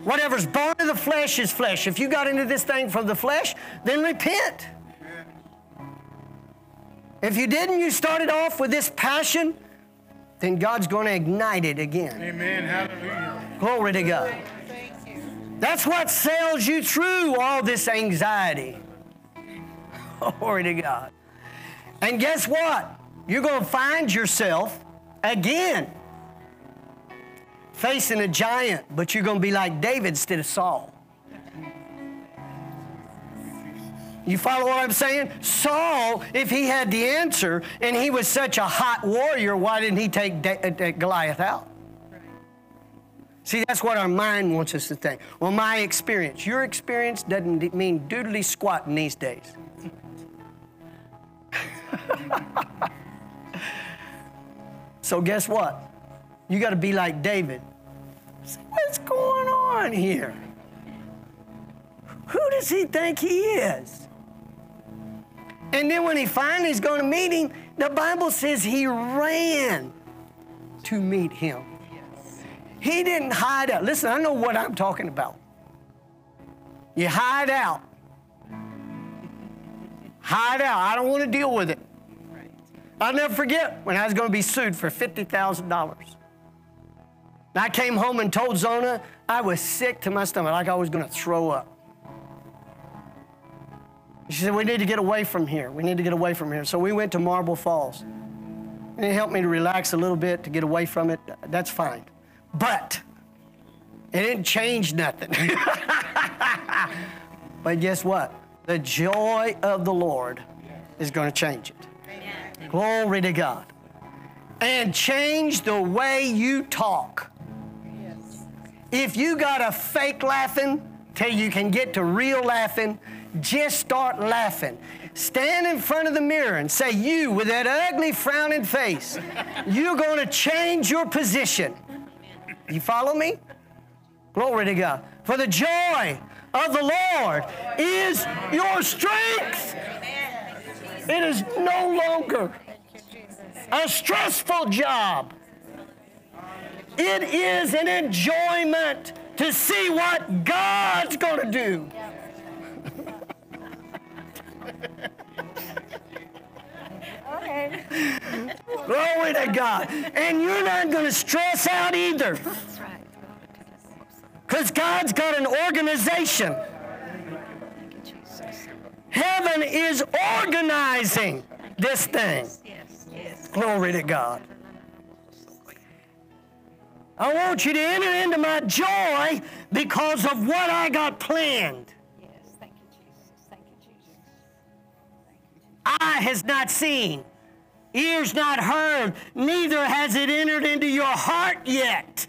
Whatever's 0.05 0.47
born 0.47 0.75
of 0.79 0.87
the 0.87 0.95
flesh 0.95 1.39
is 1.39 1.53
flesh. 1.53 1.87
If 1.87 1.99
you 1.99 2.09
got 2.09 2.27
into 2.27 2.45
this 2.45 2.65
thing 2.65 2.89
from 2.91 3.07
the 3.07 3.15
flesh, 3.15 3.55
then 3.85 4.03
repent. 4.03 4.67
If 7.23 7.37
you 7.37 7.47
didn't, 7.47 7.81
you 7.81 7.91
started 7.91 8.29
off 8.29 8.61
with 8.61 8.71
this 8.71 8.93
passion, 8.95 9.55
then 10.39 10.57
God's 10.57 10.87
going 10.87 11.07
to 11.07 11.15
ignite 11.15 11.65
it 11.65 11.79
again. 11.79 12.21
Amen. 12.21 12.65
Hallelujah. 12.65 13.57
Glory 13.59 13.93
to 13.93 14.03
God. 14.03 14.37
Thank 14.67 14.93
you. 15.07 15.23
That's 15.59 15.87
what 15.87 16.11
sails 16.11 16.67
you 16.67 16.83
through 16.83 17.41
all 17.41 17.63
this 17.63 17.89
anxiety. 17.89 18.79
Glory 20.39 20.65
to 20.65 20.75
God. 20.75 21.11
And 22.03 22.21
guess 22.21 22.47
what? 22.47 23.01
You're 23.27 23.43
going 23.43 23.61
to 23.61 23.67
find 23.67 24.13
yourself 24.13 24.85
again 25.25 25.91
facing 27.73 28.21
a 28.21 28.29
giant, 28.29 28.85
but 28.95 29.15
you're 29.15 29.25
going 29.25 29.37
to 29.37 29.41
be 29.41 29.51
like 29.51 29.81
David 29.81 30.09
instead 30.09 30.39
of 30.39 30.47
Saul. 30.47 30.93
You 34.27 34.37
follow 34.39 34.67
what 34.67 34.79
I'm 34.79 34.91
saying? 34.91 35.31
Saul, 35.41 36.23
if 36.35 36.51
he 36.51 36.65
had 36.65 36.91
the 36.91 37.05
answer 37.05 37.63
and 37.81 37.95
he 37.95 38.11
was 38.11 38.27
such 38.27 38.59
a 38.59 38.65
hot 38.65 39.07
warrior, 39.07 39.57
why 39.57 39.81
didn't 39.81 39.99
he 39.99 40.09
take 40.09 40.43
Da- 40.43 40.59
uh, 40.63 40.91
Goliath 40.91 41.39
out? 41.39 41.69
See, 43.45 43.65
that's 43.69 43.85
what 43.85 43.97
our 43.97 44.09
mind 44.09 44.53
wants 44.53 44.75
us 44.75 44.89
to 44.89 44.97
think. 44.97 45.21
Well, 45.39 45.53
my 45.53 45.79
experience, 45.79 46.45
your 46.45 46.65
experience 46.65 47.23
doesn't 47.23 47.73
mean 47.73 48.01
doodly 48.09 48.45
squat 48.45 48.89
in 48.89 48.97
these 48.97 49.15
days. 49.15 49.55
so, 55.01 55.21
guess 55.21 55.49
what? 55.49 55.89
You 56.49 56.59
got 56.59 56.71
to 56.71 56.77
be 56.77 56.93
like 56.93 57.23
David. 57.23 57.63
What's 58.71 58.99
going 58.99 59.47
on 59.49 59.93
here? 59.93 60.35
Who 62.27 62.41
does 62.51 62.69
he 62.69 62.87
think 62.87 63.21
he 63.21 63.39
is? 63.39 64.06
And 65.77 65.91
then 65.91 66.05
when 66.05 66.17
he 66.17 66.25
finally 66.25 66.71
is 66.71 66.81
going 66.81 67.03
to 67.03 67.07
meet 67.07 67.33
him, 67.33 67.53
the 67.77 67.91
Bible 67.91 68.31
says 68.31 68.65
he 68.65 68.87
ran 68.87 69.93
to 70.85 70.99
meet 70.99 71.31
him. 71.31 71.63
He 72.81 73.05
didn't 73.05 73.33
hide 73.33 73.71
out. 73.71 73.85
Listen, 73.85 74.11
I 74.11 74.19
know 74.19 74.33
what 74.33 74.57
I'm 74.57 74.75
talking 74.75 75.07
about. 75.07 75.39
You 76.95 77.09
hide 77.09 77.51
out. 77.51 77.83
Hide 80.21 80.63
out. 80.63 80.79
I 80.79 80.97
don't 80.97 81.09
want 81.09 81.25
to 81.25 81.31
deal 81.31 81.55
with 81.55 81.69
it. 81.69 81.79
I'll 82.99 83.13
never 83.13 83.35
forget 83.35 83.81
when 83.85 83.99
I 83.99 84.07
was 84.07 84.15
going 84.15 84.29
to 84.29 84.33
be 84.33 84.41
sued 84.41 84.75
for 84.75 84.89
$50,000. 84.89 85.67
And 85.69 86.17
I 87.55 87.69
came 87.69 87.97
home 87.97 88.21
and 88.21 88.33
told 88.33 88.57
Zona 88.57 89.03
I 89.29 89.43
was 89.43 89.61
sick 89.61 90.01
to 90.03 90.11
my 90.11 90.25
stomach, 90.25 90.53
like 90.53 90.69
I 90.69 90.75
was 90.75 90.89
going 90.89 91.05
to 91.05 91.11
throw 91.11 91.51
up. 91.51 91.76
She 94.29 94.43
said, 94.43 94.55
We 94.55 94.65
need 94.65 94.79
to 94.79 94.87
get 94.87 94.99
away 94.99 95.25
from 95.25 95.47
here. 95.47 95.71
We 95.71 95.83
need 95.83 95.97
to 95.97 96.03
get 96.03 96.13
away 96.13 96.35
from 96.35 96.53
here. 96.53 96.65
So 96.65 96.79
we 96.79 96.93
went 96.93 97.13
to 97.13 97.19
Marble 97.19 97.57
Falls. 97.57 98.03
And 98.97 99.05
it 99.05 99.13
helped 99.13 99.33
me 99.33 99.43
to 99.43 99.49
relax 99.49 99.93
a 99.93 99.97
little 99.97 100.17
bit, 100.17 100.43
to 100.45 100.51
get 100.51 100.65
away 100.65 100.87
from 100.87 101.11
it. 101.11 101.21
That's 101.49 101.71
fine. 101.71 102.05
But 102.55 103.01
it 104.13 104.23
didn't 104.23 104.45
change 104.45 104.95
nothing. 104.95 105.31
but 107.63 107.79
guess 107.81 108.05
what? 108.05 108.33
The 108.65 108.79
joy 108.79 109.57
of 109.63 109.85
the 109.85 109.93
Lord 109.93 110.43
is 110.99 111.11
going 111.11 111.31
to 111.31 111.35
change 111.35 111.71
it. 111.71 111.77
Glory 112.71 113.21
to 113.21 113.33
God. 113.33 113.67
And 114.61 114.95
change 114.95 115.61
the 115.63 115.81
way 115.81 116.27
you 116.27 116.63
talk. 116.65 117.31
If 118.91 119.17
you 119.17 119.37
got 119.37 119.61
a 119.61 119.71
fake 119.71 120.23
laughing 120.23 120.81
till 121.15 121.29
you 121.29 121.51
can 121.51 121.71
get 121.71 121.93
to 121.95 122.05
real 122.05 122.43
laughing, 122.43 122.99
just 123.41 123.81
start 123.81 124.21
laughing. 124.21 124.79
Stand 125.15 125.67
in 125.67 125.79
front 125.79 126.09
of 126.09 126.15
the 126.15 126.21
mirror 126.21 126.57
and 126.57 126.71
say, 126.71 126.91
You, 126.91 127.31
with 127.31 127.49
that 127.49 127.67
ugly 127.67 128.13
frowning 128.13 128.65
face, 128.65 129.19
you're 129.67 129.97
going 129.97 130.19
to 130.19 130.27
change 130.27 130.91
your 130.91 131.07
position. 131.07 131.75
You 132.71 132.81
follow 132.81 133.15
me? 133.15 133.37
Glory 134.35 134.67
to 134.67 134.75
God. 134.75 135.05
For 135.25 135.37
the 135.37 135.47
joy 135.47 136.21
of 136.53 136.73
the 136.73 136.83
Lord 136.83 137.45
is 137.79 138.25
your 138.53 138.83
strength. 138.83 139.75
It 141.09 141.23
is 141.23 141.43
no 141.57 142.03
longer 142.07 142.53
a 143.71 143.89
stressful 143.89 144.67
job. 144.67 145.33
It 146.99 147.23
is 147.23 147.75
an 147.75 147.89
enjoyment 147.89 149.13
to 149.37 149.53
see 149.53 149.91
what 149.91 150.45
God's 150.45 151.17
going 151.17 151.41
to 151.41 151.51
do. 151.51 151.89
Glory 158.87 159.35
to 159.35 159.53
God. 159.53 159.89
And 160.15 160.41
you're 160.41 160.65
not 160.65 160.91
going 160.91 161.05
to 161.05 161.13
stress 161.13 161.67
out 161.67 161.95
either. 161.95 162.39
Because 164.47 164.71
God's 164.71 165.13
got 165.13 165.37
an 165.37 165.47
organization. 165.47 166.55
Heaven 169.11 169.63
is 169.63 170.05
organizing 170.39 171.43
this 171.79 172.07
thing. 172.07 172.47
Glory 173.53 173.93
to 173.93 174.03
God. 174.03 174.43
I 177.19 177.33
want 177.33 177.65
you 177.65 177.73
to 177.73 177.81
enter 177.81 178.13
into 178.13 178.37
my 178.37 178.61
joy 178.61 179.41
because 179.73 180.27
of 180.27 180.47
what 180.47 180.69
I 180.69 180.91
got 180.91 181.19
planned. 181.19 181.95
Eye 185.87 186.19
has 186.21 186.45
not 186.45 186.69
seen, 186.69 187.25
ears 187.95 188.35
not 188.35 188.59
heard, 188.59 189.15
neither 189.37 189.85
has 189.85 190.17
it 190.17 190.29
entered 190.29 190.65
into 190.65 190.89
your 190.89 191.05
heart 191.05 191.59
yet. 191.65 192.27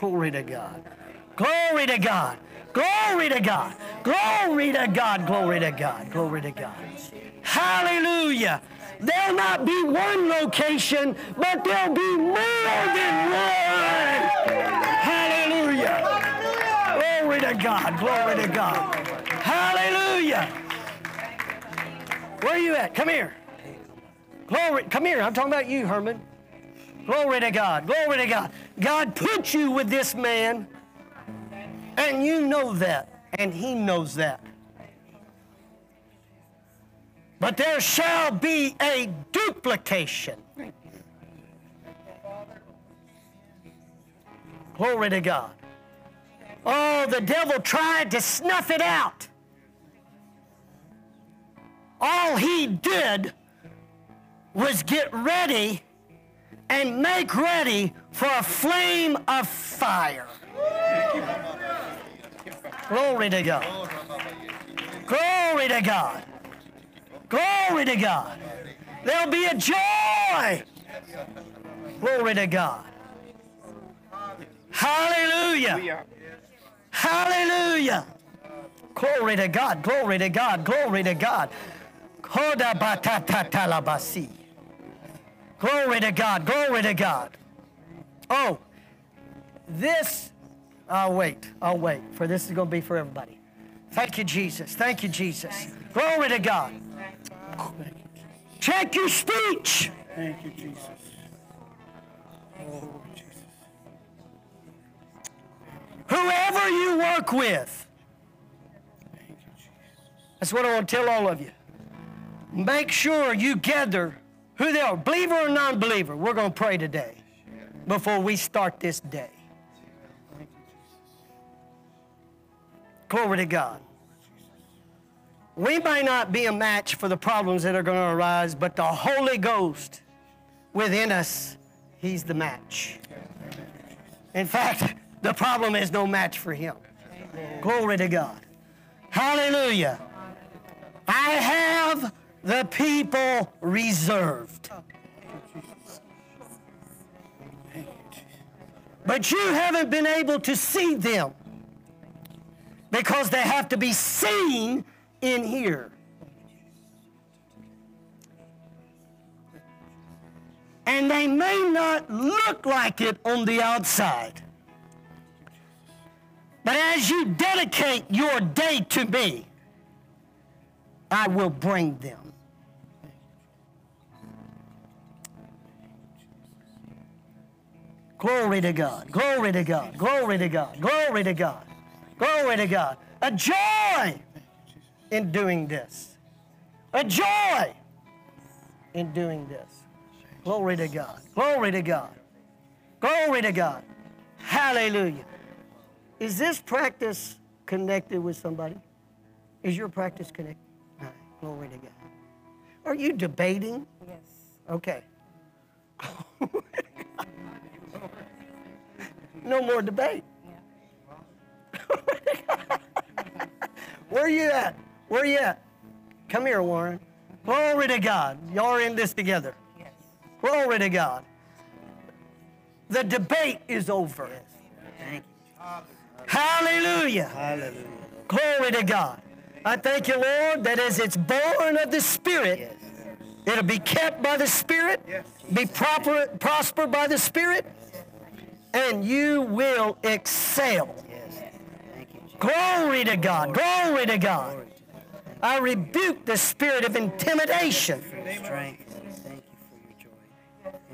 Glory 0.00 0.30
to 0.30 0.42
God. 0.42 0.82
Glory 1.36 1.86
to 1.86 1.98
God. 1.98 2.38
Glory 2.72 3.28
to 3.28 3.40
God. 3.40 3.76
Glory 4.02 4.72
to 4.72 4.86
God. 4.88 5.26
Glory 5.26 5.60
to 5.60 5.70
God. 5.70 6.10
Glory 6.10 6.40
to 6.40 6.50
God. 6.50 6.74
Hallelujah. 7.42 8.62
There'll 9.00 9.36
not 9.36 9.66
be 9.66 9.84
one 9.84 10.30
location, 10.30 11.14
but 11.36 11.62
there'll 11.62 11.94
be 11.94 12.16
more 12.16 12.36
than 12.36 13.30
one. 13.30 14.30
Hallelujah. 15.04 16.00
Glory 17.20 17.40
to 17.40 17.54
God. 17.62 17.98
Glory 17.98 18.42
to 18.42 18.48
God. 18.48 19.13
Hallelujah. 19.44 20.50
Where 22.40 22.54
are 22.54 22.58
you 22.58 22.74
at? 22.76 22.94
Come 22.94 23.10
here. 23.10 23.34
Glory. 24.46 24.84
Come 24.84 25.04
here. 25.04 25.20
I'm 25.20 25.34
talking 25.34 25.52
about 25.52 25.68
you, 25.68 25.86
Herman. 25.86 26.18
Glory 27.04 27.40
to 27.40 27.50
God. 27.50 27.86
Glory 27.86 28.16
to 28.16 28.26
God. 28.26 28.52
God 28.80 29.14
put 29.14 29.52
you 29.52 29.70
with 29.70 29.90
this 29.90 30.14
man, 30.14 30.66
and 31.98 32.24
you 32.24 32.46
know 32.46 32.72
that, 32.72 33.26
and 33.34 33.52
he 33.52 33.74
knows 33.74 34.14
that. 34.14 34.40
But 37.38 37.58
there 37.58 37.82
shall 37.82 38.30
be 38.30 38.74
a 38.80 39.12
duplication. 39.30 40.42
Glory 44.78 45.10
to 45.10 45.20
God. 45.20 45.52
Oh, 46.64 47.04
the 47.06 47.20
devil 47.20 47.60
tried 47.60 48.10
to 48.12 48.22
snuff 48.22 48.70
it 48.70 48.80
out. 48.80 49.28
All 52.04 52.36
he 52.36 52.66
did 52.68 53.32
was 54.54 54.82
get 54.82 55.08
ready 55.14 55.82
and 56.68 57.02
make 57.02 57.34
ready 57.34 57.94
for 58.12 58.26
a 58.26 58.42
flame 58.42 59.16
of 59.28 59.48
fire. 59.48 60.28
Glory 62.88 63.30
to 63.30 63.42
God. 63.42 63.90
Glory 65.06 65.68
to 65.68 65.80
God. 65.82 66.24
Glory 67.28 67.84
to 67.86 67.96
God. 67.96 68.38
There'll 69.04 69.30
be 69.30 69.46
a 69.46 69.54
joy. 69.56 70.62
Glory 72.00 72.34
to 72.34 72.46
God. 72.46 72.84
Hallelujah. 74.72 76.04
Hallelujah. 76.90 78.06
Glory 78.94 79.36
to 79.36 79.48
God. 79.48 79.82
Glory 79.82 80.18
to 80.18 80.28
God. 80.30 80.64
Glory 80.64 81.02
to 81.04 81.14
God. 81.14 81.50
Glory 85.58 86.00
to 86.00 86.12
God. 86.12 86.44
Glory 86.44 86.82
to 86.82 86.94
God. 86.94 87.36
Oh, 88.28 88.58
this, 89.68 90.30
I'll 90.88 91.14
wait. 91.14 91.50
I'll 91.62 91.78
wait, 91.78 92.00
for 92.12 92.26
this 92.26 92.46
is 92.46 92.50
going 92.50 92.68
to 92.68 92.70
be 92.70 92.80
for 92.80 92.96
everybody. 92.96 93.38
Thank 93.92 94.18
you, 94.18 94.24
Jesus. 94.24 94.74
Thank 94.74 95.02
you, 95.02 95.08
Jesus. 95.08 95.68
Glory 95.92 96.28
to 96.28 96.38
God. 96.38 96.72
Check 98.60 98.94
your 98.94 99.08
speech. 99.08 99.90
Thank 100.16 100.44
you, 100.44 100.50
Jesus. 100.50 100.88
Oh, 102.60 103.02
Jesus. 103.14 103.28
Whoever 106.08 106.68
you 106.68 106.98
work 106.98 107.32
with. 107.32 107.86
Thank 109.14 109.28
you, 109.28 109.36
Jesus. 109.56 109.70
That's 110.40 110.52
what 110.52 110.66
I 110.66 110.74
want 110.74 110.88
to 110.88 110.96
tell 110.96 111.08
all 111.08 111.28
of 111.28 111.40
you. 111.40 111.50
Make 112.54 112.92
sure 112.92 113.34
you 113.34 113.56
gather 113.56 114.16
who 114.54 114.72
they 114.72 114.80
are, 114.80 114.96
believer 114.96 115.34
or 115.34 115.48
non 115.48 115.80
believer. 115.80 116.14
We're 116.14 116.34
going 116.34 116.52
to 116.52 116.54
pray 116.54 116.76
today 116.76 117.16
before 117.88 118.20
we 118.20 118.36
start 118.36 118.78
this 118.78 119.00
day. 119.00 119.30
Glory 123.08 123.38
to 123.38 123.46
God. 123.46 123.80
We 125.56 125.80
may 125.80 126.02
not 126.02 126.32
be 126.32 126.46
a 126.46 126.52
match 126.52 126.94
for 126.94 127.08
the 127.08 127.16
problems 127.16 127.64
that 127.64 127.74
are 127.74 127.82
going 127.82 127.96
to 127.96 128.16
arise, 128.16 128.54
but 128.54 128.76
the 128.76 128.84
Holy 128.84 129.38
Ghost 129.38 130.02
within 130.72 131.10
us, 131.10 131.56
He's 131.98 132.22
the 132.22 132.34
match. 132.34 132.98
In 134.34 134.46
fact, 134.46 134.94
the 135.22 135.32
problem 135.32 135.74
is 135.74 135.90
no 135.90 136.06
match 136.06 136.38
for 136.38 136.54
Him. 136.54 136.76
Glory 137.60 137.96
to 137.96 138.08
God. 138.08 138.40
Hallelujah. 139.10 140.00
I 141.06 141.30
have 141.30 142.12
the 142.44 142.66
people 142.70 143.52
reserved. 143.62 144.70
But 149.06 149.30
you 149.30 149.38
haven't 149.38 149.90
been 149.90 150.06
able 150.06 150.38
to 150.40 150.54
see 150.54 150.94
them 150.94 151.32
because 152.90 153.30
they 153.30 153.40
have 153.40 153.68
to 153.70 153.76
be 153.76 153.92
seen 153.92 154.84
in 155.20 155.42
here. 155.42 155.90
And 160.86 161.10
they 161.10 161.26
may 161.26 161.70
not 161.70 162.10
look 162.10 162.66
like 162.66 163.00
it 163.00 163.18
on 163.24 163.46
the 163.46 163.62
outside. 163.62 164.42
But 166.62 166.76
as 166.76 167.08
you 167.08 167.26
dedicate 167.26 168.04
your 168.10 168.40
day 168.40 168.86
to 168.90 169.04
me, 169.06 169.46
I 171.10 171.28
will 171.28 171.50
bring 171.50 171.96
them. 171.98 172.23
Glory 178.24 178.62
to 178.62 178.72
God. 178.72 179.12
Glory 179.12 179.52
to 179.52 179.62
God. 179.62 179.98
Glory 179.98 180.38
to 180.38 180.48
God. 180.48 180.80
Glory 180.80 181.24
to 181.24 181.34
God. 181.34 181.66
Glory 182.18 182.56
to 182.56 182.66
God. 182.66 182.96
A 183.20 183.30
joy 183.30 184.18
in 185.10 185.30
doing 185.30 185.66
this. 185.66 186.16
A 186.94 187.04
joy 187.04 187.74
in 188.94 189.12
doing 189.12 189.46
this. 189.48 189.82
Glory 190.42 190.74
to 190.78 190.88
God. 190.88 191.20
Glory 191.34 191.70
to 191.72 191.82
God. 191.82 192.14
Glory 192.98 193.42
to 193.42 193.52
God. 193.52 193.84
Hallelujah. 194.38 195.26
Is 196.18 196.38
this 196.38 196.58
practice 196.58 197.36
connected 197.66 198.20
with 198.20 198.38
somebody? 198.38 198.76
Is 199.62 199.76
your 199.76 199.90
practice 199.90 200.30
connected? 200.30 200.64
Right. 200.98 201.10
Glory 201.42 201.68
to 201.68 201.76
God. 201.76 201.92
Are 202.86 202.94
you 202.94 203.12
debating? 203.12 203.86
Yes. 204.08 204.18
Okay. 204.70 205.02
no 209.44 209.62
more 209.62 209.82
debate. 209.82 210.24
Where 214.08 214.24
are 214.24 214.28
you 214.28 214.50
at? 214.50 214.78
Where 215.08 215.22
are 215.22 215.26
you 215.26 215.38
at? 215.38 215.62
Come 216.28 216.46
here, 216.46 216.62
Warren. 216.62 217.00
Glory 217.44 217.88
to 217.88 217.98
God. 217.98 218.38
Y'all 218.54 218.66
are 218.66 218.80
in 218.80 218.96
this 218.96 219.12
together. 219.12 219.54
Yes. 219.78 219.92
Glory 220.40 220.78
to 220.78 220.88
God. 220.88 221.24
The 222.88 223.02
debate 223.02 223.58
is 223.68 223.90
over. 223.90 224.30
Thank 224.98 225.24
you. 225.24 225.64
Hallelujah. 226.26 227.28
Hallelujah. 227.28 227.88
Glory 228.28 228.72
to 228.72 228.82
God. 228.82 229.20
I 229.64 229.76
thank 229.76 230.08
you, 230.08 230.14
Lord, 230.14 230.64
that 230.64 230.78
as 230.78 230.98
it's 230.98 231.16
born 231.16 231.78
of 231.78 231.90
the 231.90 232.00
Spirit, 232.00 232.76
it'll 233.46 233.62
be 233.62 233.78
kept 233.78 234.22
by 234.22 234.36
the 234.36 234.46
Spirit, 234.46 235.00
be 235.52 235.66
proper, 235.66 236.26
prosper 236.38 236.86
by 236.86 237.06
the 237.06 237.18
Spirit, 237.18 237.64
and 238.74 239.04
you 239.04 239.42
will 239.42 239.96
excel. 240.02 240.94
Glory 242.38 243.04
to 243.04 243.16
God. 243.16 243.54
Glory 243.54 244.04
to 244.06 244.18
God. 244.18 244.66
I 245.40 245.58
rebuke 245.58 246.24
the 246.24 246.36
spirit 246.36 246.84
of 246.84 246.96
intimidation. 246.96 248.02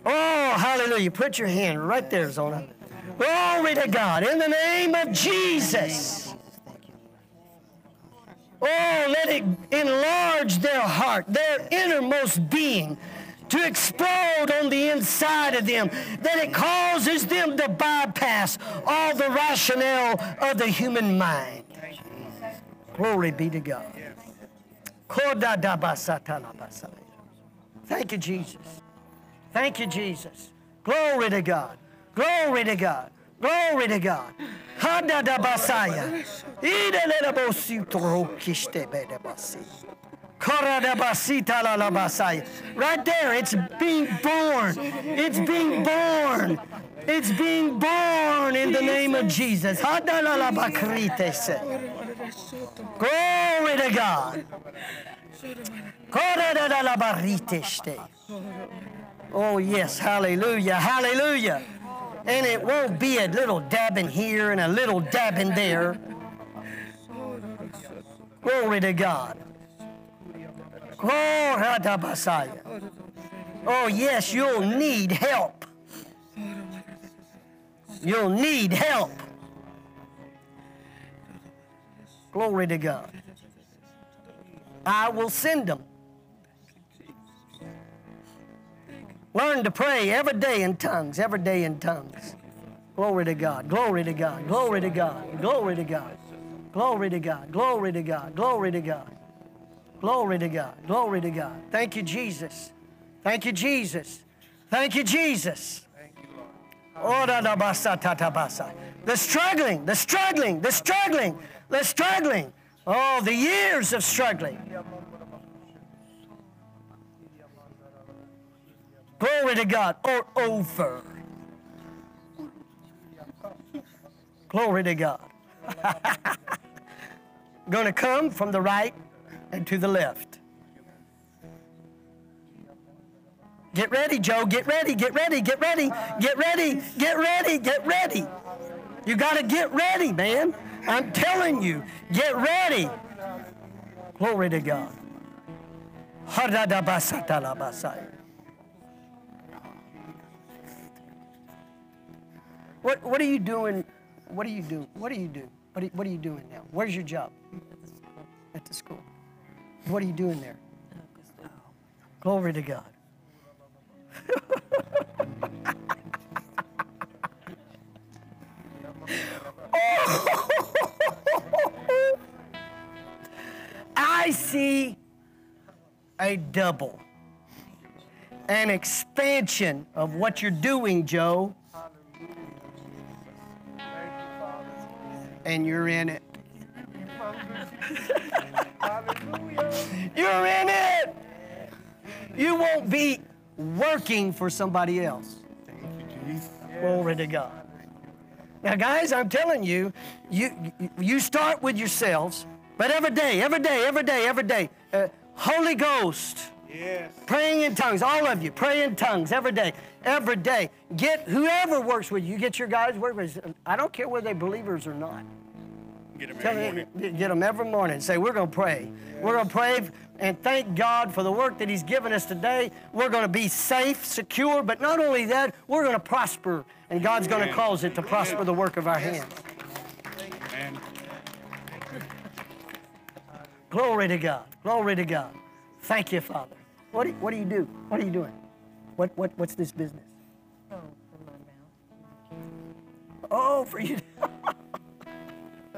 Oh, 0.05 0.55
hallelujah. 0.57 1.11
Put 1.11 1.39
your 1.39 1.49
hand 1.49 1.87
right 1.87 2.09
there, 2.09 2.31
Zona. 2.31 2.69
Glory 3.19 3.75
to 3.75 3.89
God. 3.89 4.23
In 4.23 4.39
the 4.39 4.49
name 4.49 4.95
of 4.95 5.13
Jesus. 5.13 6.35
Oh, 8.63 9.07
let 9.09 9.29
it 9.31 9.45
enlarge 9.73 10.59
their 10.59 10.83
heart, 10.83 11.25
their 11.29 11.67
innermost 11.71 12.51
being 12.51 12.99
to 13.51 13.67
explode 13.67 14.51
on 14.63 14.71
the 14.71 14.91
inside 14.91 15.55
of 15.55 15.67
them, 15.67 15.91
that 16.23 16.39
it 16.39 16.53
causes 16.53 17.27
them 17.27 17.57
to 17.57 17.69
bypass 17.69 18.59
all 18.87 19.15
the 19.15 19.29
rationale 19.31 20.19
of 20.41 20.59
the 20.59 20.67
human 20.67 21.19
mind. 21.19 21.65
Glory 22.97 23.31
be 23.31 23.51
to 23.51 23.61
God. 23.61 23.87
Thank 27.87 28.13
you, 28.13 28.19
Jesus. 28.19 28.81
Thank 29.53 29.81
you, 29.81 29.87
Jesus. 29.87 30.51
Glory 30.85 31.31
to 31.31 31.43
God. 31.43 31.77
Glory 32.15 32.65
to 32.65 32.77
God. 32.77 33.11
Glory 33.41 33.89
to 33.89 33.99
God. 33.99 34.33
Hada 34.79 35.23
da 35.25 35.39
basaya. 35.39 36.25
Ida 36.63 37.03
le 37.07 37.21
da 37.23 37.33
bosu 37.33 37.89
toro 37.89 38.25
be 38.25 39.07
da. 39.09 39.19
Right 42.75 43.05
there, 43.05 43.35
it's 43.35 43.55
being 43.79 44.07
born. 44.23 44.75
It's 44.79 45.39
being 45.39 45.83
born. 45.83 46.59
It's 47.07 47.31
being 47.33 47.79
born 47.79 48.57
in 48.57 48.73
the 48.73 48.81
name 48.81 49.15
of 49.15 49.29
Jesus. 49.29 49.81
Glory 52.99 53.77
to 53.77 53.91
God. 53.95 54.45
Oh, 59.33 59.59
yes, 59.59 59.99
hallelujah, 59.99 60.75
hallelujah. 60.75 61.63
And 62.27 62.47
it 62.47 62.63
won't 62.63 62.99
be 62.99 63.19
a 63.19 63.29
little 63.29 63.61
dabbing 63.61 64.09
here 64.09 64.51
and 64.51 64.61
a 64.61 64.69
little 64.69 65.01
dabbing 65.01 65.55
there. 65.55 65.99
Glory 68.43 68.81
to 68.81 68.93
God. 68.93 69.37
Oh, 71.03 71.99
Messiah. 72.01 72.51
Oh, 73.67 73.87
yes, 73.87 74.33
you'll 74.33 74.61
need 74.61 75.13
help. 75.13 75.65
You'll 78.03 78.31
need 78.31 78.73
help. 78.73 79.13
Glory 82.33 82.67
to 82.67 82.79
God. 82.79 83.11
I 84.87 85.11
will 85.11 85.31
send 85.31 85.67
them. 85.67 85.85
Learn 89.33 89.63
to 89.63 89.71
pray 89.71 90.11
every 90.11 90.39
day 90.39 90.63
in 90.63 90.77
tongues, 90.77 91.19
every 91.19 91.39
day 91.39 91.65
in 91.65 91.79
tongues. 91.79 92.35
Glory 92.97 93.25
to 93.25 93.35
God, 93.35 93.69
glory 93.69 94.03
to 94.05 94.13
God, 94.13 94.47
glory 94.49 94.81
to 94.81 94.91
God, 94.91 95.41
glory 95.41 95.77
to 95.77 95.85
God, 95.85 96.19
glory 96.73 97.11
to 97.11 97.21
God, 97.21 97.53
glory 97.53 97.93
to 97.93 98.03
God, 98.03 98.35
glory 98.35 98.73
to 98.73 98.81
God, 98.81 99.10
glory 100.01 100.39
to 100.39 100.49
God, 100.49 100.75
glory 100.87 101.21
to 101.21 101.31
God. 101.31 101.63
Thank 101.71 101.97
you, 101.97 102.03
Jesus. 102.03 102.73
Thank 103.23 103.45
you, 103.45 103.53
Jesus. 103.53 104.21
Thank 104.71 104.95
you, 104.95 105.05
Jesus. 105.05 105.87
Oh, 106.97 107.27
ta 107.27 107.41
ta 107.41 107.57
basa. 107.57 108.73
The 109.05 109.17
struggling, 109.17 109.85
the 109.85 109.95
struggling, 109.95 110.61
the 110.61 110.71
struggling, 110.71 111.39
the 111.69 111.83
struggling. 111.83 112.53
Oh, 112.87 113.21
the 113.23 113.35
years 113.35 113.93
of 113.93 114.03
struggling. 114.03 114.59
Glory 119.19 119.55
to 119.55 119.65
God. 119.65 119.97
Or 120.05 120.27
over. 120.37 121.03
Glory 124.49 124.83
to 124.83 124.95
God. 124.95 125.21
Going 127.71 127.85
to 127.87 127.93
come 127.93 128.31
from 128.31 128.51
the 128.51 128.61
right 128.61 128.95
and 129.53 129.67
to 129.67 129.79
the 129.79 129.89
left. 129.89 130.39
Get 133.75 133.91
ready, 133.91 134.19
Joe. 134.19 134.47
Get 134.47 134.67
ready, 134.67 134.95
get 134.95 135.15
ready, 135.15 135.41
get 135.41 135.61
ready, 135.61 135.91
get 136.21 136.37
ready, 136.37 136.83
get 136.99 137.19
ready, 137.19 137.59
get 137.59 137.87
ready. 137.87 138.27
You 139.07 139.17
got 139.17 139.37
to 139.37 139.43
get 139.45 139.73
ready, 139.73 140.13
man. 140.13 140.55
I'm 140.89 141.13
telling 141.13 141.63
you, 141.63 141.85
get 142.13 142.37
ready. 142.37 142.91
Glory 144.19 144.51
to 144.51 144.61
God. 144.61 144.97
What, 152.83 153.03
what 153.03 153.21
are 153.21 153.25
you 153.25 153.39
doing? 153.39 153.85
What 154.29 154.47
are 154.47 154.51
you 154.51 154.63
doing? 154.63 154.89
What 154.95 155.13
do 155.13 155.21
you 155.21 155.29
do? 155.29 155.49
What 155.73 155.85
are, 155.85 155.89
what 155.89 156.07
are 156.07 156.11
you 156.11 156.19
doing 156.19 156.45
now? 156.51 156.63
Where's 156.71 156.95
your 156.95 157.05
job? 157.05 157.31
At 158.55 158.65
the 158.65 158.75
school. 158.75 159.03
What 159.87 160.03
are 160.03 160.07
you 160.07 160.13
doing 160.13 160.41
there? 160.41 160.57
Glory 162.21 162.53
to 162.53 162.63
God. 162.63 162.85
I 173.97 174.31
see 174.31 174.97
a 176.21 176.37
double, 176.37 177.01
an 178.49 178.69
expansion 178.71 179.87
of 179.95 180.15
what 180.15 180.43
you're 180.43 180.51
doing, 180.51 181.07
Joe. 181.07 181.55
And 185.47 185.67
you're 185.67 185.89
in 185.89 186.11
it. 186.11 186.23
You're 190.17 190.47
in 190.47 190.69
it. 190.69 191.15
You 192.37 192.55
won't 192.57 192.91
be 192.91 193.21
working 193.57 194.33
for 194.33 194.51
somebody 194.51 195.05
else. 195.05 195.37
thank 195.67 195.81
you 196.27 196.41
Glory 196.81 197.17
to 197.17 197.27
God. 197.27 197.53
Now, 198.63 198.77
guys, 198.77 199.13
I'm 199.13 199.29
telling 199.29 199.63
you, 199.63 199.93
you 200.31 200.73
you 200.99 201.21
start 201.21 201.63
with 201.63 201.77
yourselves, 201.79 202.47
but 202.77 202.91
every 202.91 203.11
day, 203.11 203.41
every 203.41 203.59
day, 203.59 203.85
every 203.87 204.03
day, 204.03 204.27
every 204.27 204.43
day, 204.43 204.71
uh, 204.93 205.09
Holy 205.35 205.75
Ghost, 205.75 206.51
Yes. 206.69 207.11
praying 207.27 207.63
in 207.63 207.75
tongues, 207.75 208.03
all 208.03 208.27
of 208.27 208.43
you, 208.43 208.51
pray 208.51 208.83
in 208.85 208.97
tongues 208.97 209.33
every 209.33 209.53
day, 209.53 209.73
every 210.05 210.37
day. 210.37 210.71
Get 210.97 211.27
whoever 211.29 211.81
works 211.81 212.11
with 212.11 212.25
you, 212.25 212.37
get 212.39 212.59
your 212.59 212.69
guys 212.69 212.97
work 212.97 213.17
with. 213.17 213.41
I 213.65 213.77
don't 213.77 213.93
care 213.93 214.09
whether 214.09 214.25
they're 214.27 214.35
believers 214.35 214.87
or 214.87 214.95
not. 214.95 215.25
Get 216.21 216.29
him 216.29 216.39
Tell 216.39 216.59
every 216.59 216.83
them, 216.83 216.89
morning. 216.93 217.17
get 217.17 217.29
them 217.29 217.43
every 217.43 217.65
morning. 217.65 217.99
Say, 218.01 218.19
we're 218.19 218.35
going 218.35 218.51
to 218.51 218.55
pray. 218.55 218.93
We're 219.23 219.33
going 219.33 219.47
to 219.47 219.51
pray 219.51 219.89
and 220.19 220.39
thank 220.43 220.77
God 220.77 221.15
for 221.15 221.23
the 221.23 221.33
work 221.33 221.57
that 221.59 221.69
He's 221.71 221.83
given 221.83 222.13
us 222.13 222.27
today. 222.27 222.73
We're 222.93 223.09
going 223.09 223.23
to 223.23 223.29
be 223.29 223.49
safe, 223.49 224.05
secure, 224.05 224.63
but 224.63 224.83
not 224.83 225.01
only 225.01 225.25
that, 225.25 225.55
we're 225.67 225.83
going 225.83 225.95
to 225.95 225.99
prosper, 225.99 226.67
and 226.91 227.03
God's 227.03 227.27
going 227.27 227.49
to 227.49 227.55
cause 227.55 227.85
it 227.85 227.95
to 227.95 228.03
prosper 228.03 228.45
the 228.45 228.53
work 228.53 228.77
of 228.77 228.87
our 228.87 228.99
hands. 228.99 229.25
And 230.55 230.79
Glory 233.71 234.09
to 234.09 234.19
God. 234.19 234.45
Glory 234.63 234.97
to 234.97 235.07
God. 235.07 235.35
Thank 235.85 236.13
you, 236.13 236.21
Father. 236.21 236.57
What 236.93 237.05
do, 237.05 237.13
what 237.15 237.31
do 237.31 237.39
you 237.39 237.47
do? 237.47 237.65
What 237.89 237.99
are 237.99 238.05
you 238.05 238.11
doing? 238.13 238.33
What, 238.97 239.11
what, 239.17 239.31
what's 239.37 239.55
this 239.55 239.73
business? 239.73 240.05
Oh, 240.71 240.77
for 241.11 241.25
my 241.25 241.33
mouth. 241.33 242.51
Oh, 243.31 243.65
for 243.65 243.81
you. 243.81 243.97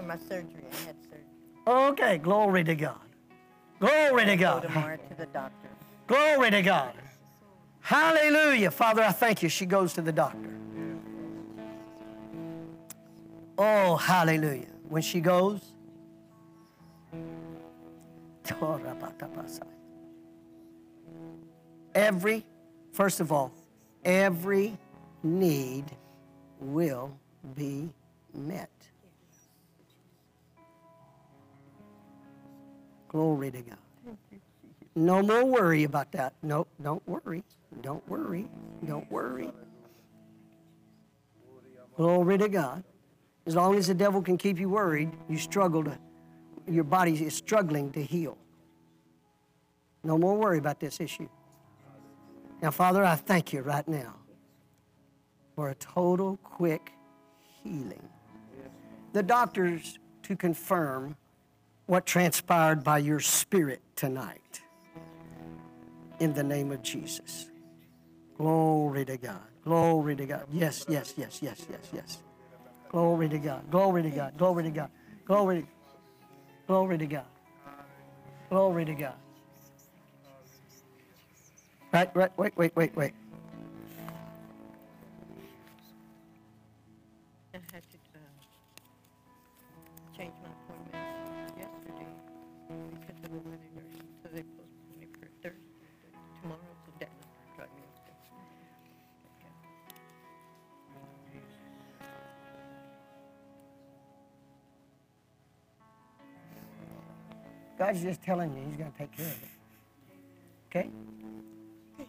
For 0.02 0.08
my 0.08 0.16
surgery, 0.16 0.64
I 0.72 0.76
had 0.86 0.96
surgery. 1.04 1.22
okay, 1.64 2.18
glory 2.18 2.64
to 2.64 2.74
God. 2.74 2.98
Glory 3.78 4.24
to 4.24 4.36
Go 4.36 4.42
God. 4.42 4.62
tomorrow 4.62 4.96
to 4.96 5.14
the 5.14 5.26
doctor. 5.26 5.68
Glory 6.08 6.50
to 6.50 6.60
God. 6.60 6.92
Hallelujah. 7.82 8.72
Father, 8.72 9.02
I 9.04 9.12
thank 9.12 9.44
you. 9.44 9.48
She 9.48 9.64
goes 9.64 9.92
to 9.92 10.02
the 10.02 10.10
doctor. 10.10 10.50
Oh, 13.56 13.94
hallelujah. 13.94 14.66
When 14.88 15.02
she 15.02 15.20
goes, 15.20 15.60
every, 21.94 22.44
first 22.92 23.20
of 23.20 23.30
all, 23.30 23.52
every 24.04 24.76
need 25.22 25.84
will 26.58 27.16
be 27.56 27.88
met. 28.34 28.81
Glory 33.12 33.50
to 33.50 33.60
God. 33.60 33.78
No 34.94 35.22
more 35.22 35.44
worry 35.44 35.84
about 35.84 36.12
that. 36.12 36.32
No, 36.42 36.66
don't 36.82 37.06
worry. 37.06 37.44
Don't 37.82 38.06
worry. 38.08 38.48
Don't 38.86 39.10
worry. 39.10 39.50
Glory 41.96 42.38
to 42.38 42.48
God. 42.48 42.82
As 43.46 43.54
long 43.54 43.76
as 43.76 43.86
the 43.86 43.94
devil 43.94 44.22
can 44.22 44.38
keep 44.38 44.58
you 44.58 44.68
worried, 44.68 45.10
you 45.28 45.36
struggle 45.36 45.84
to, 45.84 45.98
your 46.66 46.84
body 46.84 47.12
is 47.24 47.34
struggling 47.34 47.90
to 47.92 48.02
heal. 48.02 48.38
No 50.04 50.16
more 50.16 50.36
worry 50.36 50.58
about 50.58 50.80
this 50.80 51.00
issue. 51.00 51.28
Now, 52.62 52.70
Father, 52.70 53.04
I 53.04 53.16
thank 53.16 53.52
you 53.52 53.60
right 53.60 53.86
now 53.86 54.14
for 55.54 55.70
a 55.70 55.74
total, 55.74 56.38
quick 56.42 56.92
healing. 57.62 58.08
The 59.12 59.22
doctors 59.22 59.98
to 60.22 60.36
confirm 60.36 61.16
what 61.92 62.06
transpired 62.06 62.82
by 62.82 62.96
your 62.96 63.20
spirit 63.20 63.82
tonight. 63.96 64.62
In 66.20 66.32
the 66.32 66.42
name 66.42 66.72
of 66.72 66.82
Jesus. 66.82 67.50
Glory 68.38 69.04
to 69.04 69.18
God. 69.18 69.42
Glory 69.62 70.16
to 70.16 70.24
God. 70.24 70.46
Yes, 70.50 70.86
yes, 70.88 71.12
yes, 71.18 71.40
yes, 71.42 71.66
yes, 71.70 71.90
yes. 71.92 72.18
Glory 72.88 73.28
to 73.28 73.38
God. 73.38 73.70
Glory 73.70 74.02
to 74.04 74.08
God. 74.08 74.38
Glory 74.38 74.62
to 74.62 74.70
God. 74.70 74.90
Glory 75.26 75.60
to 75.60 75.68
Glory 76.66 76.96
to 76.96 77.06
God. 77.06 77.26
Glory 78.48 78.84
to 78.86 78.94
God. 78.94 79.14
Right, 81.92 82.16
right, 82.16 82.32
wait, 82.38 82.56
wait, 82.56 82.74
wait, 82.74 82.96
wait. 82.96 83.12
God's 107.92 108.04
just 108.04 108.22
telling 108.22 108.56
you 108.56 108.64
He's 108.64 108.76
going 108.76 108.90
to 108.90 108.98
take 108.98 109.14
care 109.14 109.26
of 109.26 109.42
it. 109.42 109.48
Okay? 110.70 110.90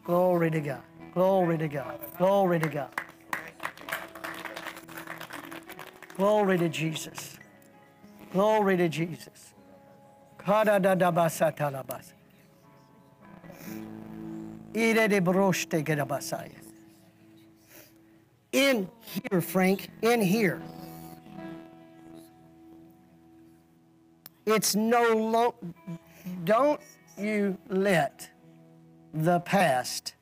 Glory 0.06 0.50
to 0.50 0.62
God. 0.62 0.82
Glory 1.14 1.58
to 1.58 1.68
God. 1.68 2.00
Glory 2.18 2.60
to 2.62 2.70
God. 2.70 3.02
Glory 6.16 6.58
to 6.58 6.70
Jesus. 6.70 7.38
Glory 8.32 8.78
to 8.78 8.88
Jesus. 8.88 9.54
In 18.54 18.88
here, 19.02 19.42
Frank, 19.42 19.90
in 20.02 20.22
here. 20.22 20.62
It's 24.46 24.76
no 24.76 25.14
lo- 25.14 25.56
don't 26.44 26.82
you 27.18 27.58
let 27.70 28.30
the 29.14 29.40
past 29.42 30.16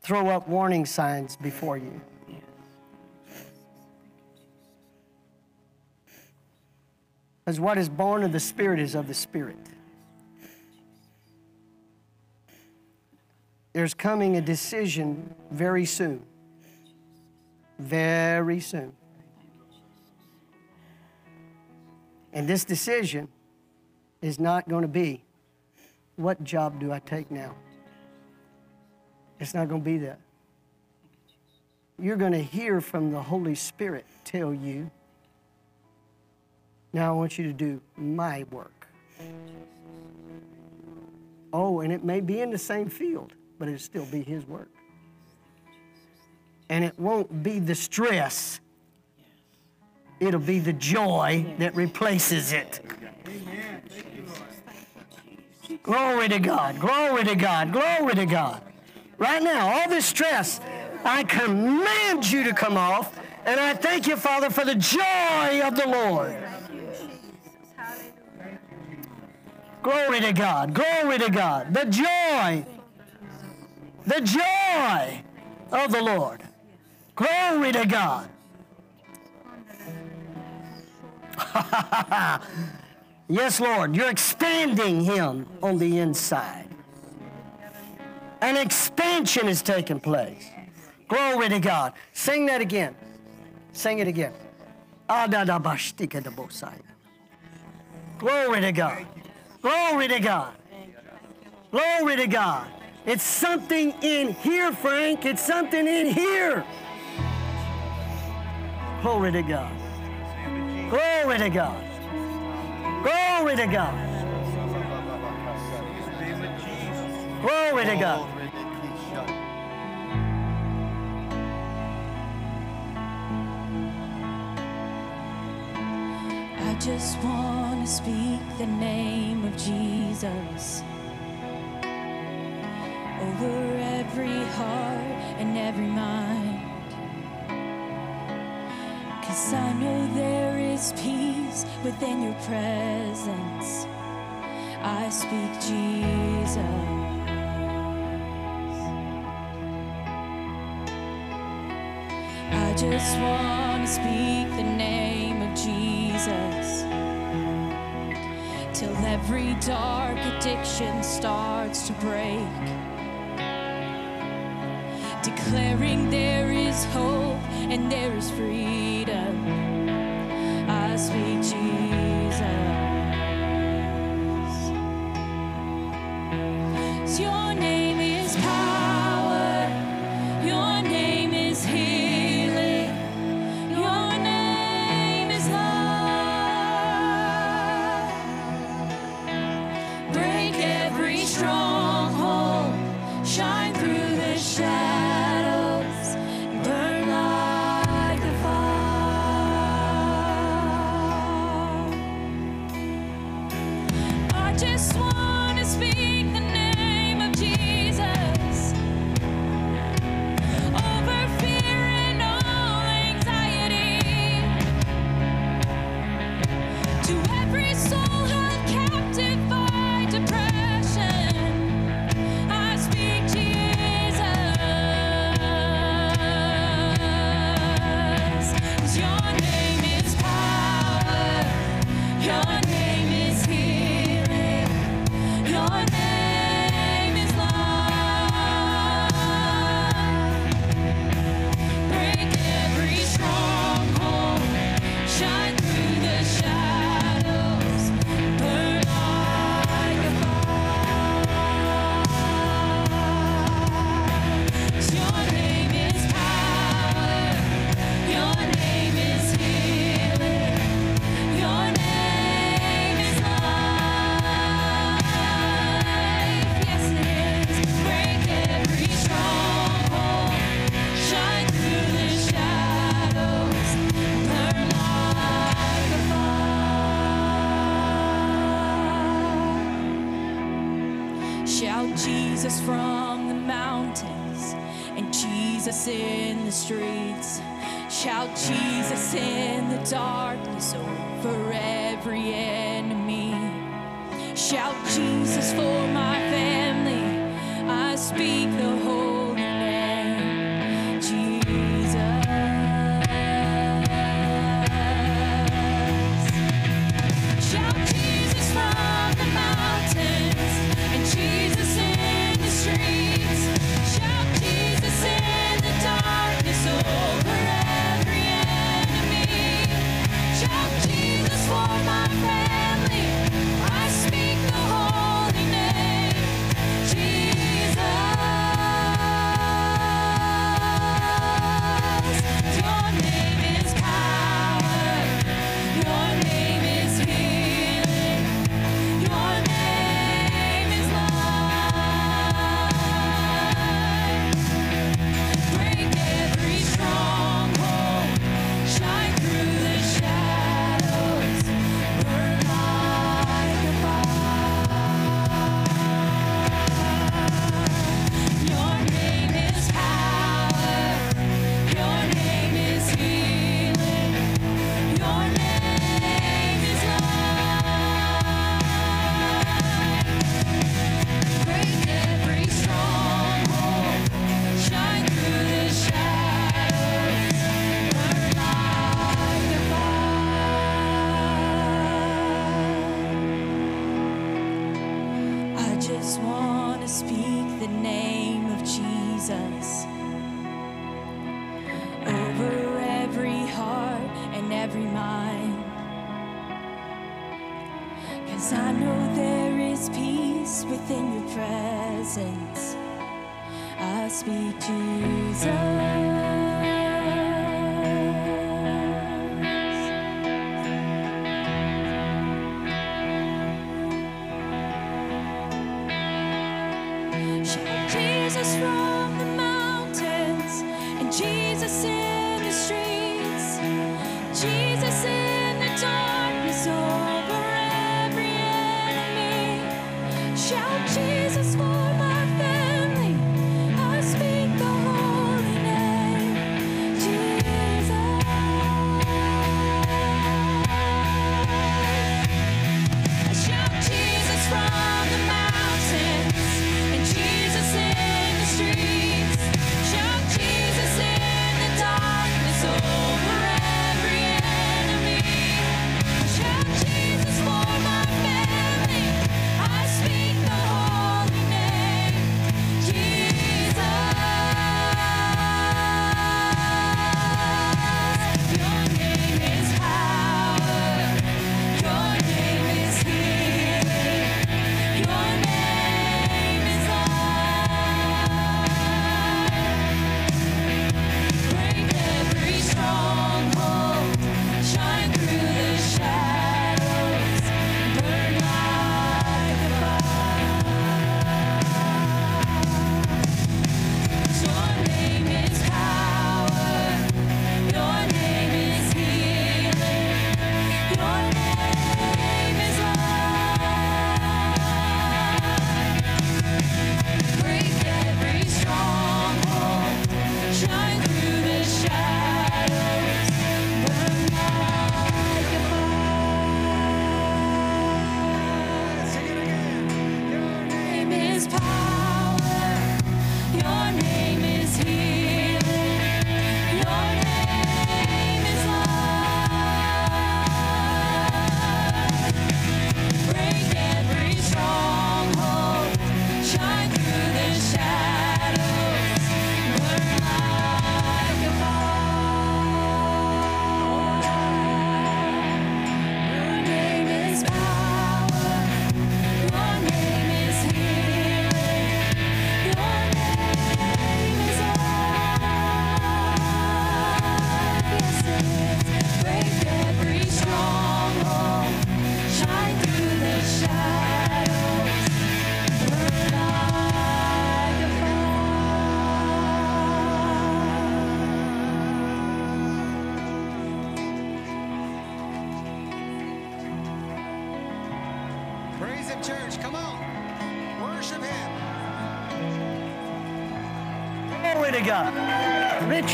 throw 0.00 0.28
up 0.28 0.48
warning 0.48 0.86
signs 0.86 1.36
before 1.36 1.76
you. 1.76 2.00
Because 7.44 7.60
what 7.60 7.76
is 7.76 7.88
born 7.90 8.22
of 8.22 8.32
the 8.32 8.40
Spirit 8.40 8.80
is 8.80 8.94
of 8.94 9.06
the 9.06 9.14
Spirit. 9.14 9.56
There's 13.74 13.92
coming 13.92 14.36
a 14.36 14.40
decision 14.40 15.34
very 15.50 15.84
soon. 15.84 16.24
Very 17.78 18.60
soon. 18.60 18.92
And 22.34 22.46
this 22.48 22.64
decision 22.64 23.28
is 24.20 24.38
not 24.38 24.68
going 24.68 24.82
to 24.82 24.88
be 24.88 25.22
what 26.16 26.44
job 26.44 26.78
do 26.78 26.92
I 26.92 26.98
take 27.00 27.30
now? 27.30 27.54
It's 29.40 29.54
not 29.54 29.68
going 29.68 29.80
to 29.80 29.84
be 29.84 29.98
that. 29.98 30.20
You're 31.98 32.16
going 32.16 32.32
to 32.32 32.42
hear 32.42 32.80
from 32.80 33.12
the 33.12 33.20
Holy 33.20 33.54
Spirit 33.54 34.04
tell 34.24 34.52
you, 34.52 34.90
now 36.92 37.12
I 37.12 37.16
want 37.16 37.38
you 37.38 37.44
to 37.44 37.52
do 37.52 37.80
my 37.96 38.44
work. 38.50 38.88
Oh, 41.52 41.80
and 41.80 41.92
it 41.92 42.04
may 42.04 42.20
be 42.20 42.40
in 42.40 42.50
the 42.50 42.58
same 42.58 42.88
field. 42.88 43.32
but 43.58 43.68
it'll 43.68 43.78
still 43.78 44.06
be 44.06 44.22
His 44.22 44.46
work. 44.46 44.68
And 46.68 46.84
it 46.84 46.98
won't 46.98 47.42
be 47.42 47.58
the 47.58 47.74
stress, 47.74 48.60
it'll 50.26 50.40
be 50.40 50.58
the 50.58 50.72
joy 50.72 51.54
that 51.58 51.74
replaces 51.74 52.52
it. 52.52 52.80
Glory 55.82 56.28
to 56.28 56.38
God, 56.38 56.80
glory 56.80 57.24
to 57.24 57.34
God, 57.34 57.72
glory 57.72 58.14
to 58.14 58.26
God. 58.26 58.62
Right 59.18 59.42
now, 59.42 59.68
all 59.68 59.88
this 59.88 60.06
stress, 60.06 60.60
I 61.04 61.24
command 61.24 62.30
you 62.30 62.44
to 62.44 62.54
come 62.54 62.76
off, 62.76 63.18
and 63.44 63.60
I 63.60 63.74
thank 63.74 64.06
you, 64.06 64.16
Father, 64.16 64.50
for 64.50 64.64
the 64.64 64.74
joy 64.74 65.60
of 65.62 65.76
the 65.76 65.86
Lord. 65.86 66.36
Glory 69.82 70.20
to 70.20 70.32
God, 70.32 70.72
glory 70.72 71.18
to 71.18 71.30
God. 71.30 71.74
The 71.74 71.84
joy, 71.84 72.64
the 74.06 74.20
joy 74.22 75.22
of 75.70 75.92
the 75.92 76.02
Lord. 76.02 76.42
Glory 77.14 77.72
to 77.72 77.84
God. 77.84 78.30
yes, 83.28 83.60
Lord, 83.60 83.96
you're 83.96 84.10
expanding 84.10 85.02
him 85.04 85.46
on 85.62 85.78
the 85.78 85.98
inside. 85.98 86.68
An 88.40 88.56
expansion 88.56 89.48
is 89.48 89.62
taking 89.62 90.00
place. 90.00 90.50
Glory 91.08 91.48
to 91.48 91.60
God. 91.60 91.94
Sing 92.12 92.46
that 92.46 92.60
again. 92.60 92.94
Sing 93.72 94.00
it 94.00 94.08
again. 94.08 94.32
Glory 98.18 98.60
to 98.60 98.72
God. 98.72 99.06
Glory 99.62 100.08
to 100.08 100.20
God. 100.20 100.54
Glory 101.70 102.16
to 102.16 102.26
God. 102.26 102.68
It's 103.06 103.22
something 103.22 103.92
in 104.02 104.32
here, 104.34 104.72
Frank. 104.72 105.26
It's 105.26 105.44
something 105.44 105.86
in 105.86 106.06
here. 106.06 106.64
Glory 109.02 109.32
to 109.32 109.42
God. 109.42 109.83
Glory 110.94 111.38
to 111.38 111.50
God. 111.50 111.84
Glory 113.02 113.56
to 113.56 113.66
God. 113.66 113.94
Glory 117.42 117.84
to 117.84 117.96
God. 117.96 118.30
I 126.60 126.76
just 126.78 127.18
want 127.24 127.84
to 127.84 127.92
speak 127.92 128.40
the 128.58 128.66
name 128.66 129.44
of 129.46 129.56
Jesus 129.56 130.84
over 133.20 133.78
every 133.80 134.44
heart 134.54 135.40
and 135.40 135.58
every 135.58 135.88
mind. 135.88 136.63
Cause 139.34 139.52
I 139.52 139.72
know 139.72 140.14
there 140.14 140.60
is 140.60 140.92
peace 140.92 141.66
within 141.82 142.22
your 142.22 142.34
presence. 142.46 143.84
I 144.80 145.08
speak 145.10 145.50
Jesus. 145.54 146.58
I 152.52 152.74
just 152.78 153.18
want 153.18 153.84
to 153.84 153.92
speak 153.92 154.54
the 154.54 154.70
name 154.76 155.42
of 155.42 155.52
Jesus 155.58 156.82
till 158.72 158.96
every 159.04 159.54
dark 159.54 160.16
addiction 160.16 161.02
starts 161.02 161.88
to 161.88 161.92
break. 161.94 162.83
Declaring 165.44 166.08
there 166.08 166.50
is 166.50 166.86
hope 166.86 167.38
and 167.68 167.92
there 167.92 168.16
is 168.16 168.30
freedom. 168.30 169.44
I 170.70 170.96
speak 170.96 171.42
Jesus. 171.42 172.93
Every 292.06 292.34
enemy. 292.34 293.32
Shout 294.36 294.74
Jesus 294.88 295.54
for 295.54 295.88
my 295.88 296.18
family. 296.28 297.02
I 297.66 297.96
speak 297.96 298.50
the 298.58 298.73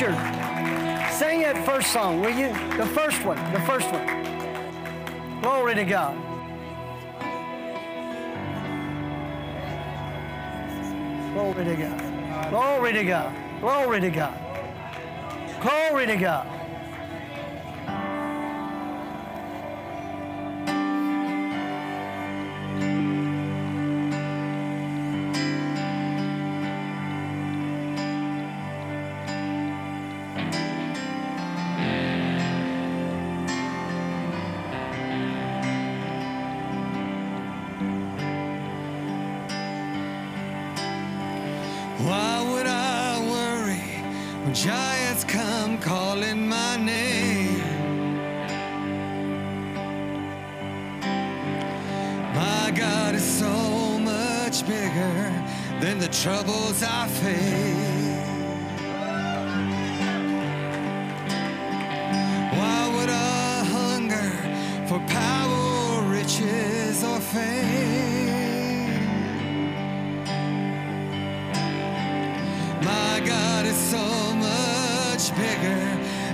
Richard, 0.00 0.16
sing 1.12 1.42
that 1.42 1.62
first 1.66 1.92
song, 1.92 2.22
will 2.22 2.30
you? 2.30 2.48
The 2.78 2.86
first 2.86 3.22
one, 3.22 3.36
the 3.52 3.60
first 3.60 3.86
one. 3.92 5.42
Glory 5.42 5.74
to 5.74 5.84
God. 5.84 6.16
Glory 11.34 11.64
to 11.64 11.76
God. 11.76 12.50
Glory 12.50 12.92
to 12.94 13.04
God. 13.04 13.60
Glory 13.60 14.00
to 14.00 14.10
God. 14.10 14.38
Glory 15.60 16.06
to 16.06 16.16
God. 16.16 16.46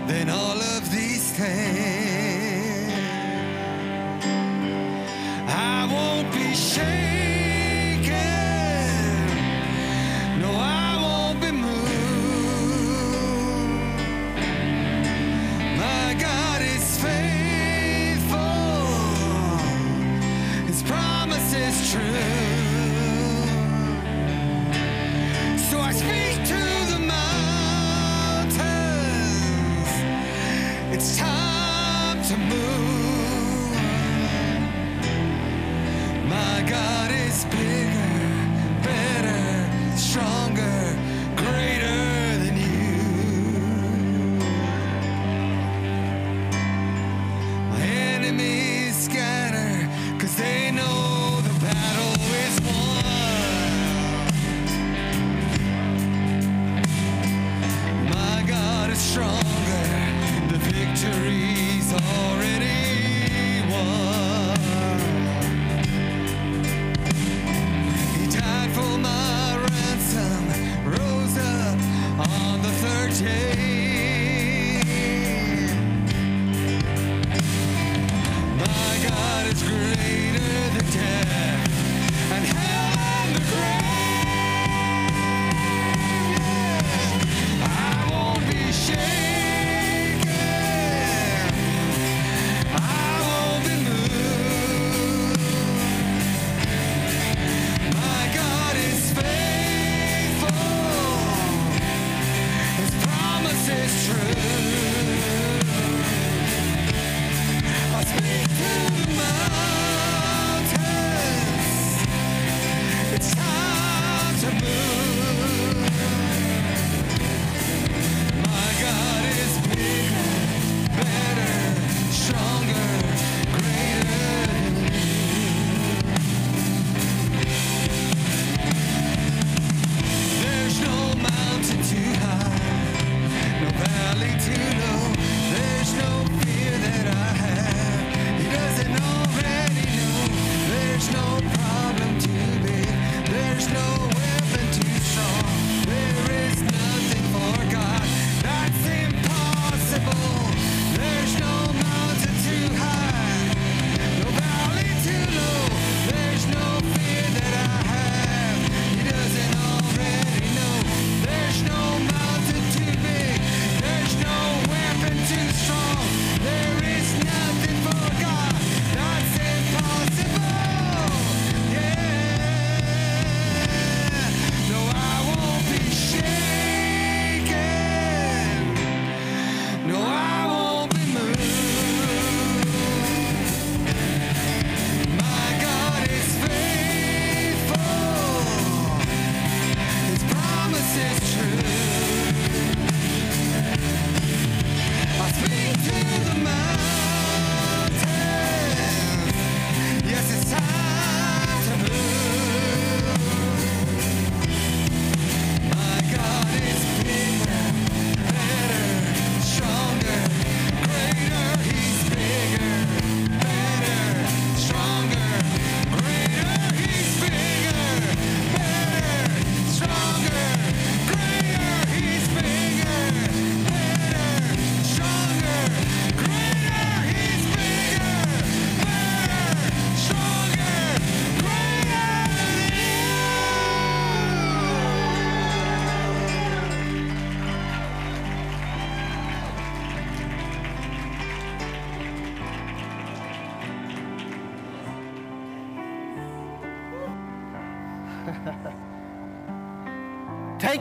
than 0.06 0.30
all 0.30 0.58
of 0.58 0.90
these 0.92 1.32
things. 1.32 2.92
I 5.48 5.88
won't 5.90 6.32
be 6.32 6.54
shamed. 6.54 7.25
It's 30.98 31.18
time 31.18 32.22
to 32.22 32.36
move. 32.38 33.76
My 36.26 36.64
God 36.66 37.10
is 37.10 37.44
bigger. 37.44 38.15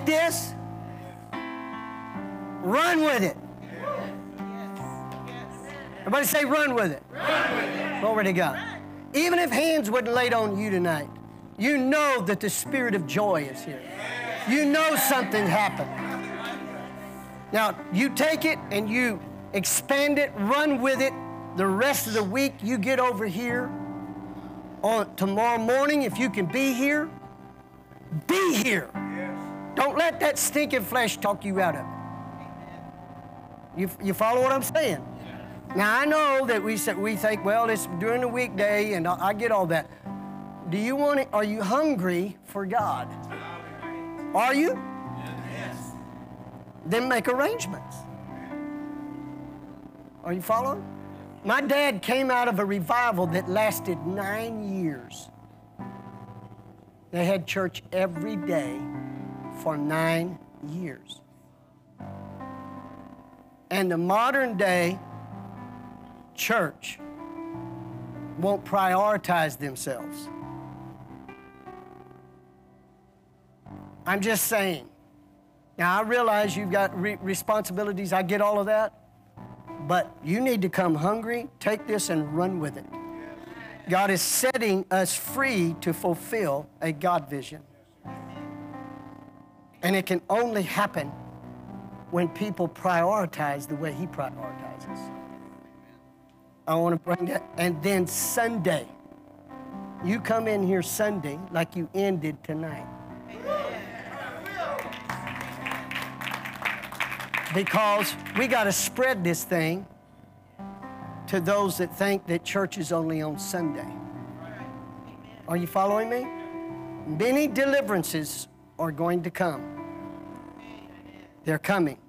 This, 0.06 0.54
run 2.62 3.02
with 3.02 3.24
it. 3.24 3.36
Everybody 6.02 6.26
say, 6.28 6.46
run 6.46 6.76
with 6.76 6.92
it. 6.92 7.02
Glory 8.02 8.26
to 8.26 8.34
God. 8.34 8.60
Even 9.16 9.40
if 9.40 9.50
hands 9.50 9.90
wasn't 9.90 10.14
laid 10.14 10.34
on 10.34 10.60
you 10.60 10.70
tonight, 10.70 11.10
you 11.58 11.80
know 11.80 12.22
that 12.22 12.40
the 12.40 12.50
spirit 12.50 12.94
of 12.94 13.08
joy 13.08 13.48
is 13.52 13.64
here. 13.64 13.82
You 14.48 14.66
know 14.66 14.96
something 14.96 15.48
happened. 15.48 15.90
Now, 17.52 17.76
you 17.92 18.10
take 18.10 18.46
it 18.46 18.60
and 18.72 18.88
you 18.88 19.20
expand 19.54 20.20
it, 20.20 20.32
run 20.36 20.82
with 20.82 21.02
it. 21.02 21.14
The 21.56 21.66
rest 21.66 22.06
of 22.06 22.14
the 22.14 22.24
week, 22.24 22.54
you 22.62 22.78
get 22.78 23.00
over 23.00 23.26
here. 23.26 23.72
On 24.84 25.16
tomorrow 25.16 25.58
morning, 25.58 26.04
if 26.04 26.20
you 26.20 26.30
can 26.30 26.46
be 26.46 26.74
here, 26.74 27.10
be 28.28 28.62
here. 28.62 28.92
Don't 29.76 29.98
let 29.98 30.20
that 30.22 30.40
stinking 30.40 30.84
flesh 30.84 31.18
talk 31.18 31.44
you 31.44 31.60
out 31.60 31.76
of 31.76 31.82
it. 31.82 31.96
You, 33.78 33.90
you 34.02 34.14
follow 34.14 34.42
what 34.42 34.52
I'm 34.54 34.64
saying? 34.64 35.06
Now 35.76 36.00
I 36.00 36.06
know 36.06 36.46
that 36.48 36.64
we 36.64 36.78
we 36.98 37.16
think, 37.18 37.44
well, 37.44 37.70
it's 37.70 37.88
during 38.00 38.22
the 38.22 38.28
weekday, 38.28 38.94
and 38.94 39.06
I, 39.08 39.28
I 39.28 39.34
get 39.34 39.52
all 39.52 39.66
that. 39.68 39.90
Do 40.70 40.78
you 40.78 40.96
want 40.96 41.20
it? 41.20 41.28
Are 41.34 41.44
you 41.44 41.62
hungry 41.62 42.38
for 42.46 42.66
God? 42.66 43.10
Are 44.34 44.54
you? 44.54 44.80
Then 46.86 47.10
make 47.10 47.28
arrangements. 47.28 47.98
Are 50.24 50.34
you 50.34 50.42
following? 50.42 50.86
My 51.44 51.62
dad 51.62 52.02
came 52.02 52.32
out 52.32 52.48
of 52.48 52.60
a 52.60 52.66
revival 52.66 53.28
that 53.28 53.50
lasted 53.50 53.98
nine 54.08 54.82
years. 54.82 55.30
They 57.12 57.26
had 57.26 57.46
church 57.46 57.84
every 57.92 58.36
day 58.36 58.80
for 59.58 59.78
nine 59.78 60.40
years. 60.68 61.22
And 63.70 63.92
the 63.92 63.98
modern 63.98 64.58
day 64.58 65.00
church 66.36 67.00
won't 68.38 68.64
prioritize 68.66 69.58
themselves. 69.58 70.30
I'm 74.06 74.22
just 74.22 74.48
saying. 74.48 74.88
Now, 75.78 76.00
I 76.00 76.04
realize 76.04 76.56
you've 76.56 76.72
got 76.72 76.98
re- 77.00 77.18
responsibilities, 77.22 78.14
I 78.14 78.22
get 78.22 78.42
all 78.42 78.60
of 78.60 78.68
that. 78.68 78.94
But 79.88 80.16
you 80.24 80.40
need 80.40 80.62
to 80.62 80.70
come 80.70 80.96
hungry, 80.96 81.48
take 81.60 81.86
this 81.86 82.10
and 82.10 82.36
run 82.36 82.60
with 82.60 82.78
it. 82.78 82.86
God 83.90 84.10
is 84.10 84.22
setting 84.22 84.86
us 84.90 85.16
free 85.16 85.76
to 85.82 85.94
fulfill 85.94 86.68
a 86.82 86.92
God 86.92 87.30
vision. 87.30 87.62
And 89.86 89.96
it 89.96 90.08
can 90.08 90.20
only 90.32 90.64
happen 90.64 91.10
when 92.10 92.28
people 92.30 92.68
prioritize 92.68 93.68
the 93.68 93.76
way 93.76 93.94
He 93.94 94.08
prioritizes. 94.08 95.12
I 96.68 96.74
want 96.74 96.96
to 96.96 97.00
bring 97.00 97.28
that. 97.28 97.48
And 97.60 97.82
then 97.84 98.08
Sunday, 98.08 98.88
you 100.04 100.20
come 100.20 100.48
in 100.48 100.66
here 100.66 100.82
Sunday 100.82 101.40
like 101.52 101.76
you 101.76 101.88
ended 101.94 102.44
tonight. 102.44 102.88
Because 107.54 108.16
we 108.40 108.48
got 108.48 108.64
to 108.64 108.72
spread 108.72 109.24
this 109.24 109.44
thing 109.44 109.86
to 111.28 111.40
those 111.40 111.78
that 111.78 111.96
think 111.96 112.26
that 112.26 112.44
church 112.44 112.80
is 112.80 112.92
only 112.92 113.22
on 113.22 113.38
Sunday. 113.38 113.94
Are 115.48 115.58
you 115.58 115.68
following 115.68 116.10
me? 116.10 116.26
Many 117.06 117.46
deliverances 117.46 118.48
are 118.80 118.92
going 118.92 119.22
to 119.22 119.30
come. 119.30 119.75
They're 121.46 121.60
coming. 121.60 122.00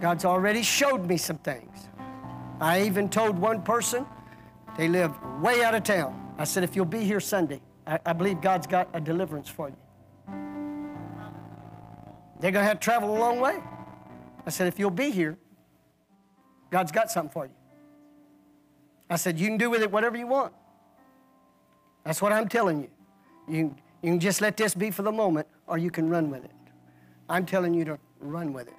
God's 0.00 0.24
already 0.24 0.62
showed 0.62 1.06
me 1.06 1.18
some 1.18 1.38
things. 1.38 1.88
I 2.60 2.82
even 2.82 3.08
told 3.08 3.38
one 3.38 3.62
person, 3.62 4.06
they 4.76 4.88
live 4.88 5.14
way 5.40 5.62
out 5.62 5.74
of 5.74 5.82
town. 5.82 6.34
I 6.38 6.44
said, 6.44 6.64
if 6.64 6.74
you'll 6.74 6.86
be 6.86 7.04
here 7.04 7.20
Sunday, 7.20 7.60
I, 7.86 7.98
I 8.06 8.12
believe 8.14 8.40
God's 8.40 8.66
got 8.66 8.88
a 8.94 9.00
deliverance 9.00 9.48
for 9.48 9.68
you. 9.68 9.76
They're 12.40 12.50
going 12.50 12.64
to 12.64 12.68
have 12.68 12.80
to 12.80 12.84
travel 12.84 13.14
a 13.14 13.18
long 13.18 13.40
way. 13.40 13.58
I 14.46 14.50
said, 14.50 14.66
if 14.68 14.78
you'll 14.78 14.90
be 14.90 15.10
here, 15.10 15.36
God's 16.70 16.92
got 16.92 17.10
something 17.10 17.30
for 17.30 17.44
you. 17.44 17.52
I 19.10 19.16
said, 19.16 19.38
you 19.38 19.48
can 19.48 19.58
do 19.58 19.68
with 19.68 19.82
it 19.82 19.90
whatever 19.90 20.16
you 20.16 20.26
want. 20.26 20.54
That's 22.04 22.22
what 22.22 22.32
I'm 22.32 22.48
telling 22.48 22.80
you. 22.80 22.90
You, 23.48 23.76
you 24.02 24.12
can 24.12 24.20
just 24.20 24.40
let 24.40 24.56
this 24.56 24.74
be 24.74 24.90
for 24.90 25.02
the 25.02 25.12
moment, 25.12 25.46
or 25.66 25.76
you 25.76 25.90
can 25.90 26.08
run 26.08 26.30
with 26.30 26.44
it. 26.44 26.52
I'm 27.28 27.44
telling 27.44 27.74
you 27.74 27.84
to 27.84 27.98
run 28.20 28.52
with 28.52 28.68
it. 28.68 28.74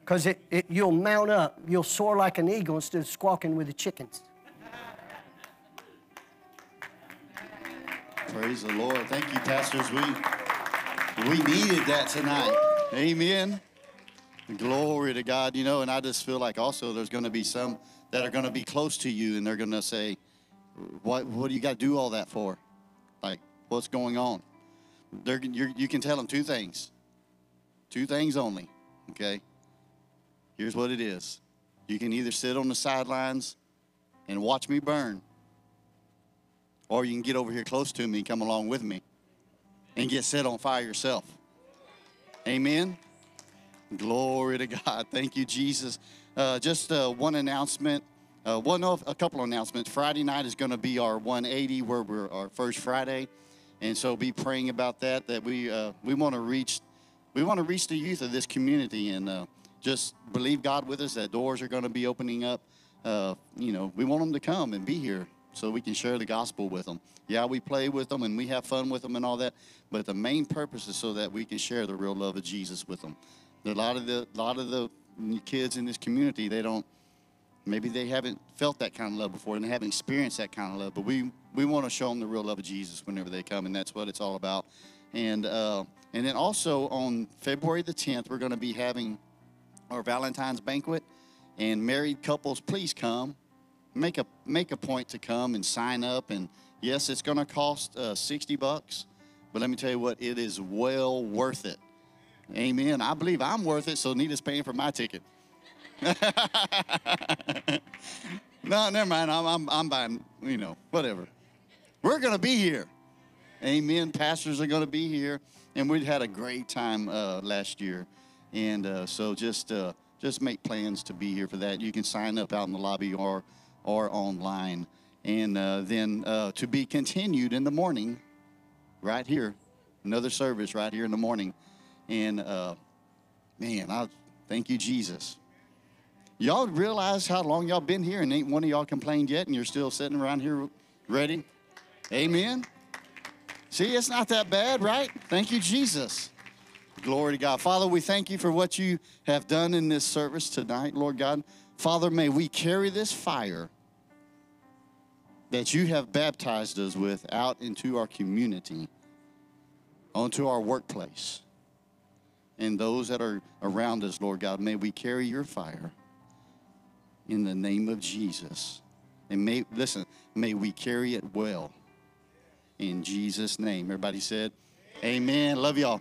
Because 0.00 0.26
it, 0.26 0.40
it, 0.50 0.66
you'll 0.68 0.90
mount 0.90 1.30
up, 1.30 1.60
you'll 1.68 1.82
soar 1.82 2.16
like 2.16 2.38
an 2.38 2.48
eagle 2.48 2.76
instead 2.76 3.00
of 3.00 3.06
squawking 3.06 3.54
with 3.54 3.68
the 3.68 3.72
chickens. 3.72 4.22
Praise 8.28 8.62
the 8.62 8.72
Lord. 8.72 9.06
Thank 9.08 9.32
you, 9.32 9.40
pastors. 9.40 9.90
We 9.90 10.00
we 11.28 11.38
needed 11.44 11.86
that 11.86 12.08
tonight. 12.08 12.56
Amen. 12.94 13.60
Glory 14.56 15.12
to 15.12 15.22
God. 15.22 15.54
You 15.54 15.64
know, 15.64 15.82
and 15.82 15.90
I 15.90 16.00
just 16.00 16.24
feel 16.24 16.38
like 16.38 16.58
also 16.58 16.94
there's 16.94 17.10
going 17.10 17.24
to 17.24 17.30
be 17.30 17.44
some 17.44 17.78
that 18.10 18.24
are 18.24 18.30
going 18.30 18.46
to 18.46 18.50
be 18.50 18.64
close 18.64 18.96
to 18.98 19.10
you, 19.10 19.36
and 19.36 19.46
they're 19.46 19.58
going 19.58 19.70
to 19.72 19.82
say, 19.82 20.16
"What 21.02 21.26
what 21.26 21.48
do 21.48 21.54
you 21.54 21.60
got 21.60 21.78
to 21.78 21.86
do 21.86 21.98
all 21.98 22.10
that 22.10 22.30
for? 22.30 22.58
Like, 23.22 23.38
what's 23.68 23.88
going 23.88 24.16
on?" 24.16 24.42
They're, 25.24 25.40
you 25.42 25.86
can 25.88 26.00
tell 26.00 26.16
them 26.16 26.26
two 26.26 26.42
things. 26.42 26.90
Two 27.92 28.06
things 28.06 28.38
only. 28.38 28.68
Okay. 29.10 29.42
Here's 30.56 30.74
what 30.74 30.90
it 30.90 31.00
is. 31.00 31.42
You 31.86 31.98
can 31.98 32.10
either 32.14 32.30
sit 32.30 32.56
on 32.56 32.68
the 32.68 32.74
sidelines 32.74 33.56
and 34.28 34.40
watch 34.40 34.66
me 34.66 34.78
burn, 34.78 35.20
or 36.88 37.04
you 37.04 37.12
can 37.12 37.20
get 37.20 37.36
over 37.36 37.52
here 37.52 37.64
close 37.64 37.92
to 37.92 38.08
me 38.08 38.20
and 38.20 38.26
come 38.26 38.40
along 38.40 38.68
with 38.68 38.82
me 38.82 39.02
and 39.94 40.08
get 40.08 40.24
set 40.24 40.46
on 40.46 40.56
fire 40.56 40.82
yourself. 40.82 41.24
Amen. 42.48 42.96
Glory 43.94 44.56
to 44.56 44.66
God. 44.66 45.06
Thank 45.10 45.36
you, 45.36 45.44
Jesus. 45.44 45.98
Uh, 46.34 46.58
just 46.58 46.90
uh, 46.90 47.10
one 47.10 47.34
announcement. 47.34 48.04
Uh, 48.46 48.58
one 48.58 48.82
of 48.84 49.04
a 49.06 49.14
couple 49.14 49.40
of 49.40 49.44
announcements. 49.44 49.90
Friday 49.90 50.24
night 50.24 50.46
is 50.46 50.54
going 50.54 50.70
to 50.70 50.78
be 50.78 50.98
our 50.98 51.18
180, 51.18 51.82
where 51.82 52.02
we're 52.02 52.30
our 52.30 52.48
first 52.48 52.78
Friday, 52.78 53.28
and 53.82 53.98
so 53.98 54.16
be 54.16 54.32
praying 54.32 54.70
about 54.70 55.00
that. 55.00 55.26
That 55.26 55.44
we 55.44 55.70
uh, 55.70 55.92
we 56.02 56.14
want 56.14 56.34
to 56.34 56.40
reach, 56.40 56.80
we 57.34 57.42
want 57.42 57.58
to 57.58 57.64
reach 57.64 57.86
the 57.86 57.96
youth 57.96 58.22
of 58.22 58.32
this 58.32 58.46
community, 58.46 59.10
and 59.10 59.28
uh, 59.28 59.46
just 59.80 60.14
believe 60.32 60.62
God 60.62 60.86
with 60.86 61.00
us 61.00 61.14
that 61.14 61.32
doors 61.32 61.62
are 61.62 61.68
going 61.68 61.82
to 61.82 61.88
be 61.88 62.06
opening 62.06 62.44
up. 62.44 62.60
Uh, 63.04 63.34
you 63.56 63.72
know, 63.72 63.92
we 63.96 64.04
want 64.04 64.22
them 64.22 64.32
to 64.32 64.40
come 64.40 64.74
and 64.74 64.84
be 64.84 64.94
here 64.94 65.26
so 65.52 65.70
we 65.70 65.80
can 65.80 65.94
share 65.94 66.18
the 66.18 66.24
gospel 66.24 66.68
with 66.68 66.86
them. 66.86 67.00
Yeah, 67.28 67.44
we 67.44 67.60
play 67.60 67.88
with 67.88 68.08
them 68.08 68.22
and 68.22 68.36
we 68.36 68.46
have 68.48 68.64
fun 68.64 68.90
with 68.90 69.02
them 69.02 69.16
and 69.16 69.24
all 69.24 69.36
that, 69.38 69.54
but 69.90 70.06
the 70.06 70.14
main 70.14 70.44
purpose 70.44 70.88
is 70.88 70.96
so 70.96 71.12
that 71.14 71.32
we 71.32 71.44
can 71.44 71.58
share 71.58 71.86
the 71.86 71.94
real 71.94 72.14
love 72.14 72.36
of 72.36 72.42
Jesus 72.42 72.86
with 72.86 73.00
them. 73.00 73.16
A 73.64 73.72
lot 73.72 73.96
of 73.96 74.06
the 74.06 74.26
lot 74.34 74.58
of 74.58 74.70
the 74.70 74.90
kids 75.44 75.76
in 75.76 75.84
this 75.84 75.96
community, 75.96 76.48
they 76.48 76.62
don't 76.62 76.84
maybe 77.64 77.88
they 77.88 78.08
haven't 78.08 78.40
felt 78.56 78.78
that 78.80 78.92
kind 78.92 79.12
of 79.12 79.18
love 79.18 79.32
before 79.32 79.56
and 79.56 79.64
they 79.64 79.68
haven't 79.68 79.88
experienced 79.88 80.38
that 80.38 80.52
kind 80.52 80.74
of 80.74 80.80
love, 80.80 80.94
but 80.94 81.02
we 81.02 81.30
we 81.54 81.64
want 81.64 81.84
to 81.84 81.90
show 81.90 82.08
them 82.08 82.20
the 82.20 82.26
real 82.26 82.42
love 82.42 82.58
of 82.58 82.64
Jesus 82.64 83.06
whenever 83.06 83.30
they 83.30 83.42
come, 83.42 83.66
and 83.66 83.74
that's 83.74 83.94
what 83.94 84.08
it's 84.08 84.20
all 84.20 84.36
about. 84.36 84.66
And 85.14 85.46
uh, 85.46 85.84
and 86.12 86.26
then 86.26 86.36
also 86.36 86.88
on 86.88 87.26
February 87.40 87.82
the 87.82 87.94
10th, 87.94 88.28
we're 88.28 88.38
going 88.38 88.50
to 88.50 88.56
be 88.56 88.72
having 88.72 89.18
our 89.90 90.02
Valentine's 90.02 90.60
banquet, 90.60 91.02
and 91.58 91.84
married 91.84 92.22
couples, 92.22 92.60
please 92.60 92.94
come. 92.94 93.36
Make 93.94 94.16
a 94.16 94.24
make 94.46 94.72
a 94.72 94.76
point 94.76 95.08
to 95.10 95.18
come 95.18 95.54
and 95.54 95.64
sign 95.64 96.02
up. 96.02 96.30
And 96.30 96.48
yes 96.80 97.10
it's 97.10 97.20
going 97.20 97.36
to 97.38 97.44
cost 97.44 97.96
uh, 97.96 98.14
60 98.14 98.56
bucks 98.56 99.06
but 99.52 99.60
let 99.60 99.70
me 99.70 99.76
tell 99.76 99.90
you 99.90 99.98
what 99.98 100.16
it 100.20 100.38
is 100.38 100.60
well 100.60 101.24
worth 101.24 101.66
it. 101.66 101.76
Amen. 102.56 103.00
I 103.00 103.14
believe 103.14 103.40
i'm 103.40 103.64
worth 103.64 103.88
it 103.88 103.96
so 103.98 104.12
nita's 104.12 104.40
paying 104.40 104.62
for 104.62 104.72
my 104.72 104.90
ticket. 104.90 105.22
No 108.64 108.90
never 108.90 109.08
mind. 109.08 109.28
I'm, 109.28 109.44
I'm, 109.44 109.68
I'm 109.70 109.88
buying 109.88 110.24
you 110.40 110.56
know 110.56 110.76
whatever. 110.92 111.26
We're 112.00 112.20
going 112.20 112.32
to 112.32 112.38
be 112.38 112.56
here. 112.56 112.86
Amen. 113.62 114.12
Pastors 114.12 114.60
are 114.60 114.68
going 114.68 114.82
to 114.82 114.88
be 114.88 115.08
here 115.08 115.40
and 115.74 115.88
we 115.88 116.04
had 116.04 116.22
a 116.22 116.28
great 116.28 116.68
time 116.68 117.08
uh, 117.08 117.40
last 117.42 117.80
year 117.80 118.06
and 118.52 118.86
uh, 118.86 119.06
so 119.06 119.34
just 119.34 119.72
uh, 119.72 119.92
just 120.20 120.42
make 120.42 120.62
plans 120.62 121.02
to 121.02 121.12
be 121.12 121.34
here 121.34 121.48
for 121.48 121.56
that 121.56 121.80
you 121.80 121.92
can 121.92 122.04
sign 122.04 122.38
up 122.38 122.52
out 122.52 122.66
in 122.66 122.72
the 122.72 122.78
lobby 122.78 123.14
or 123.14 123.42
or 123.84 124.08
online. 124.12 124.86
And 125.24 125.56
uh, 125.56 125.82
then 125.82 126.24
uh, 126.26 126.52
to 126.52 126.66
be 126.66 126.84
continued 126.84 127.52
in 127.52 127.64
the 127.64 127.70
morning, 127.70 128.20
right 129.00 129.26
here, 129.26 129.54
another 130.04 130.30
service 130.30 130.74
right 130.74 130.92
here 130.92 131.04
in 131.04 131.10
the 131.10 131.16
morning. 131.16 131.54
And 132.08 132.40
uh, 132.40 132.74
man, 133.58 133.90
I 133.90 134.08
thank 134.48 134.68
you, 134.68 134.78
Jesus. 134.78 135.36
Y'all 136.38 136.66
realize 136.66 137.28
how 137.28 137.42
long 137.42 137.68
y'all 137.68 137.80
been 137.80 138.02
here 138.02 138.22
and 138.22 138.32
ain't 138.32 138.48
one 138.48 138.64
of 138.64 138.70
y'all 138.70 138.84
complained 138.84 139.30
yet, 139.30 139.46
and 139.46 139.54
you're 139.54 139.64
still 139.64 139.92
sitting 139.92 140.20
around 140.20 140.40
here 140.40 140.68
ready? 141.08 141.44
Amen. 142.10 142.64
See, 143.72 143.96
it's 143.96 144.10
not 144.10 144.28
that 144.28 144.50
bad, 144.50 144.82
right? 144.82 145.10
Thank 145.30 145.50
you, 145.50 145.58
Jesus. 145.58 146.28
Glory 147.00 147.32
to 147.32 147.38
God. 147.38 147.58
Father, 147.58 147.86
we 147.86 148.02
thank 148.02 148.28
you 148.28 148.36
for 148.36 148.52
what 148.52 148.78
you 148.78 148.98
have 149.22 149.46
done 149.46 149.72
in 149.72 149.88
this 149.88 150.04
service 150.04 150.50
tonight, 150.50 150.92
Lord 150.92 151.16
God. 151.16 151.42
Father, 151.78 152.10
may 152.10 152.28
we 152.28 152.48
carry 152.48 152.90
this 152.90 153.12
fire 153.12 153.70
that 155.52 155.72
you 155.72 155.86
have 155.86 156.12
baptized 156.12 156.78
us 156.78 156.94
with 156.94 157.24
out 157.32 157.62
into 157.62 157.96
our 157.96 158.06
community, 158.06 158.90
onto 160.14 160.48
our 160.48 160.60
workplace, 160.60 161.40
and 162.58 162.78
those 162.78 163.08
that 163.08 163.22
are 163.22 163.40
around 163.62 164.04
us, 164.04 164.20
Lord 164.20 164.40
God. 164.40 164.60
May 164.60 164.76
we 164.76 164.92
carry 164.92 165.24
your 165.24 165.44
fire 165.44 165.90
in 167.26 167.42
the 167.42 167.54
name 167.54 167.88
of 167.88 168.00
Jesus. 168.00 168.82
And 169.30 169.42
may, 169.42 169.64
listen, 169.74 170.04
may 170.34 170.52
we 170.52 170.72
carry 170.72 171.14
it 171.14 171.24
well 171.34 171.72
in 172.90 173.02
Jesus' 173.02 173.58
name. 173.58 173.86
Everybody 173.86 174.20
said, 174.20 174.52
Amen. 175.04 175.56
Love 175.56 175.78
y'all. 175.78 176.00